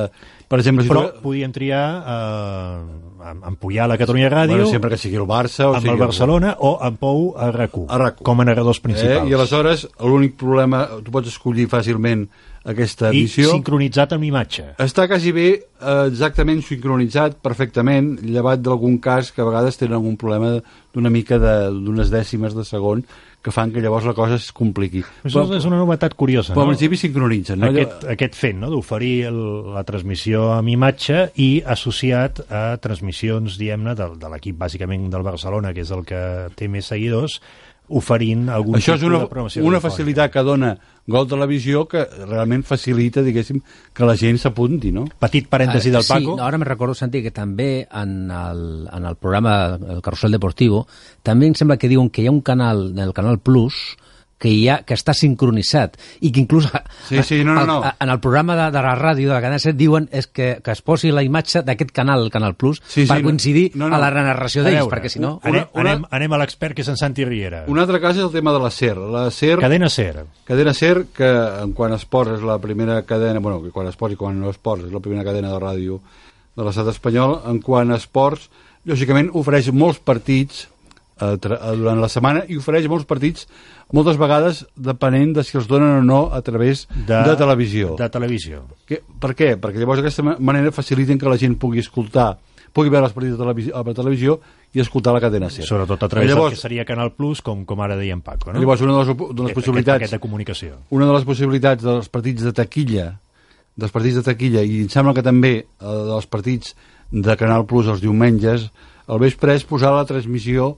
per 0.47 0.60
exemple... 0.60 0.84
si 0.86 0.89
però 0.93 1.08
tu- 1.12 1.24
podien 1.26 1.52
triar 1.56 1.86
eh, 2.06 3.09
amb, 3.24 3.43
amb 3.45 3.59
Puyà 3.59 3.84
a 3.84 3.88
la 3.88 3.97
Catalunya 3.97 4.30
Ràdio, 4.30 4.55
Bueno, 4.57 4.70
sempre 4.72 4.89
que 4.89 4.97
sigui 4.97 5.15
el 5.20 5.28
Barça 5.28 5.67
o 5.67 5.74
amb 5.76 5.82
sigui 5.84 5.93
el 5.93 5.99
Barcelona 5.99 6.55
o 6.59 6.78
amb 6.82 6.99
Pou 6.99 7.34
a 7.38 7.51
RAC1, 7.51 7.86
A 7.89 7.97
RAC1. 7.97 8.24
com 8.24 8.41
a 8.41 8.45
narradors 8.45 8.80
principals. 8.80 9.26
Eh? 9.28 9.30
I 9.30 9.34
aleshores 9.34 9.88
l'únic 9.99 10.36
problema, 10.38 10.86
tu 11.03 11.11
pots 11.11 11.28
escollir 11.28 11.67
fàcilment 11.70 12.28
aquesta 12.70 13.13
I 13.13 13.22
emissió. 13.24 13.51
sincronitzat 13.51 14.13
amb 14.13 14.24
imatge. 14.28 14.65
Està 14.78 15.07
quasi 15.07 15.32
bé 15.32 15.47
eh, 15.53 16.05
exactament 16.07 16.61
sincronitzat, 16.61 17.38
perfectament, 17.41 18.17
llevat 18.22 18.61
d'algun 18.61 18.97
cas 18.99 19.32
que 19.32 19.41
a 19.41 19.45
vegades 19.47 19.78
tenen 19.80 19.95
algun 19.95 20.17
problema 20.17 20.57
d'una 20.93 21.09
mica 21.09 21.39
de- 21.39 21.72
d'unes 21.72 22.09
dècimes 22.11 22.53
de 22.55 22.63
segon 22.65 23.05
que 23.42 23.54
fan 23.56 23.72
que 23.72 23.80
llavors 23.80 24.08
la 24.08 24.14
cosa 24.18 24.36
es 24.36 24.50
compliqui. 24.56 25.02
Això 25.24 25.46
és 25.56 25.68
una 25.68 25.80
novetat 25.80 26.16
curiosa, 26.20 26.52
però 26.52 26.66
no? 26.66 26.74
al 26.74 26.76
principi 26.76 27.00
sincronitzen. 27.00 27.62
No? 27.62 27.70
Aquest, 27.72 28.04
aquest 28.16 28.36
fet 28.36 28.58
no? 28.60 28.72
d'oferir 28.74 29.30
la 29.32 29.86
transmissió 29.88 30.50
amb 30.58 30.74
imatge 30.74 31.30
i 31.40 31.50
associat 31.64 32.44
a 32.52 32.64
transmissions, 32.84 33.56
diguem-ne, 33.62 33.96
de, 33.96 34.10
de 34.20 34.34
l'equip 34.34 34.60
bàsicament 34.60 35.08
del 35.14 35.24
Barcelona, 35.24 35.72
que 35.76 35.86
és 35.88 35.94
el 35.96 36.04
que 36.08 36.22
té 36.60 36.68
més 36.72 36.92
seguidors, 36.92 37.40
oferint 37.90 38.48
algun 38.54 38.78
Això 38.78 38.96
és 38.96 39.04
tipus 39.04 39.30
una, 39.34 39.68
una 39.68 39.82
facilitat 39.84 40.32
que 40.34 40.44
dona 40.46 40.74
Gol 41.10 41.26
Televisió 41.30 41.88
que 41.90 42.04
realment 42.28 42.62
facilita, 42.68 43.24
diguéssim, 43.26 43.62
que 43.94 44.06
la 44.06 44.16
gent 44.20 44.38
s'apunti, 44.42 44.92
no? 44.94 45.08
Petit 45.22 45.48
parèntesi 45.50 45.90
del 45.94 46.06
Paco. 46.06 46.36
Sí, 46.36 46.38
no, 46.38 46.46
ara 46.46 46.60
me 46.62 46.68
recordo, 46.70 46.94
Santi, 46.94 47.24
que 47.26 47.34
també 47.34 47.88
en 47.90 48.30
el, 48.30 48.62
en 48.94 49.10
el 49.10 49.18
programa 49.18 49.56
El 49.80 50.04
Carrusel 50.06 50.38
Deportivo 50.38 50.86
també 51.26 51.50
em 51.50 51.58
sembla 51.58 51.80
que 51.82 51.90
diuen 51.90 52.12
que 52.14 52.22
hi 52.22 52.30
ha 52.30 52.36
un 52.36 52.44
canal, 52.46 52.92
el 52.94 53.16
Canal 53.18 53.42
Plus, 53.42 53.98
que, 54.40 54.48
hi 54.50 54.70
ha, 54.72 54.78
que 54.88 54.96
està 54.96 55.14
sincronitzat 55.14 55.98
i 56.24 56.32
que 56.32 56.40
inclús 56.40 56.70
a, 56.74 56.82
Sí, 57.10 57.22
sí, 57.24 57.44
no, 57.44 57.54
no, 57.54 57.66
no. 57.68 57.78
a, 57.84 57.96
en 58.00 58.10
el 58.10 58.20
programa 58.24 58.56
de, 58.56 58.70
de 58.72 58.82
la 58.86 58.94
ràdio 58.96 59.28
de 59.28 59.34
la 59.36 59.42
cadena 59.44 59.60
7 59.60 59.76
diuen 59.78 60.08
és 60.16 60.28
que, 60.28 60.62
que 60.64 60.72
es 60.72 60.82
posi 60.82 61.12
la 61.12 61.24
imatge 61.24 61.62
d'aquest 61.68 61.92
canal, 61.92 62.24
el 62.24 62.32
Canal 62.32 62.56
Plus, 62.56 62.82
Sí, 62.88 63.04
sí, 63.04 63.08
per 63.12 63.20
no. 63.20 63.28
coincidir 63.30 63.72
No, 63.76 63.90
no. 63.90 63.96
a 63.96 64.00
la 64.00 64.10
narració 64.16 64.64
A 64.64 64.70
d'ells, 64.70 64.88
perquè 64.90 65.10
si 65.12 65.20
no... 65.20 65.40
Anem, 65.44 65.66
Una- 65.74 65.92
anem, 65.92 66.06
anem 66.10 66.34
a 66.34 66.42
l'expert, 66.42 66.74
que 66.76 66.82
és 66.82 66.90
en 66.90 66.98
Santi 66.98 67.26
Riera. 67.28 67.66
Un 67.68 67.80
altre 67.80 68.00
cas 68.00 68.16
és 68.16 68.24
el 68.24 68.32
tema 68.32 68.54
de 68.56 68.60
la 68.64 68.72
SER. 68.72 68.96
La 68.98 69.26
SER 69.32 69.60
Cadena 69.60 69.90
Ser. 69.90 70.24
Cadena 70.48 70.74
SER, 70.74 71.06
que 71.14 71.28
en 71.66 71.74
quan 71.76 71.94
esports 71.94 72.38
és 72.40 72.46
la 72.48 72.58
primera 72.64 73.02
cadena, 73.04 73.40
bueno, 73.44 73.62
que 73.64 73.72
quan 73.76 73.88
esports 73.92 74.16
i 74.16 74.18
quan 74.18 74.40
no 74.40 74.50
esports 74.50 74.86
és 74.88 74.92
la 74.96 75.00
primera 75.04 75.24
cadena 75.28 75.52
de 75.52 75.60
ràdio 75.60 76.00
de 76.56 76.64
l'estat 76.66 76.88
espanyol, 76.92 77.42
en 77.48 77.60
quan 77.64 77.92
esports, 77.96 78.50
lògicament 78.88 79.30
ofereix 79.36 79.70
molts 79.76 80.00
partits 80.00 80.68
eh, 81.20 81.36
durant 81.78 81.99
la 82.01 82.09
setmana 82.09 82.43
i 82.47 82.57
ofereix 82.57 82.88
molts 82.91 83.05
partits 83.09 83.47
moltes 83.93 84.17
vegades 84.22 84.63
depenent 84.76 85.34
de 85.38 85.43
si 85.43 85.57
els 85.57 85.67
donen 85.67 85.99
o 85.99 86.03
no 86.05 86.20
a 86.34 86.41
través 86.45 86.88
de, 86.93 87.24
de 87.26 87.36
televisió. 87.39 87.95
De 87.99 88.09
televisió. 88.09 88.63
Que, 88.86 89.01
per 89.20 89.34
què? 89.36 89.55
Perquè 89.59 89.80
llavors 89.82 90.01
d'aquesta 90.03 90.24
ma- 90.24 90.38
manera 90.39 90.72
faciliten 90.72 91.17
que 91.17 91.30
la 91.30 91.38
gent 91.41 91.55
pugui 91.57 91.80
escoltar, 91.82 92.36
pugui 92.74 92.91
veure 92.93 93.07
els 93.09 93.15
partits 93.15 93.34
de 93.38 93.41
televisió, 93.41 93.74
a 93.76 93.82
la 93.88 93.93
televisió 93.97 94.39
i 94.78 94.84
escoltar 94.84 95.15
la 95.15 95.22
cadena 95.24 95.49
SER. 95.49 95.65
Sobretot 95.65 96.03
a 96.05 96.09
través 96.11 96.30
llavors, 96.30 96.51
del 96.53 96.59
que 96.59 96.61
seria 96.61 96.86
Canal 96.86 97.15
Plus, 97.17 97.41
com, 97.41 97.63
com 97.65 97.82
ara 97.82 97.95
deia 97.97 98.13
en 98.13 98.22
Paco. 98.22 98.53
No? 98.53 98.59
Llavors, 98.61 98.84
una 98.86 98.93
de 98.93 98.99
les, 98.99 99.09
de 99.17 99.24
les 99.24 99.34
Aquest- 99.49 99.55
possibilitats... 99.57 99.95
Aquest, 100.03 100.13
de 100.13 100.20
comunicació. 100.22 100.78
una 100.93 101.07
de 101.09 101.15
les 101.17 101.26
possibilitats 101.26 101.84
dels 101.84 102.09
partits 102.13 102.45
de 102.45 102.53
taquilla 102.53 103.07
dels 103.80 103.93
partits 103.95 104.20
de 104.20 104.24
taquilla 104.28 104.61
i 104.67 104.82
em 104.84 104.89
sembla 104.91 105.13
que 105.17 105.24
també 105.24 105.53
eh, 105.63 105.65
dels 105.80 106.26
partits 106.30 106.76
de 107.09 107.36
Canal 107.39 107.65
Plus 107.65 107.88
els 107.89 108.01
diumenges 108.03 108.67
al 109.09 109.17
vespre 109.24 109.55
és 109.57 109.63
posar 109.65 109.89
la 109.95 110.03
transmissió 110.05 110.76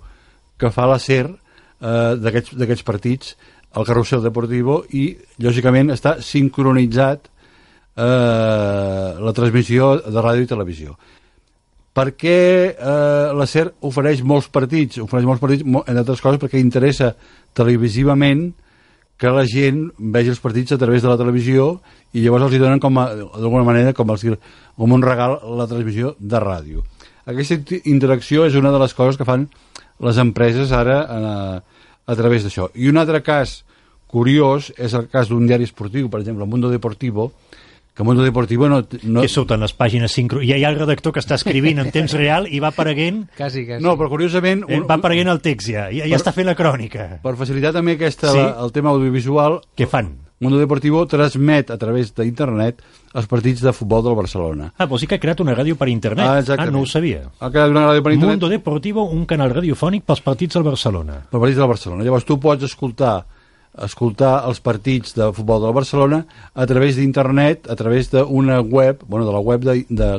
que 0.61 0.71
fa 0.73 0.87
la 0.89 0.99
SER 1.01 1.25
eh, 1.27 2.13
d'aquests 2.21 2.85
partits 2.87 3.35
al 3.71 3.87
carrusel 3.87 4.21
deportivo 4.23 4.81
i 4.93 5.09
lògicament 5.41 5.93
està 5.95 6.17
sincronitzat 6.23 7.27
eh, 7.27 9.07
la 9.17 9.33
transmissió 9.37 9.95
de 10.05 10.21
ràdio 10.21 10.45
i 10.45 10.51
televisió 10.51 10.97
perquè 11.95 12.39
eh, 12.71 13.29
la 13.35 13.47
SER 13.47 13.67
ofereix 13.87 14.23
molts 14.23 14.47
partits, 14.51 15.01
ofereix 15.03 15.27
molts 15.27 15.43
partits, 15.43 15.65
entre 15.67 16.03
altres 16.03 16.23
coses 16.23 16.39
perquè 16.39 16.61
interessa 16.61 17.13
televisivament 17.57 18.51
que 19.21 19.29
la 19.29 19.43
gent 19.45 19.83
vegi 19.99 20.31
els 20.33 20.39
partits 20.41 20.73
a 20.73 20.79
través 20.81 21.03
de 21.03 21.11
la 21.11 21.17
televisió 21.19 21.75
i 22.15 22.23
llavors 22.23 22.47
els 22.47 22.55
hi 22.55 22.61
donen 22.61 22.79
d'alguna 22.81 23.67
manera 23.67 23.93
com, 23.93 24.09
els, 24.09 24.23
com 24.77 24.95
un 24.95 25.03
regal 25.05 25.37
la 25.59 25.67
transmissió 25.69 26.15
de 26.17 26.41
ràdio. 26.41 26.81
Aquesta 27.29 27.59
interacció 27.85 28.47
és 28.47 28.55
una 28.57 28.71
de 28.73 28.79
les 28.81 28.95
coses 28.97 29.19
que 29.19 29.27
fan 29.27 29.45
les 30.01 30.17
empreses 30.17 30.71
ara 30.73 31.01
a, 31.05 31.63
a 32.05 32.15
través 32.17 32.43
d'això. 32.43 32.69
I 32.75 32.89
un 32.89 32.97
altre 32.97 33.21
cas 33.23 33.61
curiós 34.11 34.71
és 34.77 34.93
el 34.97 35.07
cas 35.07 35.29
d'un 35.29 35.45
diari 35.47 35.63
esportiu, 35.67 36.09
per 36.11 36.19
exemple, 36.21 36.45
Mundo 36.45 36.69
Deportivo, 36.69 37.31
que 37.93 38.03
Mundo 38.03 38.23
Deportivo 38.23 38.67
no... 38.71 38.81
no 39.03 39.21
Que 39.21 39.27
surten 39.31 39.59
les 39.61 39.73
pàgines 39.75 40.11
sincro... 40.15 40.39
Ja 40.47 40.55
hi 40.57 40.63
ha 40.65 40.69
el 40.71 40.77
redactor 40.79 41.11
que 41.13 41.19
està 41.23 41.35
escrivint 41.35 41.79
en 41.83 41.91
temps 41.91 42.13
real 42.15 42.47
i 42.47 42.59
va 42.63 42.69
apareguent... 42.71 43.25
Quasi, 43.37 43.65
quasi. 43.67 43.83
no, 43.83 43.97
però 43.99 44.09
curiosament... 44.09 44.63
eh, 44.67 44.79
Va 44.87 44.95
apareguent 44.95 45.27
el 45.31 45.41
text 45.43 45.69
ja, 45.71 45.89
ja, 45.91 46.05
ja 46.07 46.15
Per- 46.15 46.19
està 46.21 46.31
fent 46.35 46.47
la 46.47 46.55
crònica. 46.55 47.07
Per 47.23 47.35
facilitar 47.39 47.73
també 47.75 47.97
aquesta, 47.99 48.31
Sí. 48.31 48.39
la, 48.39 48.55
el 48.63 48.71
tema 48.71 48.91
audiovisual, 48.95 49.59
Què 49.77 49.87
fan? 49.91 50.13
Mundo 50.41 50.57
Deportivo 50.57 51.03
transmet 51.05 51.69
a 51.69 51.77
través 51.77 52.09
d'internet 52.17 52.79
els 53.13 53.27
partits 53.29 53.61
de 53.61 53.73
futbol 53.77 54.01
del 54.07 54.15
Barcelona. 54.17 54.71
Ah, 54.73 54.87
vols 54.89 55.03
dir 55.03 55.11
que 55.11 55.19
ha 55.19 55.21
creat 55.21 55.43
una 55.43 55.53
ràdio 55.53 55.77
per 55.77 55.87
internet? 55.91 56.25
Ah, 56.25 56.55
ah 56.57 56.65
no 56.73 56.81
ho 56.81 56.89
sabia. 56.89 57.27
Ha 57.37 57.51
creat 57.53 57.69
una 57.69 57.85
ràdio 57.91 58.01
per 58.01 58.15
internet 58.15 58.39
Mundo 58.39 58.49
Deportivo, 58.49 59.05
un 59.05 59.27
canal 59.29 59.53
radiofònic 59.53 60.07
pels 60.07 60.23
partits 60.25 60.57
del 60.57 60.65
Barcelona. 60.65 61.21
per 61.29 61.39
partits 61.39 61.61
del 61.61 61.69
Barcelona. 61.69 62.03
Llavors 62.03 62.25
tu 62.25 62.39
pots 62.41 62.65
escoltar 62.65 63.19
escoltar 63.85 64.43
els 64.49 64.59
partits 64.59 65.13
de 65.15 65.29
futbol 65.31 65.61
del 65.63 65.73
Barcelona 65.73 66.25
a 66.53 66.65
través 66.67 66.97
d'internet, 66.97 67.69
a 67.69 67.75
través 67.79 68.09
d'una 68.11 68.59
web, 68.61 69.05
bueno, 69.07 69.25
de 69.25 69.31
la 69.31 69.39
web 69.39 69.61
de, 69.61 69.85
de, 69.87 70.09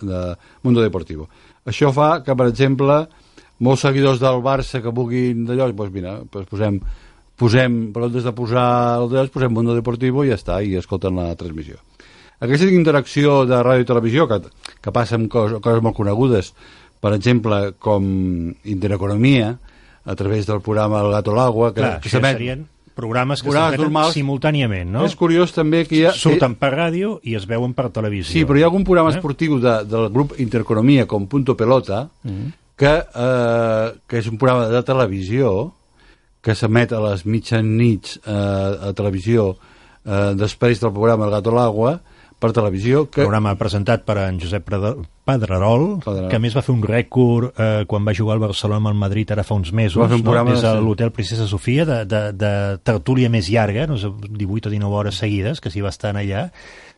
de 0.00 0.20
Mundo 0.62 0.80
Deportivo. 0.80 1.28
Això 1.66 1.92
fa 1.92 2.22
que, 2.24 2.34
per 2.34 2.48
exemple, 2.48 3.02
molts 3.60 3.84
seguidors 3.84 4.20
del 4.22 4.40
Barça 4.44 4.80
que 4.80 4.92
vulguin 4.96 5.44
d'allò, 5.48 5.68
doncs 5.72 5.92
mira, 5.92 6.16
doncs 6.32 6.48
posem, 6.48 6.80
posem, 7.40 7.78
però 7.94 8.06
comptes 8.10 8.26
de 8.28 8.32
posar 8.36 8.66
el 9.00 9.08
d'allò, 9.12 9.30
posem 9.32 9.52
Mundo 9.56 9.74
Deportivo 9.78 10.22
i 10.26 10.30
ja 10.30 10.36
està, 10.38 10.60
i 10.62 10.76
escolten 10.78 11.16
la 11.16 11.30
transmissió. 11.40 11.80
Aquesta 12.40 12.68
interacció 12.72 13.42
de 13.48 13.58
ràdio 13.64 13.84
i 13.84 13.88
televisió, 13.88 14.28
que, 14.28 14.38
que 14.80 14.92
passa 14.92 15.16
amb 15.18 15.26
coses, 15.32 15.58
coses 15.64 15.82
molt 15.84 15.96
conegudes, 15.96 16.52
per 17.00 17.14
exemple, 17.16 17.72
com 17.80 18.04
Intereconomia, 18.64 19.54
a 20.04 20.14
través 20.16 20.46
del 20.48 20.60
programa 20.64 21.00
El 21.04 21.10
Gato 21.12 21.32
al 21.32 21.40
Agua, 21.46 21.72
que, 21.74 21.80
Clar, 21.82 21.98
que 22.00 22.08
s'emet- 22.12 22.36
serien 22.38 22.62
programes 23.00 23.40
que 23.42 23.52
s'emeten 23.52 24.12
simultàniament, 24.12 24.88
no? 24.92 25.04
És 25.06 25.14
curiós 25.16 25.52
també 25.56 25.84
que 25.88 25.96
hi 25.96 26.04
ha... 26.08 26.12
Surten 26.16 26.54
per 26.60 26.72
ràdio 26.74 27.18
i 27.24 27.34
es 27.38 27.46
veuen 27.48 27.72
per 27.76 27.86
televisió. 27.94 28.32
Sí, 28.32 28.42
però 28.48 28.58
hi 28.60 28.64
ha 28.64 28.68
algun 28.68 28.84
programa 28.84 29.12
Eh? 29.12 29.16
esportiu 29.16 29.56
de, 29.62 29.74
del 29.88 30.08
grup 30.12 30.34
Intereconomia 30.40 31.06
com 31.08 31.24
Punto 31.30 31.56
Pelota 31.56 32.08
Mhm. 32.24 32.50
que, 32.76 32.92
eh, 33.14 33.86
que 34.08 34.18
és 34.18 34.26
un 34.28 34.36
programa 34.40 34.68
de 34.68 34.82
televisió 34.82 35.72
que 36.42 36.54
s'emet 36.56 36.92
a 36.96 37.00
les 37.10 37.26
mitjanits 37.28 38.18
eh, 38.24 38.88
a 38.88 38.92
televisió 38.96 39.50
eh, 40.04 40.32
després 40.40 40.80
del 40.80 40.92
programa 40.96 41.26
El 41.28 41.34
Gato 41.38 41.52
al 41.52 41.58
Agua 41.66 41.98
per 42.40 42.54
televisió 42.56 43.02
que 43.12 43.20
programa 43.26 43.52
presentat 43.60 44.00
per 44.08 44.16
en 44.22 44.38
Josep 44.40 44.64
Pedrerol, 44.64 45.98
Pedrerol. 46.00 46.30
que 46.32 46.38
més 46.40 46.54
va 46.56 46.62
fer 46.64 46.72
un 46.72 46.80
rècord 46.88 47.50
eh, 47.60 47.84
quan 47.86 48.06
va 48.08 48.14
jugar 48.16 48.38
al 48.38 48.40
Barcelona 48.46 48.80
amb 48.80 48.88
el 48.94 48.96
Madrid 49.02 49.30
ara 49.34 49.44
fa 49.44 49.58
uns 49.58 49.74
mesos, 49.76 50.00
un 50.00 50.24
no? 50.24 50.44
des 50.54 50.62
de- 50.62 50.72
de 50.72 50.80
l'hotel 50.80 51.12
Princesa 51.12 51.46
Sofia, 51.46 51.84
de, 51.84 51.98
de, 52.08 52.22
de 52.32 52.52
tertúlia 52.82 53.28
més 53.28 53.50
llarga, 53.52 53.84
no 53.86 53.98
sé, 54.00 54.08
18 54.08 54.68
o 54.68 54.72
19 54.72 54.96
hores 55.02 55.20
seguides, 55.20 55.60
que 55.60 55.68
s'hi 55.70 55.84
va 55.84 55.92
estar 55.92 56.14
allà. 56.16 56.46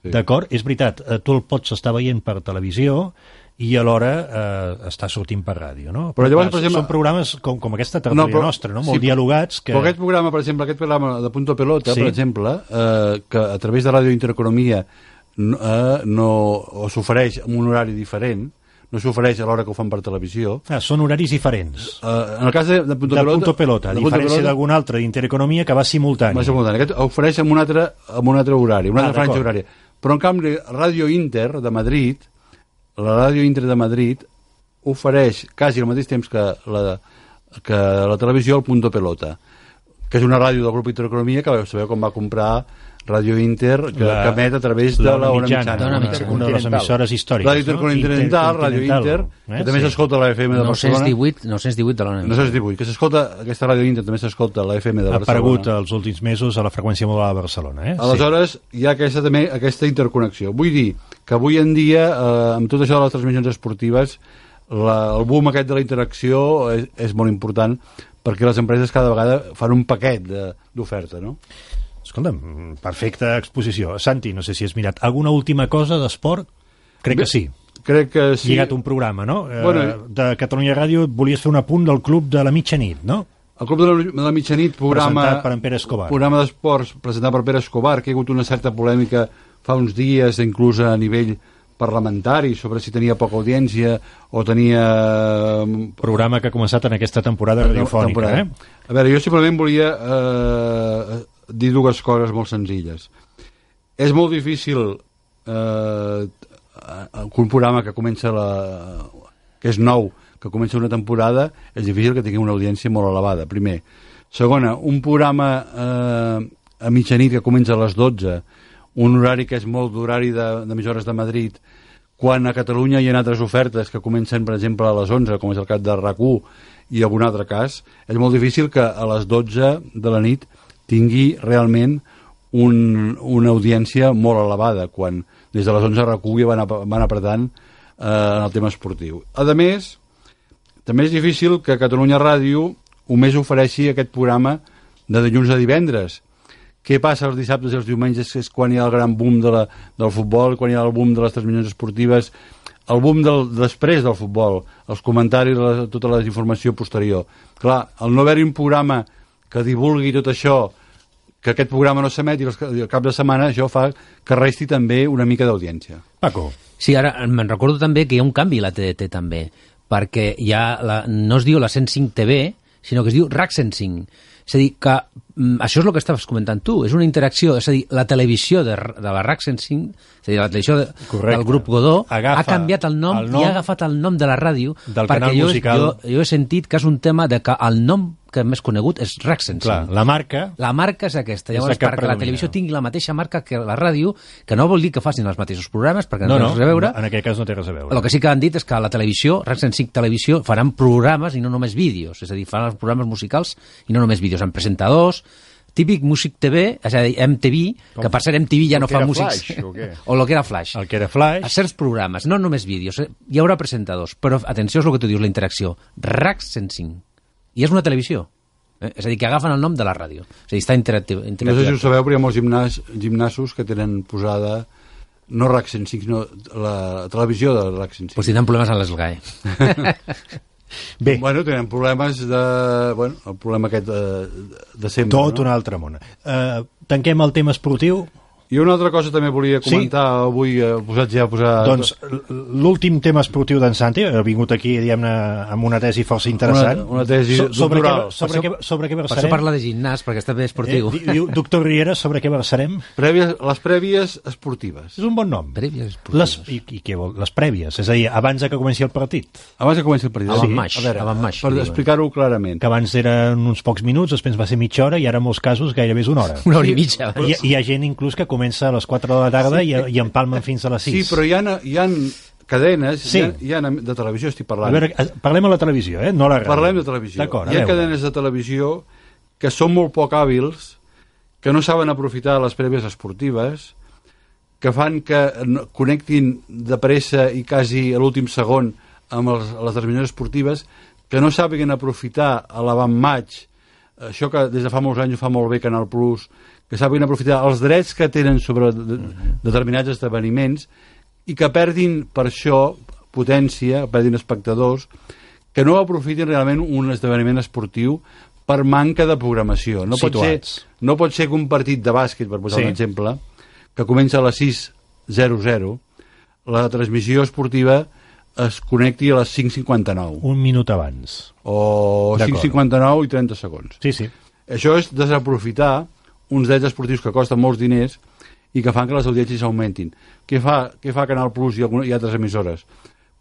Sí. 0.02 0.10
D'acord? 0.14 0.46
És 0.54 0.62
veritat, 0.62 1.02
eh, 1.06 1.18
tu 1.18 1.34
el 1.34 1.42
pots 1.42 1.74
estar 1.74 1.92
veient 1.98 2.22
per 2.22 2.38
televisió 2.40 3.12
i 3.58 3.76
alhora 3.76 4.12
eh, 4.22 4.88
està 4.88 5.08
sortint 5.12 5.42
per 5.44 5.54
ràdio, 5.58 5.92
no? 5.92 6.12
Però 6.16 6.26
llavors, 6.26 6.48
clar, 6.48 6.52
per 6.56 6.60
exemple- 6.62 6.80
Són 6.80 6.88
programes 6.88 7.34
com, 7.44 7.58
com 7.60 7.74
aquesta 7.76 8.00
tertúlia 8.00 8.26
però- 8.32 8.42
nostra, 8.42 8.72
no? 8.72 8.82
Molt 8.82 8.98
sí, 8.98 9.04
dialogats, 9.06 9.60
que... 9.60 9.72
Però 9.74 9.82
aquest 9.84 9.98
programa, 9.98 10.30
per 10.32 10.40
exemple, 10.40 10.64
aquest 10.64 10.78
programa 10.78 11.20
de 11.20 11.30
Punto 11.30 11.54
Pelota, 11.54 11.92
Sí. 11.94 12.00
per 12.00 12.08
exemple, 12.08 12.56
eh, 12.70 13.22
que 13.28 13.38
a 13.38 13.58
través 13.58 13.84
de 13.84 13.92
Ràdio 13.92 14.10
Intereconomia 14.10 14.84
no, 15.36 15.56
eh, 15.60 16.00
no 16.04 16.88
s'ofereix 16.90 17.42
en 17.46 17.54
un 17.56 17.68
horari 17.68 17.92
diferent, 17.92 18.48
no 18.92 19.00
s'ofereix 19.00 19.38
a 19.40 19.46
l'hora 19.46 19.64
que 19.64 19.70
ho 19.70 19.74
fan 19.74 19.88
per 19.88 20.02
televisió. 20.02 20.58
Ah, 20.68 20.80
són 20.80 21.00
horaris 21.00 21.30
diferents. 21.30 22.00
Eh, 22.02 22.36
en 22.40 22.46
el 22.46 22.52
cas 22.52 22.66
de, 22.66 22.82
de 22.84 22.96
Punto 22.96 23.14
de 23.14 23.20
Pelota... 23.22 23.38
Punto 23.38 23.54
Pelota, 23.56 23.90
a 23.90 23.94
diferència 23.94 24.42
d'algun 24.42 24.70
altre 24.70 24.98
d'Intereconomia 24.98 25.64
que 25.64 25.72
va 25.72 25.84
simultani. 25.84 26.36
Va 26.36 26.44
simultani. 26.44 26.76
Aquest 26.80 26.98
ofereix 26.98 27.38
amb 27.40 27.52
un 27.52 27.58
altre, 27.62 27.86
amb 28.08 28.28
un 28.28 28.36
altre 28.42 28.54
horari, 28.58 28.90
una 28.90 29.04
Ah, 29.04 29.06
altra 29.12 29.24
franja 29.24 29.40
horària. 29.40 29.64
Però, 30.02 30.12
en 30.18 30.18
canvi, 30.18 30.56
Ràdio 30.74 31.08
Inter 31.08 31.60
de 31.62 31.70
Madrid, 31.70 32.16
la 32.98 33.16
Ràdio 33.28 33.44
Inter 33.44 33.64
de 33.64 33.76
Madrid 33.76 34.24
ofereix 34.84 35.46
quasi 35.56 35.80
al 35.80 35.86
mateix 35.86 36.08
temps 36.10 36.28
que 36.28 36.42
la, 36.66 36.98
que 37.62 37.74
la 38.12 38.18
televisió 38.18 38.56
el 38.58 38.64
Punto 38.66 38.90
Pelota, 38.90 39.36
que 40.10 40.18
és 40.18 40.24
una 40.26 40.38
ràdio 40.42 40.64
del 40.66 40.72
grup 40.74 40.88
Intereconomia 40.90 41.42
que 41.42 41.60
sabeu 41.66 41.86
com 41.88 42.02
va 42.02 42.10
comprar 42.12 42.64
Ràdio 43.02 43.34
Inter, 43.42 43.80
que, 43.90 44.04
La- 44.04 44.22
que 44.22 44.28
emet 44.30 44.54
a 44.54 44.60
través 44.62 44.96
de 44.98 45.04
la 45.10 45.30
Ona 45.32 45.42
mitjana, 45.42 45.72
Mitjana. 45.72 45.86
Una, 45.88 46.00
mitjana. 46.00 46.30
una 46.30 46.46
de 46.46 46.52
les 46.52 46.64
emissores 46.66 47.10
històriques. 47.16 47.50
Ràdio 47.50 47.64
Intercontinental, 47.64 48.58
Ràdio 48.60 48.82
Inter, 48.86 49.16
eh? 49.24 49.56
que 49.56 49.64
també 49.64 49.80
Sí. 49.80 49.86
s'escolta 49.86 50.16
a 50.16 50.20
la 50.20 50.28
FM 50.30 50.54
de 50.54 50.62
Barcelona. 50.62 50.98
918, 51.00 51.48
918 51.48 51.96
de 51.98 52.04
l'Ona. 52.04 52.22
No 52.22 52.34
s'ha 52.36 52.44
dit 52.44 52.76
que 52.78 52.84
s'escolta, 52.84 53.22
aquesta 53.42 53.66
Ràdio 53.66 53.86
Inter 53.88 54.04
també 54.04 54.18
s'escolta 54.18 54.60
a 54.60 54.64
la 54.66 54.76
FM 54.76 55.02
de 55.02 55.08
Ha 55.08 55.18
Barcelona. 55.18 55.40
aparegut 55.40 55.66
els 55.66 55.90
últims 55.92 56.22
mesos 56.22 56.58
a 56.58 56.62
la 56.62 56.70
freqüència 56.70 57.06
modulada 57.08 57.34
de 57.34 57.40
Barcelona. 57.40 57.90
Eh? 57.90 57.96
Aleshores, 57.98 58.60
hi 58.72 58.86
ha 58.86 58.90
aquesta, 58.94 59.20
també 59.22 59.48
aquesta 59.50 59.86
interconnexió. 59.86 60.52
Vull 60.52 60.70
dir 60.70 60.94
que 61.24 61.34
avui 61.34 61.58
en 61.58 61.74
dia, 61.74 62.08
eh, 62.10 62.54
amb 62.56 62.70
tot 62.70 62.80
això 62.82 62.98
de 62.98 63.04
les 63.06 63.12
transmissions 63.14 63.46
esportives, 63.52 64.18
la, 64.72 65.14
el 65.18 65.24
boom 65.28 65.48
aquest 65.50 65.68
de 65.68 65.74
la 65.76 65.82
interacció 65.84 66.70
és, 66.72 66.86
és 66.96 67.12
molt 67.14 67.30
important 67.30 67.76
perquè 68.22 68.46
les 68.46 68.58
empreses 68.62 68.92
cada 68.94 69.10
vegada 69.10 69.54
fan 69.58 69.72
un 69.74 69.84
paquet 69.84 70.22
de- 70.26 70.52
d'oferta, 70.74 71.20
no? 71.20 71.36
Escolta'm, 72.02 72.76
perfecta 72.82 73.36
exposició. 73.38 73.98
Santi, 73.98 74.32
no 74.32 74.42
sé 74.42 74.54
si 74.54 74.64
has 74.64 74.74
mirat 74.76 74.98
alguna 75.02 75.30
última 75.30 75.68
cosa 75.68 75.98
d'esport? 75.98 76.48
Crec 77.02 77.16
Bé, 77.18 77.22
que 77.22 77.26
sí. 77.26 77.42
Crec 77.82 78.10
que 78.14 78.24
sí. 78.36 78.52
Lligat 78.52 78.72
un 78.72 78.82
programa, 78.82 79.26
no? 79.26 79.44
Bueno, 79.44 79.82
eh, 79.82 79.94
de 80.08 80.36
Catalunya 80.38 80.74
Ràdio 80.74 81.06
volies 81.08 81.40
fer 81.42 81.50
un 81.50 81.56
apunt 81.58 81.84
del 81.86 82.00
club 82.02 82.28
de 82.30 82.42
la 82.44 82.52
mitjanit, 82.54 83.02
no? 83.02 83.24
El 83.62 83.66
Club 83.68 83.78
de 83.80 83.86
la, 83.86 83.94
de 84.10 84.22
la 84.24 84.32
Mitjanit, 84.34 84.72
programa... 84.74 85.20
Presentat 85.22 85.42
per 85.44 85.52
en 85.52 85.60
Pere 85.62 85.76
Escobar. 85.78 86.08
Programa 86.10 86.40
d'esports 86.40 86.94
presentat 87.02 87.30
per 87.30 87.42
Pere 87.46 87.60
Escobar, 87.62 88.00
que 88.02 88.10
hi 88.10 88.14
ha 88.14 88.16
hagut 88.16 88.30
una 88.34 88.42
certa 88.48 88.72
polèmica 88.74 89.28
fa 89.62 89.76
uns 89.78 89.94
dies, 89.96 90.38
inclús 90.42 90.80
a 90.82 90.94
nivell 90.98 91.36
parlamentari, 91.82 92.54
sobre 92.54 92.78
si 92.80 92.92
tenia 92.94 93.16
poca 93.18 93.38
audiència 93.38 93.96
o 94.30 94.44
tenia... 94.46 94.82
Programa 95.98 96.38
que 96.40 96.50
ha 96.50 96.54
començat 96.54 96.86
en 96.86 96.94
aquesta 96.98 97.22
temporada 97.24 97.66
radiofònica, 97.66 98.12
temporada. 98.12 98.44
eh? 98.44 98.86
A 98.88 98.94
veure, 98.94 99.14
jo 99.14 99.22
simplement 99.22 99.58
volia 99.58 99.90
eh, 99.96 101.18
dir 101.50 101.72
dues 101.74 102.02
coses 102.06 102.34
molt 102.34 102.50
senzilles. 102.52 103.08
És 103.98 104.14
molt 104.14 104.30
difícil 104.34 104.84
eh, 105.46 106.22
un 107.22 107.48
programa 107.50 107.82
que 107.82 107.94
comença 107.96 108.30
la, 108.34 108.48
que 109.62 109.70
és 109.72 109.78
nou, 109.78 110.10
que 110.42 110.50
comença 110.50 110.78
una 110.78 110.90
temporada, 110.90 111.50
és 111.74 111.86
difícil 111.86 112.14
que 112.14 112.22
tingui 112.24 112.40
una 112.42 112.54
audiència 112.54 112.90
molt 112.90 113.10
elevada, 113.10 113.46
primer. 113.50 113.80
Segona, 114.32 114.74
un 114.74 115.02
programa 115.04 115.48
eh, 115.62 116.38
a 116.82 116.90
mitjanit 116.90 117.36
que 117.36 117.44
comença 117.44 117.76
a 117.76 117.82
les 117.84 117.94
12, 117.98 118.40
un 118.94 119.16
horari 119.18 119.46
que 119.48 119.56
és 119.56 119.66
molt 119.66 119.92
d'horari 119.94 120.32
d'emissores 120.32 121.06
de, 121.06 121.10
de 121.10 121.16
Madrid, 121.16 121.58
quan 122.22 122.46
a 122.46 122.54
Catalunya 122.54 123.00
hi 123.02 123.08
ha 123.10 123.16
altres 123.18 123.40
ofertes 123.42 123.90
que 123.90 124.00
comencen, 124.00 124.44
per 124.46 124.54
exemple, 124.54 124.86
a 124.86 124.94
les 125.00 125.10
11, 125.10 125.38
com 125.42 125.52
és 125.52 125.58
el 125.58 125.66
cas 125.66 125.82
de 125.82 125.96
rac 125.98 126.20
i 126.92 127.02
algun 127.02 127.24
altre 127.24 127.46
cas, 127.48 127.82
és 128.06 128.18
molt 128.20 128.34
difícil 128.36 128.68
que 128.70 128.82
a 128.82 129.06
les 129.14 129.26
12 129.26 129.72
de 129.94 130.10
la 130.12 130.20
nit 130.20 130.44
tingui 130.86 131.36
realment 131.42 132.00
un, 132.52 133.16
una 133.18 133.50
audiència 133.50 134.12
molt 134.12 134.38
elevada, 134.44 134.86
quan 134.88 135.24
des 135.52 135.64
de 135.64 135.72
les 135.72 135.88
11 135.88 136.04
rac 136.06 136.28
ja 136.38 136.46
van, 136.46 136.66
van 136.68 137.02
apretant 137.02 137.48
eh, 137.48 138.06
en 138.06 138.44
el 138.44 138.52
tema 138.52 138.68
esportiu. 138.68 139.24
A 139.34 139.44
més, 139.54 139.96
també 140.84 141.08
és 141.08 141.14
difícil 141.14 141.60
que 141.62 141.78
Catalunya 141.80 142.20
Ràdio 142.20 142.74
només 143.08 143.34
ofereixi 143.36 143.88
aquest 143.90 144.12
programa 144.12 144.60
de 145.08 145.22
dilluns 145.22 145.50
a 145.50 145.58
divendres, 145.58 146.20
què 146.82 146.98
passa 147.02 147.28
els 147.28 147.38
dissabtes 147.38 147.72
i 147.72 147.78
els 147.78 147.86
diumenges 147.86 148.34
és 148.40 148.50
quan 148.50 148.72
hi 148.72 148.80
ha 148.80 148.88
el 148.88 148.94
gran 148.94 149.14
boom 149.16 149.40
de 149.42 149.52
la, 149.54 149.62
del 149.98 150.10
futbol, 150.14 150.56
quan 150.58 150.72
hi 150.72 150.76
ha 150.78 150.82
el 150.82 150.94
boom 150.94 151.14
de 151.14 151.22
les 151.22 151.34
transmissions 151.34 151.70
esportives, 151.70 152.32
el 152.90 153.00
boom 153.00 153.22
del, 153.22 153.46
després 153.54 154.02
del 154.02 154.16
futbol, 154.18 154.62
els 154.90 155.02
comentaris, 155.06 155.58
la, 155.58 155.86
tota 155.90 156.10
la 156.10 156.22
informació 156.26 156.74
posterior. 156.74 157.26
Clar, 157.62 157.84
el 158.02 158.14
no 158.14 158.24
haver-hi 158.24 158.46
un 158.48 158.54
programa 158.56 159.02
que 159.52 159.62
divulgui 159.66 160.12
tot 160.16 160.32
això, 160.32 160.56
que 161.42 161.52
aquest 161.52 161.70
programa 161.70 162.02
no 162.02 162.10
s'emet 162.10 162.42
i 162.42 162.46
el 162.46 162.88
cap 162.90 163.02
de 163.02 163.12
setmana 163.14 163.48
això 163.50 163.66
fa 163.70 163.88
que 163.92 164.38
resti 164.38 164.68
també 164.70 165.02
una 165.10 165.26
mica 165.26 165.46
d'audiència. 165.46 165.98
Paco. 166.22 166.50
Sí, 166.78 166.94
ara 166.98 167.14
me'n 167.26 167.50
recordo 167.50 167.78
també 167.78 168.06
que 168.06 168.16
hi 168.16 168.22
ha 168.22 168.26
un 168.26 168.34
canvi 168.34 168.58
a 168.62 168.68
la 168.68 168.72
TDT 168.74 169.10
també, 169.10 169.44
perquè 169.90 170.32
ha 170.54 170.66
la, 170.82 171.02
no 171.06 171.38
es 171.38 171.46
diu 171.46 171.60
la 171.62 171.70
105 171.70 172.14
TV, 172.14 172.38
sinó 172.82 173.02
que 173.02 173.12
es 173.12 173.18
diu 173.18 173.28
RAC 173.30 173.54
105. 173.54 174.06
És 174.46 174.56
a 174.56 174.58
dir, 174.58 174.72
que 174.82 174.96
això 175.36 175.80
és 175.80 175.86
el 175.86 175.92
que 175.92 176.00
estaves 176.02 176.26
comentant 176.28 176.60
tu, 176.64 176.82
és 176.86 176.94
una 176.96 177.04
interacció, 177.06 177.56
és 177.60 177.68
a 177.68 177.74
dir, 177.74 177.82
la 177.90 178.04
televisió 178.08 178.62
de, 178.66 178.76
de 178.76 179.12
la 179.14 179.22
RAC 179.24 179.44
105, 179.44 179.92
és 180.22 180.28
a 180.28 180.30
dir, 180.30 180.38
la 180.40 180.48
televisió 180.50 180.78
de, 180.78 180.88
Correcte. 181.08 181.36
del 181.36 181.46
grup 181.48 181.70
Godó, 181.72 181.94
Agafa 182.08 182.40
ha 182.42 182.48
canviat 182.48 182.88
el 182.88 182.98
nom, 183.00 183.22
el 183.22 183.30
nom 183.32 183.40
i 183.40 183.46
ha 183.46 183.52
agafat 183.54 183.86
el 183.88 184.00
nom 184.00 184.18
de 184.20 184.28
la 184.28 184.36
ràdio, 184.40 184.76
del 184.86 185.06
perquè 185.06 185.20
canal 185.20 185.38
jo, 185.38 185.48
musical. 185.48 185.84
jo, 185.84 186.16
jo 186.16 186.24
he 186.24 186.28
sentit 186.28 186.68
que 186.68 186.80
és 186.80 186.88
un 186.88 186.98
tema 187.00 187.28
de 187.28 187.40
que 187.44 187.56
el 187.68 187.80
nom 187.86 188.12
que 188.32 188.42
més 188.48 188.62
conegut 188.64 188.98
és 189.04 189.12
105. 189.20 189.60
Clar, 189.66 189.76
la 189.92 190.02
marca... 190.08 190.46
La 190.58 190.72
marca 190.72 191.06
és 191.10 191.16
aquesta. 191.20 191.52
És 191.52 191.58
Llavors, 191.58 191.74
la 191.74 191.78
que 191.78 191.86
perquè 191.86 191.92
la 191.92 192.00
predomina. 192.16 192.24
televisió 192.24 192.50
tingui 192.54 192.72
la 192.72 192.80
mateixa 192.82 193.12
marca 193.14 193.42
que 193.44 193.60
la 193.60 193.76
ràdio, 193.78 194.14
que 194.48 194.56
no 194.56 194.66
vol 194.72 194.82
dir 194.82 194.90
que 194.96 195.04
facin 195.04 195.28
els 195.30 195.38
mateixos 195.38 195.68
programes, 195.68 196.08
perquè 196.10 196.26
No, 196.26 196.38
no, 196.40 196.48
té 196.48 196.48
no, 196.48 196.58
res 196.58 196.66
a 196.66 196.70
veure, 196.72 196.92
en 196.96 197.08
aquest 197.10 197.24
cas 197.28 197.38
no 197.38 197.46
té 197.46 197.54
res 197.60 197.68
a 197.68 197.76
veure. 197.76 197.94
el 197.94 198.02
que 198.02 198.10
sí 198.10 198.18
que 198.24 198.32
han 198.32 198.40
dit 198.40 198.56
és 198.56 198.64
que 198.64 198.80
la 198.80 198.90
televisió, 198.90 199.42
RAC 199.46 199.58
105 199.62 199.92
Televisió, 199.92 200.42
faran 200.42 200.72
programes 200.72 201.36
i 201.36 201.40
no 201.44 201.52
només 201.52 201.76
vídeos, 201.78 202.22
és 202.24 202.30
a 202.32 202.34
dir, 202.34 202.46
faran 202.48 202.72
els 202.72 202.80
programes 202.80 203.06
musicals 203.06 203.56
i 203.86 203.92
no 203.92 204.00
només 204.00 204.20
vídeos, 204.24 204.40
amb 204.42 204.52
presentadors, 204.56 205.22
típic 205.72 206.02
Music 206.04 206.34
TV, 206.38 206.78
és 206.84 206.94
a 206.94 207.00
dir, 207.04 207.14
MTV, 207.16 207.60
Com- 207.94 208.02
que 208.04 208.10
per 208.12 208.20
cert 208.20 208.36
MTV 208.40 208.66
ja 208.68 208.80
no 208.82 208.88
fa 208.90 209.00
músics, 209.06 209.38
Flash, 209.46 209.62
o 209.64 209.70
què? 209.72 209.86
o 210.04 210.16
el 210.18 210.26
que 210.26 210.34
era 210.36 210.42
Flash. 210.44 210.74
El 210.76 210.88
que 210.88 210.96
era 210.96 211.08
Flash. 211.08 211.44
A 211.44 211.48
certs 211.48 211.72
programes, 211.72 212.26
no 212.28 212.36
només 212.38 212.66
vídeos, 212.68 212.98
eh? 213.00 213.08
hi 213.32 213.40
haurà 213.40 213.56
presentadors, 213.56 214.12
però 214.20 214.40
atenció 214.44 214.80
és 214.82 214.86
el 214.86 214.92
que 214.92 215.00
tu 215.04 215.08
dius, 215.08 215.20
la 215.22 215.30
interacció. 215.30 215.76
RAC 215.96 216.42
105. 216.44 217.00
I 217.54 217.66
és 217.66 217.74
una 217.74 217.82
televisió. 217.84 218.26
Eh? 218.80 218.92
És 218.96 219.06
a 219.06 219.10
dir, 219.10 219.18
que 219.20 219.28
agafen 219.28 219.54
el 219.54 219.60
nom 219.62 219.74
de 219.78 219.86
la 219.86 219.94
ràdio. 219.96 220.24
És 220.26 220.52
a 220.52 220.54
dir, 220.56 220.62
està 220.62 220.76
interactiu. 220.78 221.20
No 221.20 221.24
sé 221.24 221.28
si 221.28 221.34
interactiu. 221.36 221.74
ho 221.76 221.82
sabeu, 221.82 222.04
però 222.04 222.16
hi 222.16 222.20
ha 222.20 222.22
molts 222.22 222.38
gimnàs, 222.38 222.78
gimnasos 222.94 223.54
que 223.54 223.66
tenen 223.68 224.00
posada 224.08 224.62
no 225.32 225.48
RAC 225.48 225.68
105, 225.68 226.04
sinó 226.04 226.26
la 226.60 227.08
televisió 227.08 227.54
de 227.54 227.78
RAC 227.78 227.94
105. 227.94 228.16
Pues 228.16 228.26
tindran 228.28 228.48
problemes 228.48 228.72
amb 228.72 228.82
les 228.82 228.90
GAE. 228.90 229.20
Bé. 231.04 231.18
Bueno, 231.20 231.44
tenen 231.44 231.68
problemes 231.68 232.18
de... 232.26 232.92
Bueno, 232.96 233.16
el 233.26 233.36
problema 233.36 233.68
aquest 233.68 233.86
de, 233.86 234.00
de 234.74 234.90
sempre, 234.90 235.18
Tot 235.18 235.38
no? 235.38 235.44
un 235.44 235.50
altre 235.52 235.78
món. 235.80 235.98
Uh, 236.24 236.64
tanquem 236.88 237.20
el 237.24 237.32
tema 237.36 237.52
esportiu. 237.52 238.06
I 238.52 238.58
una 238.60 238.74
altra 238.74 238.90
cosa 238.92 239.08
també 239.10 239.30
volia 239.32 239.62
Sí? 239.62 239.70
comentar 239.70 240.02
avui, 240.26 240.58
eh, 240.60 240.74
posat 240.84 241.08
ja 241.10 241.22
a 241.24 241.28
posar... 241.32 241.52
Doncs 241.70 241.94
l'últim 242.28 242.98
tema 243.00 243.22
esportiu 243.24 243.58
d'en 243.62 243.72
Santi 243.74 244.02
ha 244.04 244.20
vingut 244.26 244.52
aquí, 244.52 244.74
diguem-ne, 244.82 245.08
amb 245.54 245.64
una 245.64 245.78
tesi 245.80 246.04
força 246.04 246.28
interessant. 246.28 246.82
Una- 246.84 246.98
una 247.00 247.04
tesi 247.08 247.36
sobre 247.38 247.80
què, 247.80 247.88
doctoral. 247.88 248.12
sobre, 248.12 248.40
Per 248.40 248.50
què, 248.50 248.56
sobre 248.60 248.88
què 248.90 248.96
Per 248.96 249.04
això 249.06 249.14
versarem? 249.14 249.30
parla 249.30 249.52
de 249.54 249.60
gimnàs, 249.62 250.04
perquè 250.04 250.20
està 250.20 250.34
bé 250.36 250.44
esportiu. 250.44 250.88
Eh, 250.88 250.98
di- 250.98 251.12
diu, 251.12 251.28
doctor 251.32 251.64
Riera, 251.64 251.94
sobre 251.94 252.20
què 252.20 252.28
versarem? 252.30 252.76
Prèvies, 252.94 253.36
les 253.40 253.60
prèvies 253.64 254.20
esportives. 254.26 254.98
És 254.98 255.04
un 255.04 255.14
bon 255.14 255.30
nom. 255.30 255.48
Prèvies 255.54 255.96
Les, 256.12 256.36
i, 256.48 256.60
i 256.76 256.82
què 256.84 256.94
vol? 256.94 257.14
Les 257.18 257.32
prèvies, 257.32 257.78
és 257.78 257.88
a 257.88 257.92
dir, 257.96 258.06
abans 258.08 258.40
de 258.42 258.50
que 258.50 258.56
comenci 258.60 258.82
el 258.84 258.90
partit. 258.90 259.28
Abans 259.58 259.78
que 259.78 259.84
comenci 259.84 260.06
el 260.06 260.12
partit. 260.12 260.28
Avant 260.30 260.44
Sí. 260.44 260.52
match, 260.52 260.76
A 260.78 260.80
veure, 260.82 261.00
avant 261.00 261.20
match, 261.22 261.40
per 261.40 261.52
explicar-ho 261.58 262.10
clarament. 262.10 262.60
Que 262.60 262.66
abans 262.66 262.94
eren 262.94 263.38
uns 263.46 263.62
pocs 263.62 263.82
minuts, 263.82 264.10
després 264.12 264.36
va 264.38 264.46
ser 264.46 264.58
mitja 264.58 264.84
hora 264.84 264.98
i 264.98 265.06
ara 265.06 265.18
en 265.18 265.24
molts 265.24 265.40
casos 265.40 265.72
gairebé 265.74 266.00
és 266.02 266.08
una 266.08 266.24
hora. 266.24 266.34
Una 266.44 266.58
hora 266.58 266.68
i 266.68 266.74
mitja. 266.74 267.14
Hi, 267.16 267.34
hi 267.48 267.54
ha 267.54 267.62
gent 267.62 267.84
inclús 267.84 268.14
que 268.14 268.26
comença 268.26 268.41
a 268.42 268.72
les 268.74 268.86
4 268.86 269.14
de 269.14 269.20
la 269.20 269.30
tarda 269.30 269.62
i, 269.62 269.72
i 269.94 269.98
empalmen 270.02 270.42
fins 270.42 270.64
a 270.64 270.70
les 270.70 270.82
6. 270.82 270.94
Sí, 270.94 271.14
però 271.14 271.24
hi 271.24 271.32
ha, 271.32 271.58
hi 271.62 271.76
ha 271.78 271.86
cadenes, 272.46 273.00
Sí. 273.00 273.18
hi, 273.18 273.22
ha, 273.22 273.32
hi 273.40 273.52
ha 273.54 273.60
de 273.70 273.94
televisió, 273.94 274.28
estic 274.28 274.46
A 274.46 274.54
parlant. 274.54 274.72
veure, 274.72 274.92
eh, 274.98 275.06
parlem 275.22 275.44
a 275.46 275.48
la 275.54 275.58
televisió, 275.58 276.00
eh? 276.02 276.12
no 276.12 276.26
a 276.26 276.28
la 276.28 276.40
ràdio. 276.40 276.48
Parlem 276.48 276.76
de 276.76 276.84
televisió. 276.84 277.22
A 277.22 277.26
Hi 277.52 277.56
ha 277.56 277.66
cadenes 277.66 278.02
de 278.02 278.10
televisió 278.10 278.84
que 279.38 279.50
són 279.50 279.72
molt 279.74 279.92
poc 279.92 280.12
hàbils, 280.12 280.76
que 281.40 281.52
no 281.52 281.62
saben 281.62 281.88
aprofitar 281.90 282.40
les 282.42 282.54
prèvies 282.54 282.84
esportives, 282.84 283.74
que 284.62 284.70
fan 284.72 285.00
que 285.02 285.32
connectin 285.72 286.42
de 286.46 286.78
pressa 286.78 287.30
i 287.34 287.42
quasi 287.42 287.90
a 287.94 287.98
l'últim 287.98 288.28
segon 288.30 288.74
amb 289.10 289.28
els, 289.28 289.50
les 289.50 289.74
transmissions 289.74 290.10
esportives, 290.12 290.66
que 291.10 291.20
no 291.20 291.32
sàpiguen 291.34 291.70
aprofitar 291.74 292.46
a 292.48 292.62
l'avantmatch, 292.62 293.40
això 294.08 294.30
que 294.30 294.46
des 294.52 294.62
de 294.64 294.70
fa 294.72 294.80
molts 294.80 295.00
anys 295.02 295.18
fa 295.20 295.28
molt 295.28 295.50
bé 295.50 295.58
Canal 295.60 295.88
Plus, 295.90 296.28
que 296.72 296.78
sàpiguen 296.80 297.04
aprofitar 297.04 297.42
els 297.44 297.60
drets 297.60 297.92
que 297.92 298.06
tenen 298.08 298.38
sobre 298.40 298.70
de, 298.72 298.96
determinats 299.44 299.92
esdeveniments 299.92 300.64
i 301.28 301.34
que 301.36 301.50
perdin 301.52 302.06
per 302.08 302.30
això 302.30 302.62
potència, 303.12 303.84
perdin 303.92 304.16
espectadors, 304.16 304.86
que 305.52 305.66
no 305.68 305.76
aprofitin 305.76 306.30
realment 306.30 306.62
un 306.64 306.88
esdeveniment 306.94 307.42
esportiu 307.42 307.98
per 308.48 308.62
manca 308.64 309.04
de 309.06 309.18
programació. 309.20 309.84
No 309.84 309.98
pot, 310.00 310.16
ser, 310.16 310.40
no 310.80 310.96
pot 310.96 311.12
ser 311.12 311.28
que 311.28 311.36
un 311.36 311.44
partit 311.52 311.84
de 311.84 311.92
bàsquet, 311.92 312.24
per 312.30 312.40
posar 312.40 312.62
Sí. 312.62 312.64
un 312.64 312.72
exemple, 312.72 313.18
que 313.76 313.84
comença 313.84 314.18
a 314.18 314.22
les 314.24 314.40
6.00, 314.40 315.76
la 316.46 316.68
transmissió 316.72 317.22
esportiva 317.22 317.82
es 318.40 318.60
connecti 318.64 319.10
a 319.12 319.20
les 319.20 319.28
5.59 319.28 320.20
Un 320.24 320.40
minut 320.40 320.70
abans. 320.72 321.34
o 321.44 322.16
D'acord. 322.18 322.40
5.59 322.40 323.04
i 323.04 323.08
30 323.08 323.34
segons. 323.36 323.76
Sí, 323.82 323.92
sí. 323.92 324.08
Això 324.48 324.78
és 324.78 324.88
desaprofitar 324.94 325.86
uns 326.32 326.48
drets 326.48 326.70
esportius 326.70 327.02
que 327.04 327.12
costen 327.14 327.40
molts 327.40 327.60
diners 327.60 327.98
i 328.56 328.62
que 328.64 328.72
fan 328.72 328.88
que 328.88 328.96
les 328.96 329.08
audiències 329.08 329.44
augmentin. 329.46 329.92
Què 330.28 330.40
fa, 330.40 330.72
què 330.80 330.92
fa 330.96 331.06
Canal 331.08 331.32
Plus 331.32 331.58
i, 331.60 331.66
alguna, 331.66 331.86
i 331.88 331.92
altres 331.92 332.16
emissores? 332.16 332.64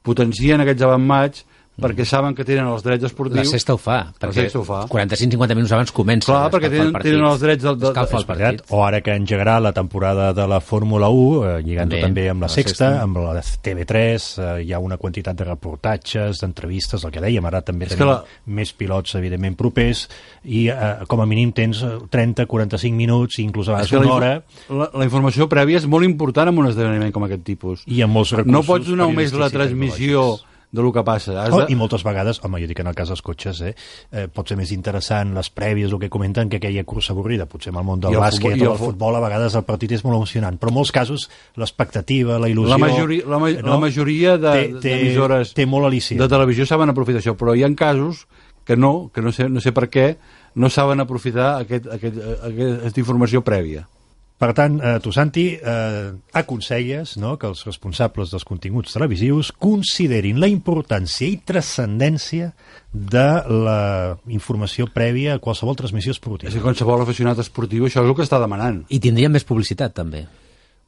Potencien 0.04 0.64
aquests 0.64 0.88
avantmatch 0.88 1.44
perquè 1.82 2.06
saben 2.06 2.36
que 2.38 2.46
tenen 2.46 2.68
els 2.72 2.84
drets 2.86 3.04
esportius. 3.10 3.42
La 3.42 3.46
sexta 3.52 3.74
ho 3.74 3.78
fa, 3.82 3.98
La 4.06 4.14
perquè 4.28 4.46
sexta 4.46 4.60
ho 4.60 4.64
fa. 4.64 4.84
45-50 4.88 5.56
minuts 5.58 5.72
abans 5.74 5.92
comença. 5.92 6.32
Clar, 6.32 6.46
a 6.46 6.52
perquè 6.54 6.70
escalfar 6.70 6.72
tenen, 6.78 6.88
el 6.88 6.94
partit. 6.94 7.12
tenen 7.12 7.28
els 7.32 7.42
drets 7.42 7.64
del, 7.64 7.80
del, 7.80 7.90
el 7.90 8.08
del, 8.12 8.26
partit. 8.30 8.64
O 8.70 8.84
ara 8.86 9.02
que 9.02 9.16
engegarà 9.16 9.60
la 9.60 9.74
temporada 9.74 10.32
de 10.34 10.48
la 10.48 10.62
Fórmula 10.62 11.10
1, 11.10 11.58
eh, 11.58 11.64
lligant-ho 11.64 11.90
També, 11.98 12.02
també 12.02 12.30
amb 12.30 12.42
la 12.42 12.48
la 12.48 12.54
Sexta, 12.54 12.90
Sexta. 12.92 13.02
amb 13.02 13.18
la 13.18 13.42
TV3, 13.42 14.28
eh, 14.38 14.64
hi 14.66 14.74
ha 14.74 14.80
una 14.80 14.98
quantitat 14.98 15.36
de 15.36 15.44
reportatges, 15.46 16.40
d'entrevistes, 16.42 17.04
el 17.04 17.12
que 17.12 17.22
dèiem, 17.22 17.46
ara 17.48 17.62
també 17.62 17.86
És 17.86 17.96
tenim 17.96 18.08
la- 18.12 18.24
més 18.46 18.72
pilots, 18.74 19.16
evidentment, 19.16 19.56
propers, 19.58 20.08
i 20.46 20.68
eh, 20.70 20.76
com 21.08 21.22
a 21.22 21.26
mínim 21.26 21.52
tens 21.52 21.82
eh, 21.84 21.98
30-45 22.12 22.94
minuts, 22.94 23.40
inclús 23.40 23.68
a 23.70 23.74
vegades 23.80 23.92
la, 23.92 23.98
una 24.00 24.06
info- 24.08 24.16
hora, 24.18 24.44
la, 24.70 24.90
la 25.00 25.06
informació 25.06 25.48
prèvia 25.50 25.78
és 25.82 25.88
molt 25.88 26.06
important 26.06 26.50
en 26.50 26.58
un 26.58 26.68
esdeveniment 26.68 27.12
com 27.12 27.24
aquest 27.28 27.44
tipus. 27.44 27.84
i 27.88 28.02
amb 28.02 28.14
molts 28.14 28.32
recursos 28.32 28.52
No 28.52 28.64
pots 28.64 28.88
donar 28.88 29.08
només 29.08 29.34
la 29.34 29.50
transmissió 29.50 30.22
de 30.38 30.51
lo 30.82 30.92
que 30.94 31.04
passa. 31.04 31.34
Has 31.44 31.52
Oh, 31.52 31.60
de... 31.66 31.74
I 31.74 31.76
moltes 31.76 32.04
vegades, 32.08 32.40
home, 32.44 32.62
jo 32.62 32.68
dic 32.70 32.80
en 32.80 32.88
el 32.88 32.96
cas 32.96 33.10
dels 33.12 33.22
cotxes, 33.22 33.60
eh, 33.68 33.74
eh, 34.12 34.28
pot 34.32 34.48
ser 34.48 34.56
més 34.56 34.72
interessant 34.72 35.34
les 35.36 35.50
prèvies, 35.52 35.92
el 35.92 36.00
que 36.00 36.10
comenten, 36.10 36.48
que 36.48 36.58
aquella 36.62 36.84
cursa 36.88 37.12
avorrida. 37.12 37.46
Potser 37.46 37.74
amb 37.74 37.82
el 37.82 37.88
món 37.90 38.00
del 38.00 38.16
bàsquet 38.16 38.52
o 38.52 38.54
el 38.54 38.60
del 38.64 38.78
fu- 38.78 38.86
futbol, 38.94 39.16
a 39.16 39.20
vegades 39.20 39.56
el 39.60 39.64
partit 39.68 39.92
és 39.92 40.04
molt 40.06 40.16
emocionant. 40.16 40.58
Però 40.62 40.72
en 40.72 40.78
molts 40.80 40.92
casos, 40.96 41.28
l'expectativa, 41.60 42.40
la 42.40 42.48
il·lusió... 42.48 42.72
La 42.72 42.78
majoria, 42.80 43.24
la, 43.28 43.40
ma 43.40 43.50
la 43.52 43.78
majoria 43.82 44.38
Té- 44.40 44.68
de- 44.72 44.80
té- 44.80 45.54
té 45.56 45.66
molt 45.66 45.86
al·licient. 45.90 46.20
de 46.24 46.28
televisió 46.32 46.66
saben 46.66 46.90
aprofitar 46.90 47.20
això, 47.22 47.36
però 47.36 47.56
hi 47.58 47.64
ha 47.68 47.70
casos 47.76 48.28
que 48.64 48.78
no, 48.78 49.10
que 49.14 49.22
no 49.22 49.32
sé, 49.32 49.50
no 49.50 49.60
sé 49.60 49.72
per 49.76 49.90
què, 49.90 50.16
no 50.56 50.70
saben 50.70 51.00
aprofitar 51.02 51.58
aquest, 51.62 51.88
aquest, 51.92 52.18
aquesta 52.86 53.00
informació 53.02 53.42
prèvia. 53.44 53.88
Per 54.42 54.50
tant, 54.58 54.80
eh, 54.82 54.96
tu, 55.04 55.12
Santi, 55.14 55.44
eh, 55.54 56.10
aconselles 56.34 57.14
no, 57.22 57.36
que 57.38 57.46
els 57.52 57.62
responsables 57.68 58.32
dels 58.34 58.46
continguts 58.48 58.96
televisius 58.96 59.52
considerin 59.54 60.40
la 60.42 60.50
importància 60.50 61.28
i 61.30 61.38
transcendència 61.46 62.50
de 62.92 63.28
la 63.68 64.18
informació 64.34 64.90
prèvia 64.90 65.36
a 65.36 65.44
qualsevol 65.44 65.78
transmissió 65.78 66.16
esportiva. 66.16 66.50
És 66.50 66.58
que 66.58 66.66
qualsevol 66.66 67.06
aficionat 67.06 67.44
esportiu 67.46 67.86
això 67.86 68.02
és 68.02 68.10
el 68.10 68.18
que 68.18 68.26
està 68.26 68.42
demanant. 68.42 68.82
I 68.90 69.00
tindria 69.04 69.30
més 69.30 69.46
publicitat, 69.46 69.94
també. 69.94 70.26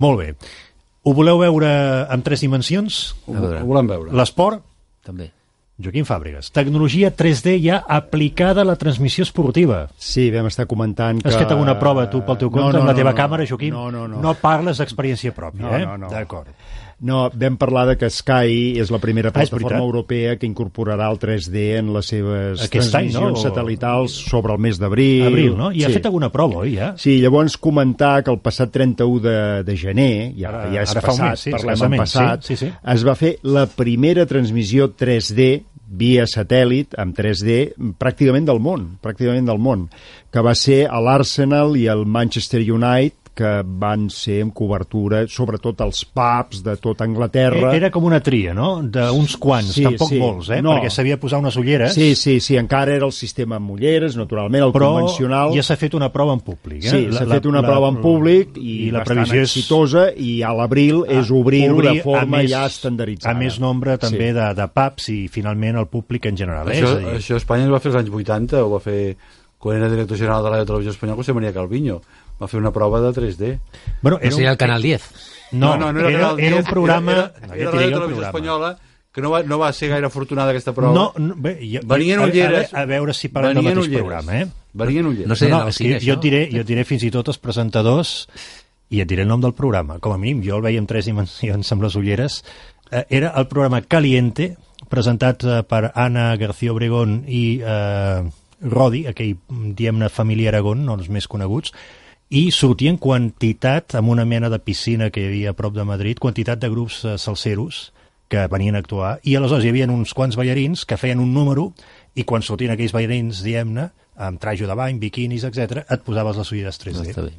Molt 0.01 0.23
bé. 0.23 0.33
Ho 1.05 1.13
voleu 1.13 1.37
veure 1.43 1.69
en 2.09 2.25
tres 2.25 2.41
dimensions? 2.41 3.03
Ho, 3.27 3.37
ho 3.37 3.65
volem 3.69 3.93
veure. 3.93 4.17
L'esport, 4.17 4.65
També. 5.03 5.29
Joaquim 5.81 6.05
Fàbregas. 6.05 6.51
Tecnologia 6.53 7.09
3D 7.15 7.55
ja 7.63 7.79
aplicada 7.87 8.61
a 8.61 8.67
la 8.67 8.75
transmissió 8.77 9.25
esportiva. 9.25 9.87
Sí, 9.97 10.27
vam 10.31 10.45
estar 10.51 10.67
comentant 10.69 11.21
que... 11.23 11.31
Has 11.31 11.39
fet 11.39 11.51
alguna 11.55 11.73
prova 11.81 12.05
tu 12.11 12.21
pel 12.27 12.37
teu 12.37 12.51
No, 12.51 12.59
compte 12.59 12.77
no, 12.77 12.83
amb 12.83 12.91
la 12.91 12.93
no, 12.93 12.99
teva 12.99 13.11
no, 13.11 13.17
càmera, 13.17 13.47
Joaquim? 13.49 13.73
No, 13.73 13.89
no, 13.91 14.05
no. 14.07 14.21
No 14.21 14.35
parles 14.37 14.77
d'experiència 14.77 15.33
pròpia, 15.33 15.65
No, 15.65 15.73
eh? 15.73 15.81
no, 15.87 15.97
no. 16.05 16.11
D'acord. 16.13 16.53
No, 17.03 17.25
vam 17.35 17.57
parlar 17.59 17.81
de 17.89 17.97
que 17.99 18.07
Sky 18.09 18.77
és 18.79 18.87
la 18.93 18.99
primera 19.03 19.27
Ah, 19.29 19.33
plataforma 19.35 19.81
europea 19.83 20.37
que 20.39 20.47
incorporarà 20.47 21.09
el 21.11 21.17
3D 21.19 21.75
en 21.81 21.89
les 21.93 22.07
seves 22.07 22.61
Aquest 22.63 22.95
any, 22.95 23.09
no? 23.11 23.19
transmissions 23.19 23.41
satellitals 23.43 24.13
sobre 24.29 24.53
el 24.55 24.59
mes 24.63 24.79
d'abril. 24.79 25.25
Abril, 25.27 25.57
no? 25.57 25.71
I 25.75 25.83
ha 25.83 25.89
Sí. 25.89 25.97
fet 25.99 26.05
alguna 26.07 26.31
prova, 26.31 26.61
oi, 26.63 26.77
ja? 26.77 26.93
Sí, 26.97 27.19
llavors 27.19 27.57
comentar 27.57 28.23
que 28.23 28.31
el 28.31 28.39
passat 28.39 28.71
31 28.71 29.19
de, 29.19 29.63
de 29.67 29.75
gener, 29.77 30.33
ja, 30.39 30.47
Ara- 30.49 30.71
ja 30.71 30.81
és 30.81 30.91
ara 30.95 31.01
passat, 31.01 31.29
mes, 31.31 31.39
sí, 31.43 31.51
parlem 31.51 31.83
en 31.91 31.97
passat, 31.99 32.43
sí, 32.47 32.55
sí, 32.55 32.65
sí. 32.67 32.71
es 32.93 33.03
va 33.05 33.15
fer 33.15 33.37
la 33.43 33.65
primera 33.67 34.25
transmissió 34.25 34.87
3D 34.95 35.63
via 35.95 36.23
satèl·lit, 36.23 36.95
amb 36.97 37.13
3D, 37.15 37.73
pràcticament 37.99 38.45
del 38.47 38.59
món, 38.63 38.97
pràcticament 39.03 39.45
del 39.45 39.59
món, 39.59 39.89
que 40.31 40.39
va 40.41 40.55
ser 40.55 40.87
a 40.89 40.99
l'Arsenal 41.03 41.75
i 41.77 41.85
el 41.91 42.05
Manchester 42.05 42.61
United, 42.63 43.22
que 43.33 43.63
van 43.65 44.09
ser 44.13 44.41
amb 44.43 44.53
cobertura, 44.53 45.23
sobretot 45.27 45.79
als 45.81 46.03
pubs 46.05 46.59
de 46.63 46.75
tota 46.77 47.03
Anglaterra. 47.07 47.71
Era 47.75 47.89
com 47.89 48.03
una 48.05 48.19
tria, 48.21 48.53
no? 48.53 48.83
D'uns 48.83 49.37
quants, 49.41 49.71
Sí, 49.73 49.81
tampoc 49.83 50.09
sí. 50.09 50.19
molts, 50.21 50.49
eh? 50.53 50.61
No. 50.61 50.75
Perquè 50.75 50.91
s'havia 50.93 51.17
posar 51.19 51.39
unes 51.41 51.55
ulleres, 51.57 51.95
Sí, 51.95 52.13
sí, 52.15 52.39
sí, 52.39 52.57
encara 52.57 52.93
era 52.93 53.05
el 53.07 53.11
sistema 53.11 53.55
amb 53.57 53.71
ulleres, 53.71 54.15
naturalment, 54.15 54.63
el 54.67 54.71
però 54.71 54.91
convencional. 54.93 55.51
ja 55.55 55.63
s'ha 55.63 55.75
fet 55.77 55.95
una 55.97 56.11
prova 56.13 56.33
en 56.33 56.41
públic. 56.41 56.83
Eh? 56.85 56.89
Sí, 56.89 57.07
s'ha 57.11 57.25
fet 57.25 57.45
una 57.49 57.61
la- 57.61 57.67
prova 57.67 57.89
en 57.89 58.01
públic 58.01 58.57
i, 58.57 58.87
i 58.87 58.91
la 58.91 59.03
previsió 59.03 59.41
és 59.41 59.49
exitosa 59.49 60.11
i 60.15 60.41
a 60.43 60.53
l'abril 60.53 61.03
és 61.09 61.31
obrir-ho 61.31 61.75
obrir 61.75 61.89
de 61.97 62.01
forma 62.03 62.37
més- 62.37 62.51
ja 62.51 62.65
estandarditzada. 62.67 63.33
A 63.35 63.39
més 63.39 63.59
nombre 63.59 63.97
també 63.97 64.27
Sí. 64.29 64.33
de, 64.33 64.53
de 64.53 64.67
pubs 64.67 65.09
i 65.09 65.27
finalment 65.27 65.75
el 65.77 65.87
públic 65.87 66.25
en 66.27 66.37
general. 66.37 66.69
Eh? 66.71 66.75
Això, 66.81 66.83
És 66.85 66.91
a 66.93 66.99
dir, 66.99 67.07
això 67.17 67.33
a 67.33 67.37
Espanya 67.37 67.65
es 67.65 67.71
va 67.71 67.79
fer 67.79 67.91
als 67.95 68.01
anys 68.05 68.09
80, 68.13 68.63
ho 68.63 68.69
va 68.69 68.79
fer 68.79 69.17
quan 69.57 69.77
era 69.77 69.87
director 69.89 70.17
general 70.17 70.43
de 70.43 70.49
la 70.51 70.65
televisió 70.65 70.91
espanyola, 70.91 71.15
José 71.15 71.31
María 71.33 71.53
Calviño. 71.53 72.01
Va 72.41 72.47
fer 72.47 72.59
una 72.59 72.71
prova 72.73 72.99
de 73.01 73.11
3D. 73.13 73.59
Bueno, 74.01 74.19
No 74.23 74.31
seria 74.31 74.51
el 74.51 74.57
Canal 74.57 74.81
10. 74.81 75.03
No, 75.53 75.75
era, 75.75 75.89
era, 75.89 76.01
Canal 76.01 76.39
era 76.39 76.55
un 76.57 76.61
10, 76.63 76.69
programa... 76.69 77.11
Era, 77.11 77.33
No, 77.47 77.53
era, 77.53 77.69
era 77.69 77.71
ja 77.71 77.85
la 77.87 77.95
televisió 77.99 78.25
espanyola 78.25 78.71
que 79.13 79.21
no 79.21 79.29
va, 79.29 79.43
no 79.43 79.59
va 79.59 79.71
ser 79.71 79.89
gaire 79.91 80.07
afortunada 80.07 80.49
aquesta 80.49 80.73
prova. 80.73 80.93
No, 80.95 81.13
no, 81.21 81.35
bé, 81.37 81.59
ja, 81.69 81.81
Venien 81.85 82.19
a- 82.19 82.23
a- 82.23 82.25
ulleres. 82.31 82.73
A, 82.73 82.85
veure 82.89 83.13
si 83.13 83.29
parlem 83.29 83.53
del 83.59 83.63
mateix 83.67 83.85
ulleres. 83.85 83.99
programa, 84.01 84.39
eh? 84.41 84.47
Venien 84.73 85.05
ulleres. 85.05 85.27
No 85.29 85.35
sé, 85.37 85.49
no, 85.49 85.59
no, 85.59 85.67
és 85.69 85.75
sí, 85.77 85.85
que 85.91 85.99
jo 86.01 86.15
diré, 86.17 86.47
jo 86.51 86.63
diré 86.65 86.83
fins 86.83 87.03
i 87.05 87.11
tot 87.13 87.29
els 87.29 87.37
presentadors 87.37 88.27
i 88.89 89.01
et 89.03 89.07
diré 89.07 89.21
el 89.21 89.29
nom 89.29 89.39
del 89.45 89.53
programa. 89.53 89.99
Com 90.01 90.15
a 90.15 90.17
mínim, 90.17 90.41
jo 90.41 90.57
el 90.57 90.65
veia 90.65 90.81
en 90.81 90.87
tres 90.89 91.05
dimensions 91.05 91.71
amb 91.71 91.85
les 91.85 91.93
ulleres. 91.95 92.39
Eh, 92.89 93.05
era 93.21 93.35
el 93.37 93.45
programa 93.47 93.83
Caliente, 93.85 94.55
presentat 94.89 95.45
eh, 95.45 95.61
per 95.61 95.91
Anna 95.93 96.31
García 96.41 96.73
Obregón 96.73 97.19
i 97.29 97.59
eh, 97.61 98.23
Rodi, 98.65 99.05
aquell, 99.13 99.35
diem-ne, 99.77 100.09
família 100.09 100.49
Aragón, 100.49 100.87
no 100.89 100.97
els 100.97 101.09
més 101.13 101.27
coneguts, 101.29 101.69
i 102.33 102.49
sortien 102.49 102.97
quantitat, 102.97 103.93
amb 103.99 104.09
una 104.09 104.25
mena 104.25 104.49
de 104.49 104.57
piscina 104.57 105.11
que 105.13 105.21
hi 105.21 105.27
havia 105.29 105.51
a 105.53 105.57
prop 105.57 105.75
de 105.75 105.85
Madrid, 105.85 106.17
quantitat 106.17 106.61
de 106.63 106.69
grups 106.71 107.03
eh, 107.05 107.17
salseros 107.21 107.91
que 108.31 108.47
venien 108.49 108.73
a 108.73 108.81
actuar, 108.81 109.19
i 109.21 109.35
aleshores 109.37 109.67
hi 109.67 109.69
havia 109.69 109.85
uns 109.93 110.15
quants 110.17 110.37
ballarins 110.39 110.87
que 110.89 110.97
feien 110.97 111.21
un 111.21 111.29
número, 111.35 111.67
i 112.17 112.25
quan 112.25 112.41
sortien 112.41 112.73
aquells 112.73 112.95
ballarins, 112.95 113.43
diem-ne, 113.45 113.91
amb 114.17 114.41
trajo 114.41 114.65
de 114.65 114.77
bany, 114.79 114.97
biquinis, 115.01 115.45
etc, 115.45 115.85
et 115.85 116.05
posaves 116.05 116.41
les 116.41 116.53
ulleres 116.55 116.81
3D. 116.81 117.05
Està 117.13 117.27
bé. 117.27 117.35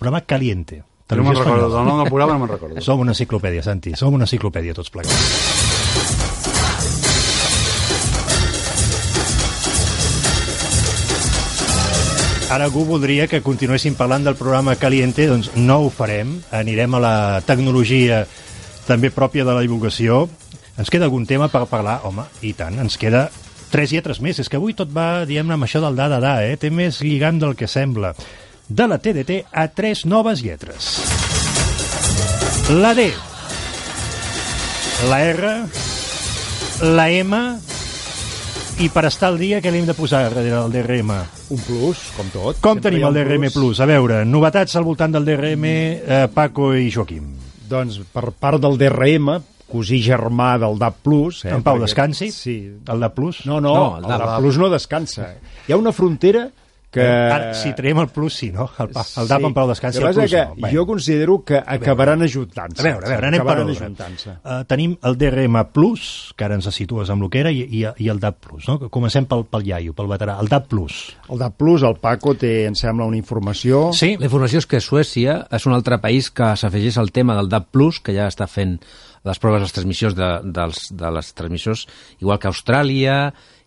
Programa 0.00 0.24
Caliente. 0.24 0.80
No 1.10 1.26
me'n 1.26 1.36
recordo, 1.36 1.68
del 1.74 1.84
nom 1.84 2.00
del 2.00 2.08
programa 2.08 2.38
no 2.38 2.44
me'n 2.46 2.54
recordo. 2.54 2.80
Som 2.86 3.04
una 3.04 3.12
enciclopèdia, 3.12 3.66
Santi, 3.66 3.92
som 3.98 4.14
una 4.16 4.28
enciclopèdia 4.30 4.76
tots 4.78 4.94
plegats. 4.94 5.79
Ara 12.50 12.64
algú 12.66 12.82
voldria 12.82 13.28
que 13.30 13.44
continuéssim 13.46 13.94
parlant 13.94 14.24
del 14.26 14.34
programa 14.34 14.72
Caliente, 14.74 15.28
doncs 15.30 15.52
no 15.54 15.76
ho 15.84 15.90
farem. 15.94 16.32
Anirem 16.50 16.96
a 16.98 17.00
la 17.04 17.14
tecnologia 17.46 18.24
també 18.88 19.12
pròpia 19.14 19.44
de 19.46 19.54
la 19.54 19.62
divulgació. 19.62 20.24
Ens 20.74 20.90
queda 20.90 21.06
algun 21.06 21.28
tema 21.30 21.46
per 21.52 21.62
parlar? 21.70 22.00
Home, 22.10 22.26
i 22.42 22.50
tant, 22.58 22.80
ens 22.82 22.98
queda 22.98 23.28
tres 23.70 23.94
lletres 23.94 24.18
més. 24.18 24.42
És 24.42 24.50
que 24.50 24.58
avui 24.58 24.74
tot 24.74 24.90
va, 24.90 25.22
diguem-ne, 25.30 25.54
amb 25.54 25.68
això 25.68 25.78
del 25.84 25.94
da, 25.94 26.10
da, 26.10 26.18
da, 26.18 26.34
eh? 26.42 26.58
Té 26.58 26.74
més 26.74 26.98
lligam 27.06 27.38
del 27.38 27.54
que 27.54 27.70
sembla. 27.70 28.16
De 28.66 28.90
la 28.90 28.98
TDT 28.98 29.44
a 29.54 29.68
tres 29.70 30.02
noves 30.10 30.42
lletres. 30.42 30.92
La 32.82 32.96
D, 32.98 33.12
la 35.06 35.22
R, 35.30 35.58
la 36.98 37.10
M 37.14 37.44
i 38.82 38.90
per 38.90 39.06
estar 39.06 39.30
al 39.30 39.38
dia 39.38 39.62
què 39.62 39.70
li 39.70 39.84
hem 39.84 39.92
de 39.94 39.94
posar 39.94 40.26
darrere 40.26 40.58
del 40.58 40.74
DRM? 40.74 41.39
Un 41.50 41.58
plus, 41.66 41.98
com 42.16 42.28
tot. 42.30 42.60
Com 42.62 42.76
Sempre 42.78 42.90
tenim 42.92 43.06
el 43.08 43.16
DRM 43.16 43.48
Plus? 43.54 43.80
A 43.82 43.86
veure, 43.90 44.20
novetats 44.24 44.76
al 44.78 44.84
voltant 44.86 45.10
del 45.16 45.24
DRM, 45.26 45.64
eh, 45.66 46.28
Paco 46.32 46.72
i 46.78 46.90
Joaquim. 46.94 47.24
Doncs 47.70 48.00
per 48.14 48.30
part 48.38 48.60
del 48.62 48.78
DRM, 48.78 49.32
cosí 49.70 49.98
germà 50.02 50.52
del 50.62 50.78
DAP 50.78 50.96
Plus... 51.06 51.44
Eh, 51.44 51.50
En 51.54 51.62
Pau 51.66 51.76
perquè- 51.76 51.88
descansi? 51.88 52.30
Sí. 52.34 52.56
El 52.86 53.00
de 53.02 53.10
Plus? 53.14 53.44
No, 53.46 53.60
no, 53.60 53.74
No, 53.74 53.84
el, 53.98 54.04
el 54.04 54.10
DAP, 54.10 54.24
DAP. 54.26 54.38
Plus 54.44 54.58
no 54.58 54.70
descansa. 54.70 55.28
Hi 55.66 55.72
ha 55.74 55.78
una 55.78 55.92
frontera 55.92 56.48
que... 56.90 57.02
Ara, 57.06 57.52
si 57.54 57.70
traiem 57.78 58.00
el 58.02 58.08
Plus, 58.10 58.34
sí, 58.42 58.50
no? 58.52 58.66
El, 58.82 58.90
pa, 58.94 59.04
el 59.22 59.28
DAP 59.30 59.46
en 59.48 59.54
Pau 59.54 59.68
descansi, 59.70 60.00
El 60.00 60.08
el 60.08 60.10
que 60.10 60.18
Plus 60.18 60.32
passa 60.32 60.44
no. 60.48 60.56
que 60.56 60.74
jo 60.74 60.86
considero 60.86 61.36
que 61.46 61.60
acabaran 61.60 62.22
ajuntant-se. 62.26 62.82
A 62.82 62.86
veure, 62.88 63.06
a 63.06 63.12
veure, 63.14 63.28
anem 63.30 63.44
per 63.46 63.56
ordre. 63.56 63.76
ajuntant-se. 63.76 64.34
Uh, 64.42 64.62
tenim 64.70 64.96
el 65.06 65.18
DRM 65.20 65.60
Plus, 65.72 66.08
que 66.36 66.46
ara 66.46 66.58
ens 66.58 66.68
situes 66.74 67.12
amb 67.14 67.26
el 67.26 67.30
que 67.30 67.42
era, 67.44 67.52
i, 67.54 67.62
i, 67.62 67.84
i 67.86 68.10
el 68.10 68.22
DAP 68.22 68.40
Plus. 68.48 68.66
No? 68.68 68.78
Comencem 68.92 69.28
pel, 69.30 69.46
pel 69.50 69.68
iaio, 69.70 69.94
pel 69.96 70.10
veterà. 70.10 70.38
El 70.42 70.50
DAP 70.50 70.66
Plus. 70.72 70.98
El 71.30 71.42
DAP 71.42 71.58
Plus, 71.62 71.84
el 71.86 72.00
Paco 72.02 72.34
té, 72.38 72.54
em 72.70 72.78
sembla, 72.78 73.06
una 73.06 73.20
informació... 73.20 73.90
Sí? 73.96 74.16
La 74.18 74.26
informació 74.26 74.62
és 74.64 74.68
que 74.70 74.82
Suècia 74.82 75.44
és 75.50 75.68
un 75.70 75.76
altre 75.76 76.00
país 76.02 76.32
que 76.34 76.52
s'afegeix 76.58 76.98
al 76.98 77.14
tema 77.14 77.38
del 77.38 77.50
DAB+, 77.52 77.70
que 78.02 78.16
ja 78.16 78.26
està 78.30 78.50
fent 78.50 78.80
les 79.24 79.38
proves 79.38 79.60
de 79.60 79.68
les 79.68 79.74
transmissions 79.76 80.16
de, 80.16 80.28
dels, 80.56 80.86
de 80.96 81.10
les 81.12 81.32
transmissors, 81.36 81.86
igual 82.24 82.40
que 82.40 82.48
Austràlia, 82.48 83.16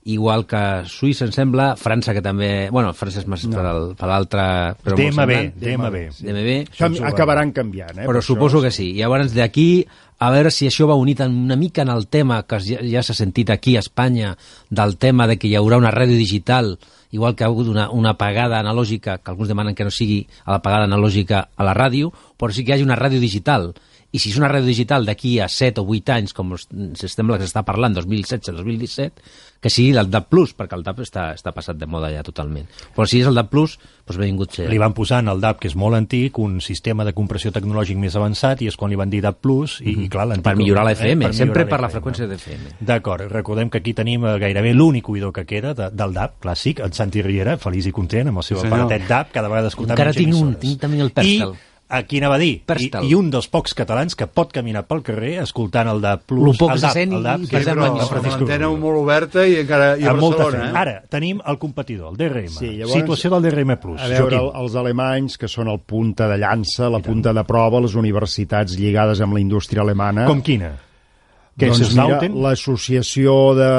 igual 0.06 0.45
que 0.45 0.60
Suïssa, 0.91 1.26
em 1.26 1.32
sembla, 1.32 1.74
França, 1.80 2.14
que 2.14 2.22
també... 2.22 2.70
Bueno, 2.72 2.91
França 2.93 3.22
és 3.22 3.28
més 3.32 3.45
no. 3.47 3.56
per 3.56 3.66
al- 3.70 3.91
per 3.95 4.08
l'altre... 4.10 4.45
DMB. 4.84 5.36
DMB. 5.62 5.99
DMB. 6.20 6.56
Canvi, 6.78 6.99
acabaran 7.08 7.51
canviant, 7.56 7.99
eh? 7.99 8.08
Però 8.08 8.20
per 8.20 8.26
suposo 8.28 8.60
això. 8.60 8.66
que 8.68 8.72
sí. 8.76 8.89
Llavors, 8.97 9.32
d'aquí, 9.36 9.86
a 10.20 10.32
veure 10.32 10.51
si 10.51 10.68
això 10.68 10.88
va 10.89 10.95
unit 10.99 11.22
una 11.24 11.56
mica 11.56 11.84
en 11.88 11.89
el 11.93 12.08
tema 12.08 12.41
que 12.43 12.60
ja, 12.64 12.82
ja 12.84 13.04
s'ha 13.04 13.16
sentit 13.16 13.49
aquí 13.56 13.78
a 13.78 13.84
Espanya, 13.86 14.36
del 14.70 14.97
tema 14.97 15.28
de 15.28 15.38
que 15.39 15.47
hi 15.47 15.56
haurà 15.56 15.80
una 15.80 15.91
ràdio 15.95 16.20
digital, 16.20 16.76
igual 17.12 17.36
que 17.36 17.43
ha 17.45 17.47
hagut 17.47 17.68
una, 17.72 17.89
una 17.91 18.16
apagada 18.18 18.60
analògica, 18.60 19.20
que 19.24 19.32
alguns 19.32 19.47
demanen 19.51 19.76
que 19.76 19.86
no 19.88 19.91
sigui 19.91 20.26
a 20.43 20.51
l'apagada 20.58 20.88
analògica 20.89 21.47
a 21.56 21.64
la 21.64 21.74
ràdio, 21.78 22.12
però 22.38 22.51
sí 22.51 22.64
que 22.66 22.74
hi 22.74 22.80
hagi 22.80 22.84
una 22.88 22.99
ràdio 22.99 23.20
digital. 23.24 23.72
I 24.14 24.20
si 24.22 24.30
és 24.30 24.38
una 24.38 24.45
ràdio 24.51 24.70
digital 24.70 25.07
d'aquí 25.09 25.39
a 25.41 25.47
7 25.49 25.82
o 25.82 25.88
8 25.89 26.11
anys, 26.14 26.34
com 26.38 26.51
sembla 26.59 27.39
que 27.39 27.47
s'està 27.47 27.64
parlant, 27.66 27.95
2016-2017, 27.97 29.24
que 29.64 29.72
sigui 29.72 29.95
el 29.97 30.09
DAP+, 30.11 30.30
perquè 30.59 30.76
el 30.78 30.84
DAP 30.86 30.99
està, 31.05 31.24
està 31.34 31.53
passat 31.55 31.80
de 31.80 31.88
moda 31.89 32.11
ja 32.14 32.22
totalment. 32.26 32.68
Però 32.93 33.07
si 33.09 33.22
és 33.24 33.30
el 33.30 33.34
DAP+, 33.39 33.49
doncs 33.53 34.20
benvingut 34.20 34.53
ser. 34.53 34.68
Li 34.70 34.78
van 34.82 34.93
posar 34.93 35.22
en 35.24 35.32
el 35.34 35.41
DAP, 35.41 35.61
que 35.64 35.72
és 35.72 35.76
molt 35.80 35.97
antic, 35.97 36.38
un 36.43 36.59
sistema 36.61 37.05
de 37.07 37.14
compressió 37.18 37.51
tecnològic 37.55 37.97
més 37.97 38.18
avançat, 38.20 38.61
i 38.61 38.70
és 38.70 38.78
quan 38.78 38.91
li 38.93 38.99
van 38.99 39.09
dir 39.09 39.24
DAP+, 39.26 39.39
Plus, 39.43 39.80
i, 39.82 39.95
i 40.05 40.09
clar, 40.14 40.28
l'antic... 40.30 40.45
per 40.45 40.55
millorar 40.59 40.86
la 40.86 40.93
FM, 40.93 41.26
per 41.32 41.34
sempre 41.34 41.64
millorar 41.64 41.70
per 41.74 41.82
la 41.82 41.89
FM. 41.89 41.97
freqüència 41.97 42.28
de 42.30 42.38
FM. 42.38 42.78
D'acord, 42.86 43.26
recordem 43.34 43.72
que 43.74 43.82
aquí 43.82 43.95
tenim 43.97 44.28
eh, 44.30 44.38
gairebé 44.45 44.76
l'únic 44.78 45.09
oïdor 45.09 45.34
que 45.34 45.47
queda 45.49 45.74
de, 45.74 45.89
del 45.95 46.14
DAP 46.14 46.38
clàssic, 46.45 46.84
en 46.86 46.93
Santi 46.93 47.24
Riera, 47.26 47.57
feliç 47.57 47.89
i 47.89 47.95
content 47.95 48.30
amb 48.30 48.43
el 48.43 48.45
seu 48.45 48.59
Sí, 48.59 48.68
senyor. 48.68 48.84
aparatet 48.86 49.09
DAP, 49.09 49.34
cada 49.34 49.49
vegada 49.49 49.74
escoltant 49.74 49.97
Encara 49.97 50.14
tinc 50.16 50.36
un, 50.38 50.53
tinc 50.61 50.80
també 50.86 51.01
el 51.01 51.09
I 51.09 51.16
Perscal. 51.18 51.55
Aquí 51.94 52.20
anava 52.20 52.36
a 52.36 52.41
dir, 52.41 52.64
i, 52.66 52.89
i 53.08 53.14
un 53.16 53.30
dels 53.34 53.48
pocs 53.54 53.76
catalans 53.78 54.16
que 54.18 54.26
pot 54.28 54.52
caminar 54.56 54.84
pel 54.89 55.04
carrer 55.06 55.36
escoltant 55.44 55.88
el 55.91 56.02
de 56.04 56.14
Plus, 56.26 56.44
Lo 56.48 56.54
poc 56.58 56.74
el 56.76 56.82
DAP, 56.82 56.94
sent 56.98 57.14
el 57.14 57.24
DAP, 57.24 57.44
i 57.46 57.48
que 57.52 57.58
és 57.62 57.68
Francisco 57.70 58.39
L'antena 58.44 58.70
molt 58.82 58.98
oberta 59.04 59.46
i 59.48 59.58
encara 59.62 59.91
i 59.98 60.04
a 60.08 60.14
Barcelona. 60.14 60.60
feina. 60.64 60.80
Ara, 60.82 60.96
tenim 61.10 61.41
el 61.46 61.58
competidor, 61.62 62.12
el 62.14 62.18
DRM. 62.18 62.50
Sí, 62.50 62.72
llavors, 62.80 62.94
Situació 63.00 63.30
del 63.36 63.44
DRM+. 63.50 63.78
Plus. 63.80 64.02
A 64.02 64.08
veure, 64.08 64.38
Joaquim. 64.38 64.50
el- 64.56 64.62
els 64.64 64.76
alemanys, 64.76 65.38
que 65.38 65.48
són 65.48 65.68
el 65.70 65.80
punta 65.80 66.28
de 66.28 66.38
llança, 66.38 66.89
la 66.89 67.00
punta 67.00 67.34
de 67.34 67.44
prova, 67.44 67.80
les 67.82 67.96
universitats 67.96 68.76
lligades 68.78 69.22
amb 69.22 69.34
la 69.34 69.39
indústria 69.39 69.82
alemana... 69.82 70.26
Com 70.26 70.41
quina? 70.41 70.72
Que 71.54 71.68
doncs 71.70 71.91
mira, 71.93 72.18
l'associació 72.47 73.34
de, 73.54 73.70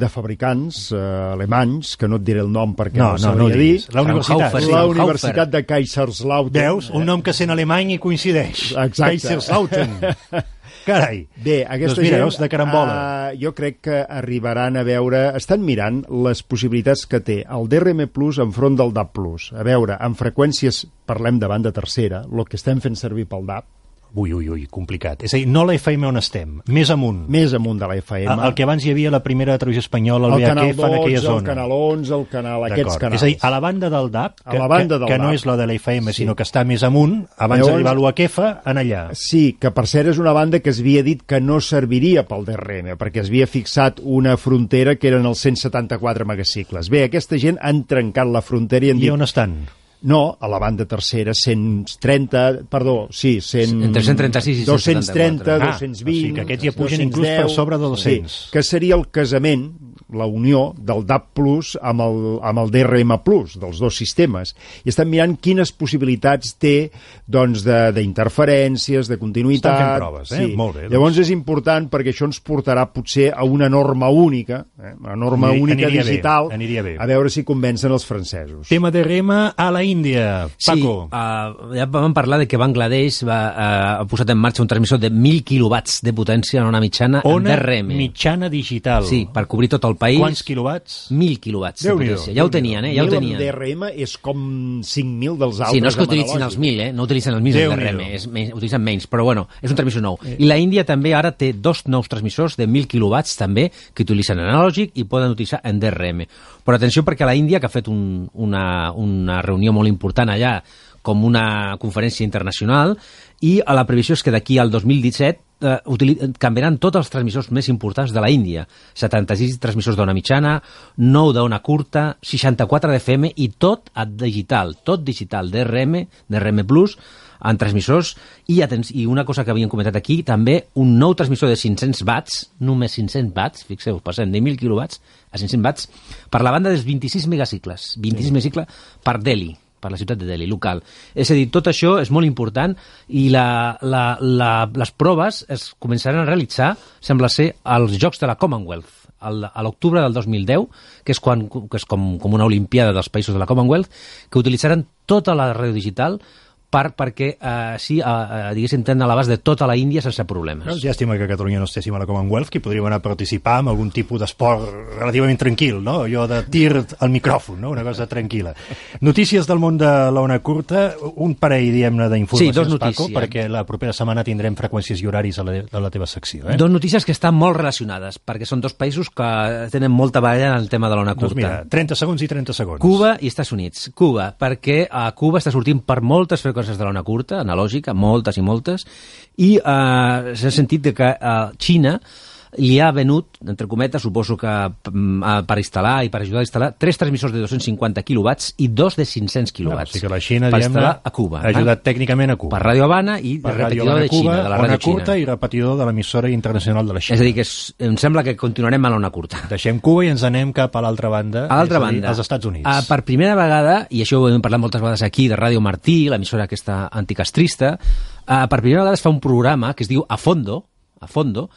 de 0.00 0.08
fabricants 0.08 0.86
eh, 0.96 1.00
alemanys, 1.34 1.92
que 2.00 2.08
no 2.08 2.16
et 2.16 2.24
diré 2.24 2.40
el 2.40 2.48
nom 2.52 2.72
perquè 2.76 2.96
No, 2.96 3.10
no, 3.10 3.18
no, 3.18 3.24
sabria 3.26 3.42
no 3.42 3.48
ho 3.48 3.52
dir. 3.52 3.82
La 3.92 4.04
universitat. 4.06 4.56
La. 4.72 4.84
Universitat 4.88 5.50
de 5.52 5.64
Kaiserslautern. 5.68 6.56
Veus? 6.56 6.88
Un 6.96 7.04
nom 7.08 7.24
que 7.24 7.36
sent 7.36 7.52
alemany 7.52 7.98
i 7.98 8.00
coincideix. 8.00 8.70
Exacte. 8.72 9.02
Kaiserslautern. 9.10 9.98
Carai. 10.88 11.18
Bé, 11.36 11.58
aquesta 11.68 11.98
doncs 11.98 12.06
mira, 12.06 12.20
gent, 12.22 12.40
de 12.40 12.48
carambola. 12.48 12.96
Uh, 12.96 13.38
jo 13.42 13.52
crec 13.56 13.80
que 13.84 13.98
arribaran 14.00 14.80
a 14.80 14.84
veure... 14.88 15.20
Estan 15.36 15.60
mirant 15.64 16.00
les 16.24 16.40
possibilitats 16.40 17.04
que 17.10 17.20
té 17.24 17.42
el 17.44 17.68
DRM 17.68 18.06
Plus 18.14 18.40
enfront 18.40 18.78
del 18.78 18.94
DAB 18.96 19.12
Plus. 19.18 19.50
A 19.52 19.66
veure, 19.68 19.98
en 20.00 20.16
freqüències, 20.16 20.86
parlem 21.08 21.42
de 21.42 21.50
banda 21.50 21.74
tercera, 21.76 22.22
el 22.24 22.48
que 22.48 22.56
estem 22.56 22.80
fent 22.84 22.96
servir 22.96 23.28
pel 23.28 23.44
DAB, 23.48 23.68
Ui, 24.14 24.32
ui, 24.32 24.48
ui, 24.48 24.66
complicat. 24.66 25.22
És 25.28 25.34
a 25.34 25.36
dir, 25.36 25.46
no 25.46 25.66
la 25.68 25.74
FM 25.76 26.06
on 26.08 26.16
estem, 26.16 26.54
més 26.72 26.88
amunt. 26.90 27.26
més 27.28 27.52
amunt 27.54 27.78
de 27.78 27.86
la 27.86 27.96
FM. 28.00 28.32
El, 28.32 28.40
el 28.48 28.54
que 28.56 28.62
abans 28.64 28.84
hi 28.86 28.90
havia 28.90 29.10
la 29.12 29.20
primera 29.22 29.58
televisió 29.58 29.80
espanyola, 29.84 30.28
el, 30.28 30.42
el 30.42 30.46
VHF, 30.48 30.78
en 30.80 30.94
aquella 30.96 31.20
12, 31.20 31.26
zona. 31.26 31.38
el 31.38 31.44
canal 31.44 31.72
11, 31.76 32.14
el 32.14 32.26
canal... 32.32 32.64
aquests 32.70 32.96
canals. 32.96 33.14
És 33.20 33.22
a 33.22 33.26
dir, 33.26 33.36
a 33.42 33.50
la 33.52 33.60
banda 33.60 33.90
del 33.90 34.10
DAP, 34.10 34.40
que, 34.40 34.58
la 34.58 34.66
banda 34.66 34.94
que, 34.96 34.98
del 35.04 35.08
que 35.12 35.18
no 35.18 35.24
DAB. 35.28 35.34
és 35.34 35.46
la 35.46 35.56
de 35.60 35.66
la 35.66 35.74
FM, 35.74 36.12
Sí. 36.12 36.22
sinó 36.22 36.34
que 36.34 36.42
està 36.48 36.64
més 36.64 36.82
amunt, 36.82 37.26
abans 37.36 37.60
Llavors- 37.60 37.70
d'arribar 37.84 37.92
a 37.92 37.94
l'UHF, 38.00 38.38
en 38.72 38.76
allà. 38.82 39.02
Sí, 39.12 39.56
que 39.60 39.70
per 39.70 39.86
cert 39.86 40.08
és 40.08 40.18
una 40.18 40.32
banda 40.32 40.60
que 40.60 40.70
es 40.70 40.80
havia 40.80 41.02
dit 41.02 41.22
que 41.26 41.40
no 41.40 41.60
serviria 41.60 42.26
pel 42.26 42.44
DRM, 42.48 42.96
perquè 42.98 43.20
es 43.20 43.28
havia 43.28 43.46
fixat 43.46 44.00
una 44.02 44.36
frontera 44.36 44.96
que 44.96 45.08
eren 45.12 45.26
els 45.26 45.38
174 45.44 46.24
megacicles. 46.24 46.88
Bé, 46.88 47.04
aquesta 47.04 47.36
gent 47.38 47.58
han 47.60 47.84
trencat 47.84 48.26
la 48.26 48.40
frontera 48.42 48.86
i 48.86 48.90
han 48.90 48.96
I 48.98 49.00
dit... 49.06 49.12
on 49.12 49.22
estan? 49.22 49.58
No, 50.00 50.36
a 50.38 50.46
la 50.46 50.58
banda 50.62 50.84
tercera, 50.86 51.32
130, 51.34 52.60
perdó, 52.70 53.08
sí, 53.10 53.40
100, 53.40 53.82
Entre 53.88 54.02
136 54.02 54.60
i 54.60 54.64
230, 54.64 55.42
174. 55.42 55.54
Ah, 55.58 55.72
220... 55.72 55.98
o 55.98 56.14
sigui 56.14 56.34
que 56.36 56.44
aquests 56.44 56.68
ja 56.68 56.74
pugen 56.76 57.02
inclús 57.02 57.26
per 57.26 57.48
sobre 57.50 57.78
de 57.82 57.90
200. 57.96 58.36
Sí, 58.36 58.52
que 58.54 58.62
seria 58.62 58.94
el 58.94 59.08
casament, 59.10 59.66
la 60.14 60.26
unió 60.26 60.72
del 60.78 61.04
DAP 61.06 61.26
Plus 61.34 61.74
amb 61.82 62.00
el, 62.04 62.18
amb 62.42 62.62
el 62.64 62.70
DRM 62.74 63.16
Plus, 63.24 63.56
dels 63.60 63.78
dos 63.82 63.96
sistemes. 63.96 64.54
I 64.84 64.92
estan 64.92 65.08
mirant 65.10 65.36
quines 65.42 65.72
possibilitats 65.72 66.54
té 66.60 66.90
doncs, 67.26 67.64
de- 67.66 67.92
d'interferències, 67.96 69.08
de, 69.08 69.14
de 69.16 69.20
continuïtat... 69.20 69.72
Estan 69.72 69.88
fent 69.88 70.02
proves, 70.02 70.32
eh? 70.32 70.46
Molt 70.56 70.76
bé, 70.76 70.82
doncs. 70.86 70.92
Llavors 70.94 71.18
és 71.24 71.30
important 71.34 71.88
perquè 71.92 72.12
això 72.14 72.28
ens 72.28 72.40
portarà 72.44 72.86
potser 72.92 73.30
a 73.34 73.44
una 73.48 73.68
norma 73.72 74.08
única, 74.10 74.62
eh? 74.78 74.94
una 75.00 75.16
norma 75.16 75.50
Ani- 75.52 75.62
única 75.62 75.86
aniria 75.86 76.02
bé, 76.04 76.10
digital, 76.10 76.50
aniria 76.54 76.82
bé. 76.86 76.96
a 76.98 77.06
veure 77.08 77.30
si 77.32 77.44
convencen 77.44 77.92
els 77.94 78.04
francesos. 78.06 78.68
Tema 78.68 78.90
DRM 78.94 79.30
a 79.56 79.70
la 79.74 79.82
Índia. 79.84 80.46
Paco. 80.48 81.08
Sí, 81.08 81.16
uh, 81.16 81.72
ja 81.76 81.86
vam 81.90 82.14
parlar 82.14 82.38
de 82.42 82.46
que 82.48 82.56
Bangladesh 82.60 83.22
va, 83.28 83.38
uh, 83.48 84.02
ha 84.02 84.06
posat 84.08 84.30
en 84.34 84.38
marxa 84.38 84.62
un 84.62 84.68
transmissor 84.70 85.00
de 85.00 85.10
1.000 85.10 85.44
quilowatts 85.48 86.00
de 86.04 86.12
potència 86.16 86.60
en 86.60 86.66
una 86.68 86.80
mitjana 86.82 87.22
Ona 87.24 87.54
en 87.54 87.60
DRM. 87.60 87.92
mitjana 87.96 88.48
digital. 88.48 89.04
Sí, 89.08 89.26
per 89.32 89.46
cobrir 89.46 89.68
tot 89.72 89.84
el 89.87 89.87
país. 89.96 90.18
Quants 90.20 90.42
quilowatts? 90.44 90.96
1.000 91.12 91.40
quilowatts 91.40 91.86
de 91.86 91.94
potència. 91.96 92.34
Ja 92.36 92.44
ho 92.44 92.50
tenien, 92.52 92.84
eh? 92.84 92.92
Ja 92.96 93.04
ho 93.06 93.10
tenien. 93.12 93.38
DRM 93.40 93.88
és 93.94 94.16
com 94.20 94.40
5.000 94.82 95.38
dels 95.40 95.60
altres 95.62 95.76
Sí, 95.76 95.80
no 95.80 95.88
és 95.88 95.96
que 95.96 96.06
utilitzin 96.08 96.42
els 96.42 96.58
analògic. 96.58 96.64
1.000, 96.64 96.84
eh? 96.88 96.92
No 96.92 97.06
utilitzen 97.08 97.36
els 97.38 97.42
1.000 97.42 97.48
en 97.48 97.62
Déu-n'hi-do. 97.62 97.92
DRM, 97.96 98.18
és 98.18 98.26
menys, 98.34 98.52
utilitzen 98.56 98.84
menys, 98.84 99.06
però 99.08 99.24
bueno, 99.24 99.46
és 99.62 99.70
un 99.70 99.78
transmissor 99.78 100.04
nou. 100.04 100.18
I 100.36 100.50
la 100.50 100.58
Índia 100.60 100.84
també 100.88 101.14
ara 101.14 101.32
té 101.32 101.52
dos 101.54 101.84
nous 101.86 102.10
transmissors 102.10 102.58
de 102.58 102.66
1.000 102.66 102.90
quilowatts 102.90 103.38
també, 103.40 103.70
que 103.94 104.04
utilitzen 104.04 104.42
analògic 104.42 104.98
i 104.98 105.06
poden 105.08 105.32
utilitzar 105.32 105.62
en 105.64 105.80
DRM. 105.80 106.26
Però 106.66 106.76
atenció 106.76 107.04
perquè 107.06 107.24
la 107.24 107.38
Índia, 107.38 107.60
que 107.62 107.70
ha 107.70 107.72
fet 107.72 107.88
un, 107.88 108.28
una, 108.34 108.92
una 108.92 109.40
reunió 109.46 109.72
molt 109.72 109.88
important 109.88 110.34
allà, 110.34 110.58
com 111.08 111.24
una 111.24 111.76
conferència 111.80 112.26
internacional, 112.26 112.96
i 113.40 113.58
a 113.64 113.74
la 113.76 113.86
previsió 113.86 114.16
és 114.18 114.24
que 114.24 114.32
d'aquí 114.34 114.58
al 114.58 114.70
2017 114.72 115.48
eh, 115.60 116.30
canviaran 116.38 116.78
tots 116.82 116.98
els 116.98 117.10
transmissors 117.12 117.50
més 117.54 117.68
importants 117.70 118.12
de 118.14 118.22
la 118.22 118.30
Índia. 118.34 118.66
76 118.94 119.58
transmissors 119.62 119.98
d'ona 119.98 120.16
mitjana, 120.16 120.58
9 120.98 121.36
d'ona 121.36 121.60
curta, 121.62 122.10
64 122.22 122.92
d'FM 122.92 123.32
i 123.36 123.50
tot 123.58 123.92
a 123.94 124.06
digital, 124.08 124.74
tot 124.84 125.04
digital, 125.06 125.52
DRM, 125.54 126.02
DRM+, 126.28 126.64
en 127.38 127.60
transmissors. 127.60 128.16
I, 128.50 128.58
i 128.58 129.06
una 129.06 129.24
cosa 129.24 129.44
que 129.44 129.54
havíem 129.54 129.70
comentat 129.70 129.96
aquí, 130.00 130.22
també 130.26 130.58
un 130.74 130.96
nou 130.98 131.14
transmissor 131.14 131.52
de 131.52 131.60
500 131.60 132.02
watts, 132.08 132.42
només 132.58 132.98
500 132.98 133.30
watts, 133.36 133.62
fixeu, 133.68 134.02
passem 134.02 134.34
de 134.34 134.42
1.000 134.42 134.58
quilowatts 134.58 134.98
a 135.30 135.38
500 135.38 135.62
watts, 135.62 135.88
per 136.30 136.42
la 136.42 136.54
banda 136.54 136.74
dels 136.74 136.86
26 136.88 137.30
megacicles, 137.30 137.92
26 138.02 138.34
megacicles 138.34 138.84
per 139.04 139.18
Delhi, 139.22 139.54
per 139.80 139.90
la 139.92 139.98
ciutat 140.00 140.18
de 140.20 140.26
Delhi, 140.28 140.46
local. 140.50 140.82
És 141.14 141.30
a 141.30 141.36
dir, 141.38 141.48
tot 141.54 141.68
això 141.70 141.96
és 142.02 142.10
molt 142.14 142.26
important 142.26 142.74
i 143.08 143.28
la, 143.32 143.76
la, 143.82 144.04
la, 144.20 144.52
les 144.74 144.90
proves 144.92 145.44
es 145.48 145.70
començaran 145.78 146.22
a 146.22 146.28
realitzar, 146.28 146.74
sembla 147.00 147.30
ser, 147.32 147.52
als 147.64 147.96
Jocs 148.00 148.20
de 148.20 148.26
la 148.30 148.36
Commonwealth, 148.40 148.94
al- 149.20 149.48
a 149.52 149.62
l'octubre 149.66 150.00
del 150.04 150.12
2010, 150.14 150.66
que 151.04 151.14
és, 151.16 151.20
quan, 151.20 151.46
que 151.48 151.78
és 151.80 151.84
com, 151.88 152.18
com 152.22 152.34
una 152.38 152.46
olimpiada 152.46 152.92
dels 152.94 153.08
països 153.10 153.34
de 153.34 153.40
la 153.42 153.46
Commonwealth, 153.50 153.90
que 154.30 154.38
utilitzaran 154.38 154.86
tota 155.08 155.34
la 155.34 155.52
ràdio 155.56 155.74
digital 155.74 156.20
per, 156.68 156.90
perquè 156.92 157.28
eh, 157.34 157.50
així, 157.78 157.98
eh, 158.00 158.04
eh, 158.04 158.52
diguéssim, 158.56 158.82
tenen 158.84 159.02
a 159.06 159.08
l'abast 159.08 159.30
de 159.32 159.38
tota 159.40 159.66
la 159.66 159.76
Índia 159.76 160.02
sense 160.04 160.24
problemes. 160.28 160.66
No, 160.68 160.74
llàstima 160.76 161.16
que 161.16 161.24
a 161.24 161.30
Catalunya 161.30 161.58
no 161.62 161.64
estéssim 161.68 161.94
a 161.96 162.00
la 162.02 162.06
Commonwealth, 162.06 162.50
que 162.52 162.60
podríem 162.60 162.84
anar 162.86 162.98
a 163.00 163.04
participar 163.04 163.60
en 163.62 163.70
algun 163.72 163.90
tipus 163.94 164.20
d'esport 164.20 164.66
relativament 164.98 165.38
tranquil, 165.40 165.78
no? 165.82 166.02
Allò 166.04 166.26
de 166.28 166.42
tir 166.52 166.74
al 166.76 167.10
micròfon, 167.14 167.60
no? 167.62 167.70
Una 167.72 167.84
cosa 167.86 168.06
tranquil·la. 168.10 168.52
Notícies 169.00 169.48
del 169.48 169.58
món 169.62 169.78
de 169.80 169.88
l'ona 170.12 170.38
curta, 170.44 170.90
un 171.16 171.34
parell, 171.40 171.70
diguem-ne, 171.72 172.10
d'informacions, 172.12 172.52
Sí, 172.52 172.52
dos 172.52 172.68
Paco, 172.78 173.08
notícies. 173.08 173.16
perquè 173.16 173.46
la 173.48 173.64
propera 173.64 173.94
setmana 173.96 174.24
tindrem 174.26 174.54
freqüències 174.58 175.00
i 175.00 175.08
horaris 175.08 175.38
a 175.40 175.46
la, 175.48 175.56
a 175.72 175.80
la 175.80 175.90
teva 175.90 176.06
secció, 176.06 176.50
eh? 176.50 176.56
Dos 176.60 176.70
notícies 176.70 177.04
que 177.08 177.12
estan 177.16 177.34
molt 177.34 177.56
relacionades, 177.56 178.20
perquè 178.20 178.44
són 178.44 178.60
dos 178.60 178.74
països 178.76 179.08
que 179.08 179.30
tenen 179.72 179.90
molta 179.90 180.20
baralla 180.20 180.52
en 180.52 180.60
el 180.60 180.68
tema 180.68 180.90
de 180.92 180.96
l'ona 181.00 181.14
curta. 181.14 181.32
Doncs 181.32 181.36
mira, 181.40 181.64
30 181.68 181.96
segons 181.96 182.22
i 182.22 182.28
30 182.28 182.52
segons. 182.52 182.80
Cuba 182.82 183.16
i 183.20 183.26
Estats 183.32 183.52
Units. 183.56 183.88
Cuba, 183.96 184.34
perquè 184.38 184.82
a 184.90 185.08
Cuba 185.16 185.40
està 185.40 185.50
sortint 185.54 185.80
per 185.80 186.00
moltes 186.02 186.42
freqüències 186.42 186.57
de 186.66 186.84
l'ona 186.84 187.04
curta, 187.06 187.42
analògica, 187.44 187.94
moltes 187.94 188.36
i 188.36 188.42
moltes, 188.42 188.84
i 189.38 189.54
eh, 189.58 190.34
s'ha 190.34 190.50
sentit 190.50 190.82
de 190.82 190.92
que 190.92 191.12
eh, 191.14 191.36
Xina 191.58 192.00
li 192.56 192.78
ha 192.80 192.90
venut, 192.92 193.36
entre 193.46 193.66
cometes, 193.68 194.00
suposo 194.02 194.36
que 194.36 194.48
mm, 194.48 195.22
eh, 195.22 195.42
per 195.46 195.58
instal·lar 195.60 196.04
i 196.06 196.08
per 196.08 196.22
ajudar 196.22 196.40
a 196.40 196.46
instal·lar, 196.46 196.70
tres 196.78 196.96
transmissors 196.96 197.32
de 197.34 197.42
250 197.44 198.02
quilowatts 198.08 198.54
i 198.58 198.68
dos 198.68 198.96
de 198.96 199.04
500 199.04 199.52
No, 199.52 199.56
quilowatts. 199.56 199.90
o 199.90 199.92
sigui 199.92 200.06
que 200.06 200.12
la 200.14 200.20
Xina, 200.20 200.50
per 200.50 200.60
instal·lar 200.62 200.94
a 201.04 201.10
Cuba. 201.10 201.42
ha 201.42 201.48
ajudat 201.52 201.82
tècnicament 201.84 202.32
a 202.32 202.36
Cuba. 202.36 202.56
Per 202.58 202.66
Ràdio 202.66 202.84
Habana 202.84 203.18
i 203.20 203.36
Per 203.38 203.54
repetidor 203.54 204.00
de 204.00 204.08
Xina, 204.08 204.22
Cuba, 204.22 204.36
de 204.42 204.48
la 204.48 204.58
ràdio 204.58 204.78
curta 204.82 205.12
xina. 205.12 205.18
i 205.18 205.24
repetidor 205.26 205.76
de 205.78 205.86
l'emissora 205.86 206.30
internacional 206.30 206.86
de 206.86 206.94
la 206.94 207.00
Xina. 207.00 207.14
És 207.16 207.20
a 207.20 207.24
dir, 207.24 207.34
que 207.34 207.40
és, 207.44 207.74
em 207.78 207.96
sembla 208.00 208.24
que 208.24 208.36
continuarem 208.36 208.84
a 208.84 208.90
l'ona 208.90 209.10
curta. 209.10 209.42
Deixem 209.50 209.78
Cuba 209.80 210.04
i 210.06 210.08
ens 210.08 210.22
anem 210.24 210.52
cap 210.52 210.74
a 210.74 210.80
l'altra 210.80 211.08
banda, 211.08 211.46
A 211.48 211.56
l'altra 211.56 211.76
a 211.78 211.80
banda, 211.80 212.08
als 212.08 212.18
Estats 212.24 212.46
Units. 212.46 212.64
Uh, 212.68 212.86
per 212.88 213.02
primera 213.04 213.34
vegada, 213.36 213.86
i 213.90 214.02
això 214.02 214.18
ho 214.22 214.28
hem 214.28 214.40
parlat 214.40 214.60
moltes 214.60 214.80
vegades 214.80 215.02
aquí, 215.02 215.28
de 215.28 215.36
Ràdio 215.36 215.60
Martí, 215.60 216.08
l'emissora 216.08 216.44
aquesta 216.44 216.88
anticastrista, 216.92 217.78
uh, 217.78 218.46
per 218.48 218.60
primera 218.60 218.82
vegada 218.82 218.94
es 218.94 219.02
fa 219.02 219.10
un 219.10 219.20
programa 219.20 219.74
que 219.74 219.84
es 219.84 219.88
diu 219.88 220.04
A 220.08 220.16
Fondo, 220.16 220.64
a 221.00 221.06
Fondo, 221.06 221.48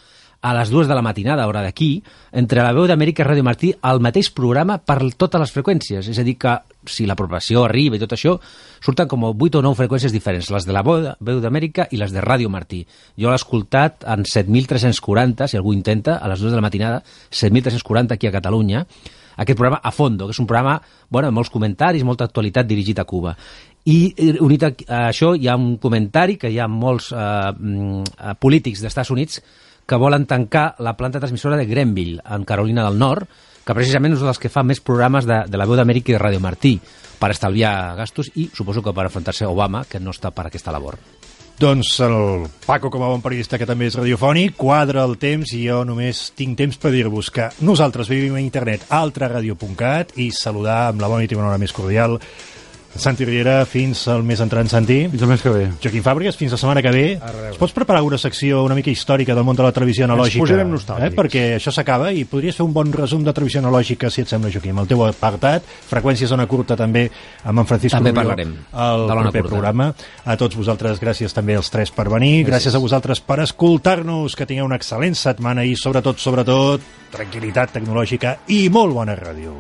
a 0.42 0.54
les 0.58 0.72
dues 0.74 0.88
de 0.90 0.96
la 0.98 1.04
matinada, 1.06 1.46
hora 1.48 1.62
d'aquí, 1.62 2.02
entre 2.34 2.64
la 2.66 2.74
veu 2.74 2.88
d'Amèrica 2.90 3.22
i 3.22 3.28
Ràdio 3.28 3.46
Martí, 3.46 3.70
el 3.86 4.02
mateix 4.02 4.32
programa 4.34 4.80
per 4.82 4.98
totes 5.14 5.42
les 5.42 5.54
freqüències. 5.54 6.10
És 6.10 6.18
a 6.18 6.26
dir, 6.26 6.36
que 6.42 6.56
si 6.90 7.06
la 7.06 7.16
propagació 7.16 7.64
arriba 7.68 7.96
i 7.96 8.02
tot 8.02 8.16
això, 8.18 8.34
surten 8.82 9.08
com 9.08 9.28
8 9.30 9.62
o 9.62 9.64
9 9.68 9.78
freqüències 9.84 10.14
diferents, 10.16 10.50
les 10.50 10.66
de 10.66 10.74
la 10.74 10.82
veu 10.82 11.40
d'Amèrica 11.44 11.88
i 11.94 12.02
les 12.02 12.14
de 12.14 12.26
Ràdio 12.26 12.50
Martí. 12.50 12.82
Jo 13.22 13.30
l'he 13.30 13.38
escoltat 13.38 14.08
en 14.10 14.26
7.340, 14.26 15.48
si 15.48 15.62
algú 15.62 15.78
intenta, 15.78 16.18
a 16.18 16.32
les 16.32 16.42
dues 16.42 16.52
de 16.52 16.58
la 16.58 16.66
matinada, 16.66 17.04
7.340 17.30 18.18
aquí 18.18 18.28
a 18.28 18.34
Catalunya, 18.34 18.86
aquest 19.38 19.58
programa 19.58 19.80
a 19.84 19.92
fondo, 19.92 20.26
que 20.26 20.36
és 20.36 20.42
un 20.42 20.48
programa 20.50 20.82
bueno, 21.10 21.30
amb 21.30 21.38
molts 21.38 21.54
comentaris, 21.54 22.04
molta 22.04 22.26
actualitat 22.26 22.68
dirigit 22.68 23.00
a 23.00 23.06
Cuba. 23.06 23.36
I 23.86 24.14
eh, 24.18 24.36
unit 24.42 24.66
a, 24.66 24.72
això 25.08 25.36
hi 25.38 25.48
ha 25.50 25.58
un 25.58 25.78
comentari 25.82 26.38
que 26.38 26.50
hi 26.50 26.60
ha 26.62 26.68
molts 26.70 27.12
eh, 27.14 27.18
mm, 27.18 28.02
eh, 28.18 28.34
polítics 28.42 28.82
dels 28.82 28.92
Estats 28.92 29.14
Units 29.14 29.42
que 29.86 30.00
volen 30.00 30.28
tancar 30.30 30.76
la 30.80 30.96
planta 30.98 31.20
transmissora 31.20 31.58
de 31.58 31.66
Grenville, 31.66 32.22
en 32.24 32.46
Carolina 32.46 32.86
del 32.88 33.00
Nord, 33.00 33.28
que 33.66 33.76
precisament 33.78 34.16
és 34.16 34.22
un 34.24 34.32
dels 34.32 34.42
que 34.42 34.52
fa 34.52 34.64
més 34.66 34.82
programes 34.82 35.28
de, 35.30 35.44
de 35.48 35.60
la 35.60 35.68
veu 35.70 35.78
d'Amèrica 35.78 36.12
i 36.12 36.18
de 36.18 36.22
Ràdio 36.22 36.42
Martí, 36.44 36.78
per 37.22 37.32
estalviar 37.34 37.96
gastos 38.00 38.32
i 38.36 38.50
suposo 38.54 38.82
que 38.82 38.94
per 38.94 39.06
enfrontar-se 39.08 39.46
a 39.46 39.52
Obama, 39.54 39.86
que 39.86 40.02
no 40.02 40.14
està 40.16 40.34
per 40.34 40.48
aquesta 40.50 40.74
labor. 40.74 40.98
Doncs 41.62 42.00
el 42.02 42.48
Paco, 42.66 42.90
com 42.90 43.04
a 43.06 43.10
bon 43.12 43.22
periodista 43.22 43.60
que 43.62 43.68
també 43.70 43.86
és 43.86 43.98
radiofònic, 44.00 44.56
quadra 44.58 45.04
el 45.06 45.20
temps 45.22 45.52
i 45.54 45.60
jo 45.68 45.84
només 45.86 46.32
tinc 46.34 46.58
temps 46.58 46.80
per 46.82 46.90
dir-vos 46.90 47.30
que 47.30 47.52
nosaltres 47.62 48.10
vivim 48.10 48.34
a 48.34 48.42
internet 48.42 48.88
altraradio.cat 48.90 50.16
i 50.18 50.32
saludar 50.34 50.88
amb 50.88 51.06
la 51.06 51.12
bona 51.12 51.28
i 51.28 51.30
bona 51.30 51.52
hora 51.52 51.62
més 51.62 51.76
cordial 51.78 52.18
Santi 52.96 53.26
Riera, 53.26 53.66
fins 53.66 54.04
al 54.12 54.24
mes 54.28 54.40
entrant, 54.44 54.68
Santi. 54.70 55.08
Fins 55.10 55.24
el 55.24 55.30
mes 55.32 55.42
que 55.42 55.50
ve. 55.50 55.64
Joaquim 55.82 56.04
Fàbregas, 56.04 56.36
fins 56.38 56.52
la 56.52 56.60
setmana 56.60 56.82
que 56.84 56.92
ve. 56.92 57.06
Es 57.50 57.58
pots 57.60 57.74
preparar 57.74 58.02
una 58.04 58.18
secció 58.20 58.64
una 58.66 58.76
mica 58.76 58.92
històrica 58.92 59.36
del 59.38 59.46
món 59.48 59.56
de 59.56 59.64
la 59.64 59.72
televisió 59.72 60.06
analògica? 60.06 60.44
posarem 60.44 60.72
nostàlgics. 60.74 61.08
Eh? 61.08 61.16
Perquè 61.16 61.44
això 61.56 61.72
s'acaba 61.74 62.12
i 62.12 62.26
podries 62.30 62.58
fer 62.58 62.66
un 62.66 62.74
bon 62.76 62.92
resum 62.94 63.24
de 63.24 63.34
televisió 63.34 63.62
analògica, 63.64 64.12
si 64.12 64.26
et 64.26 64.32
sembla, 64.32 64.52
Joaquim. 64.54 64.82
El 64.84 64.90
teu 64.92 65.06
apartat, 65.06 65.64
freqüència 65.90 66.28
zona 66.28 66.48
curta 66.52 66.76
també, 66.80 67.08
amb 67.44 67.64
en 67.64 67.70
Francisco 67.70 67.98
També 67.98 68.12
Rubio, 68.12 68.24
parlarem 68.24 68.56
al 68.72 69.08
de 69.08 69.14
l'ona 69.14 69.30
proper 69.30 69.42
curta. 69.42 69.56
programa. 69.56 69.94
A 70.26 70.38
tots 70.38 70.60
vosaltres, 70.60 71.00
gràcies 71.02 71.34
també 71.34 71.56
als 71.56 71.72
tres 71.72 71.92
per 71.92 72.10
venir. 72.10 72.42
Gràcies, 72.46 72.52
gràcies 72.52 72.76
a 72.76 72.84
vosaltres 72.84 73.22
per 73.22 73.40
escoltar-nos. 73.46 74.36
Que 74.36 74.46
tingueu 74.46 74.66
una 74.66 74.78
excel·lent 74.78 75.16
setmana 75.16 75.64
i, 75.66 75.76
sobretot, 75.76 76.20
sobretot, 76.20 76.82
tranquil·litat 77.12 77.78
tecnològica 77.80 78.40
i 78.48 78.68
molt 78.70 78.94
bona 78.94 79.16
ràdio. 79.16 79.58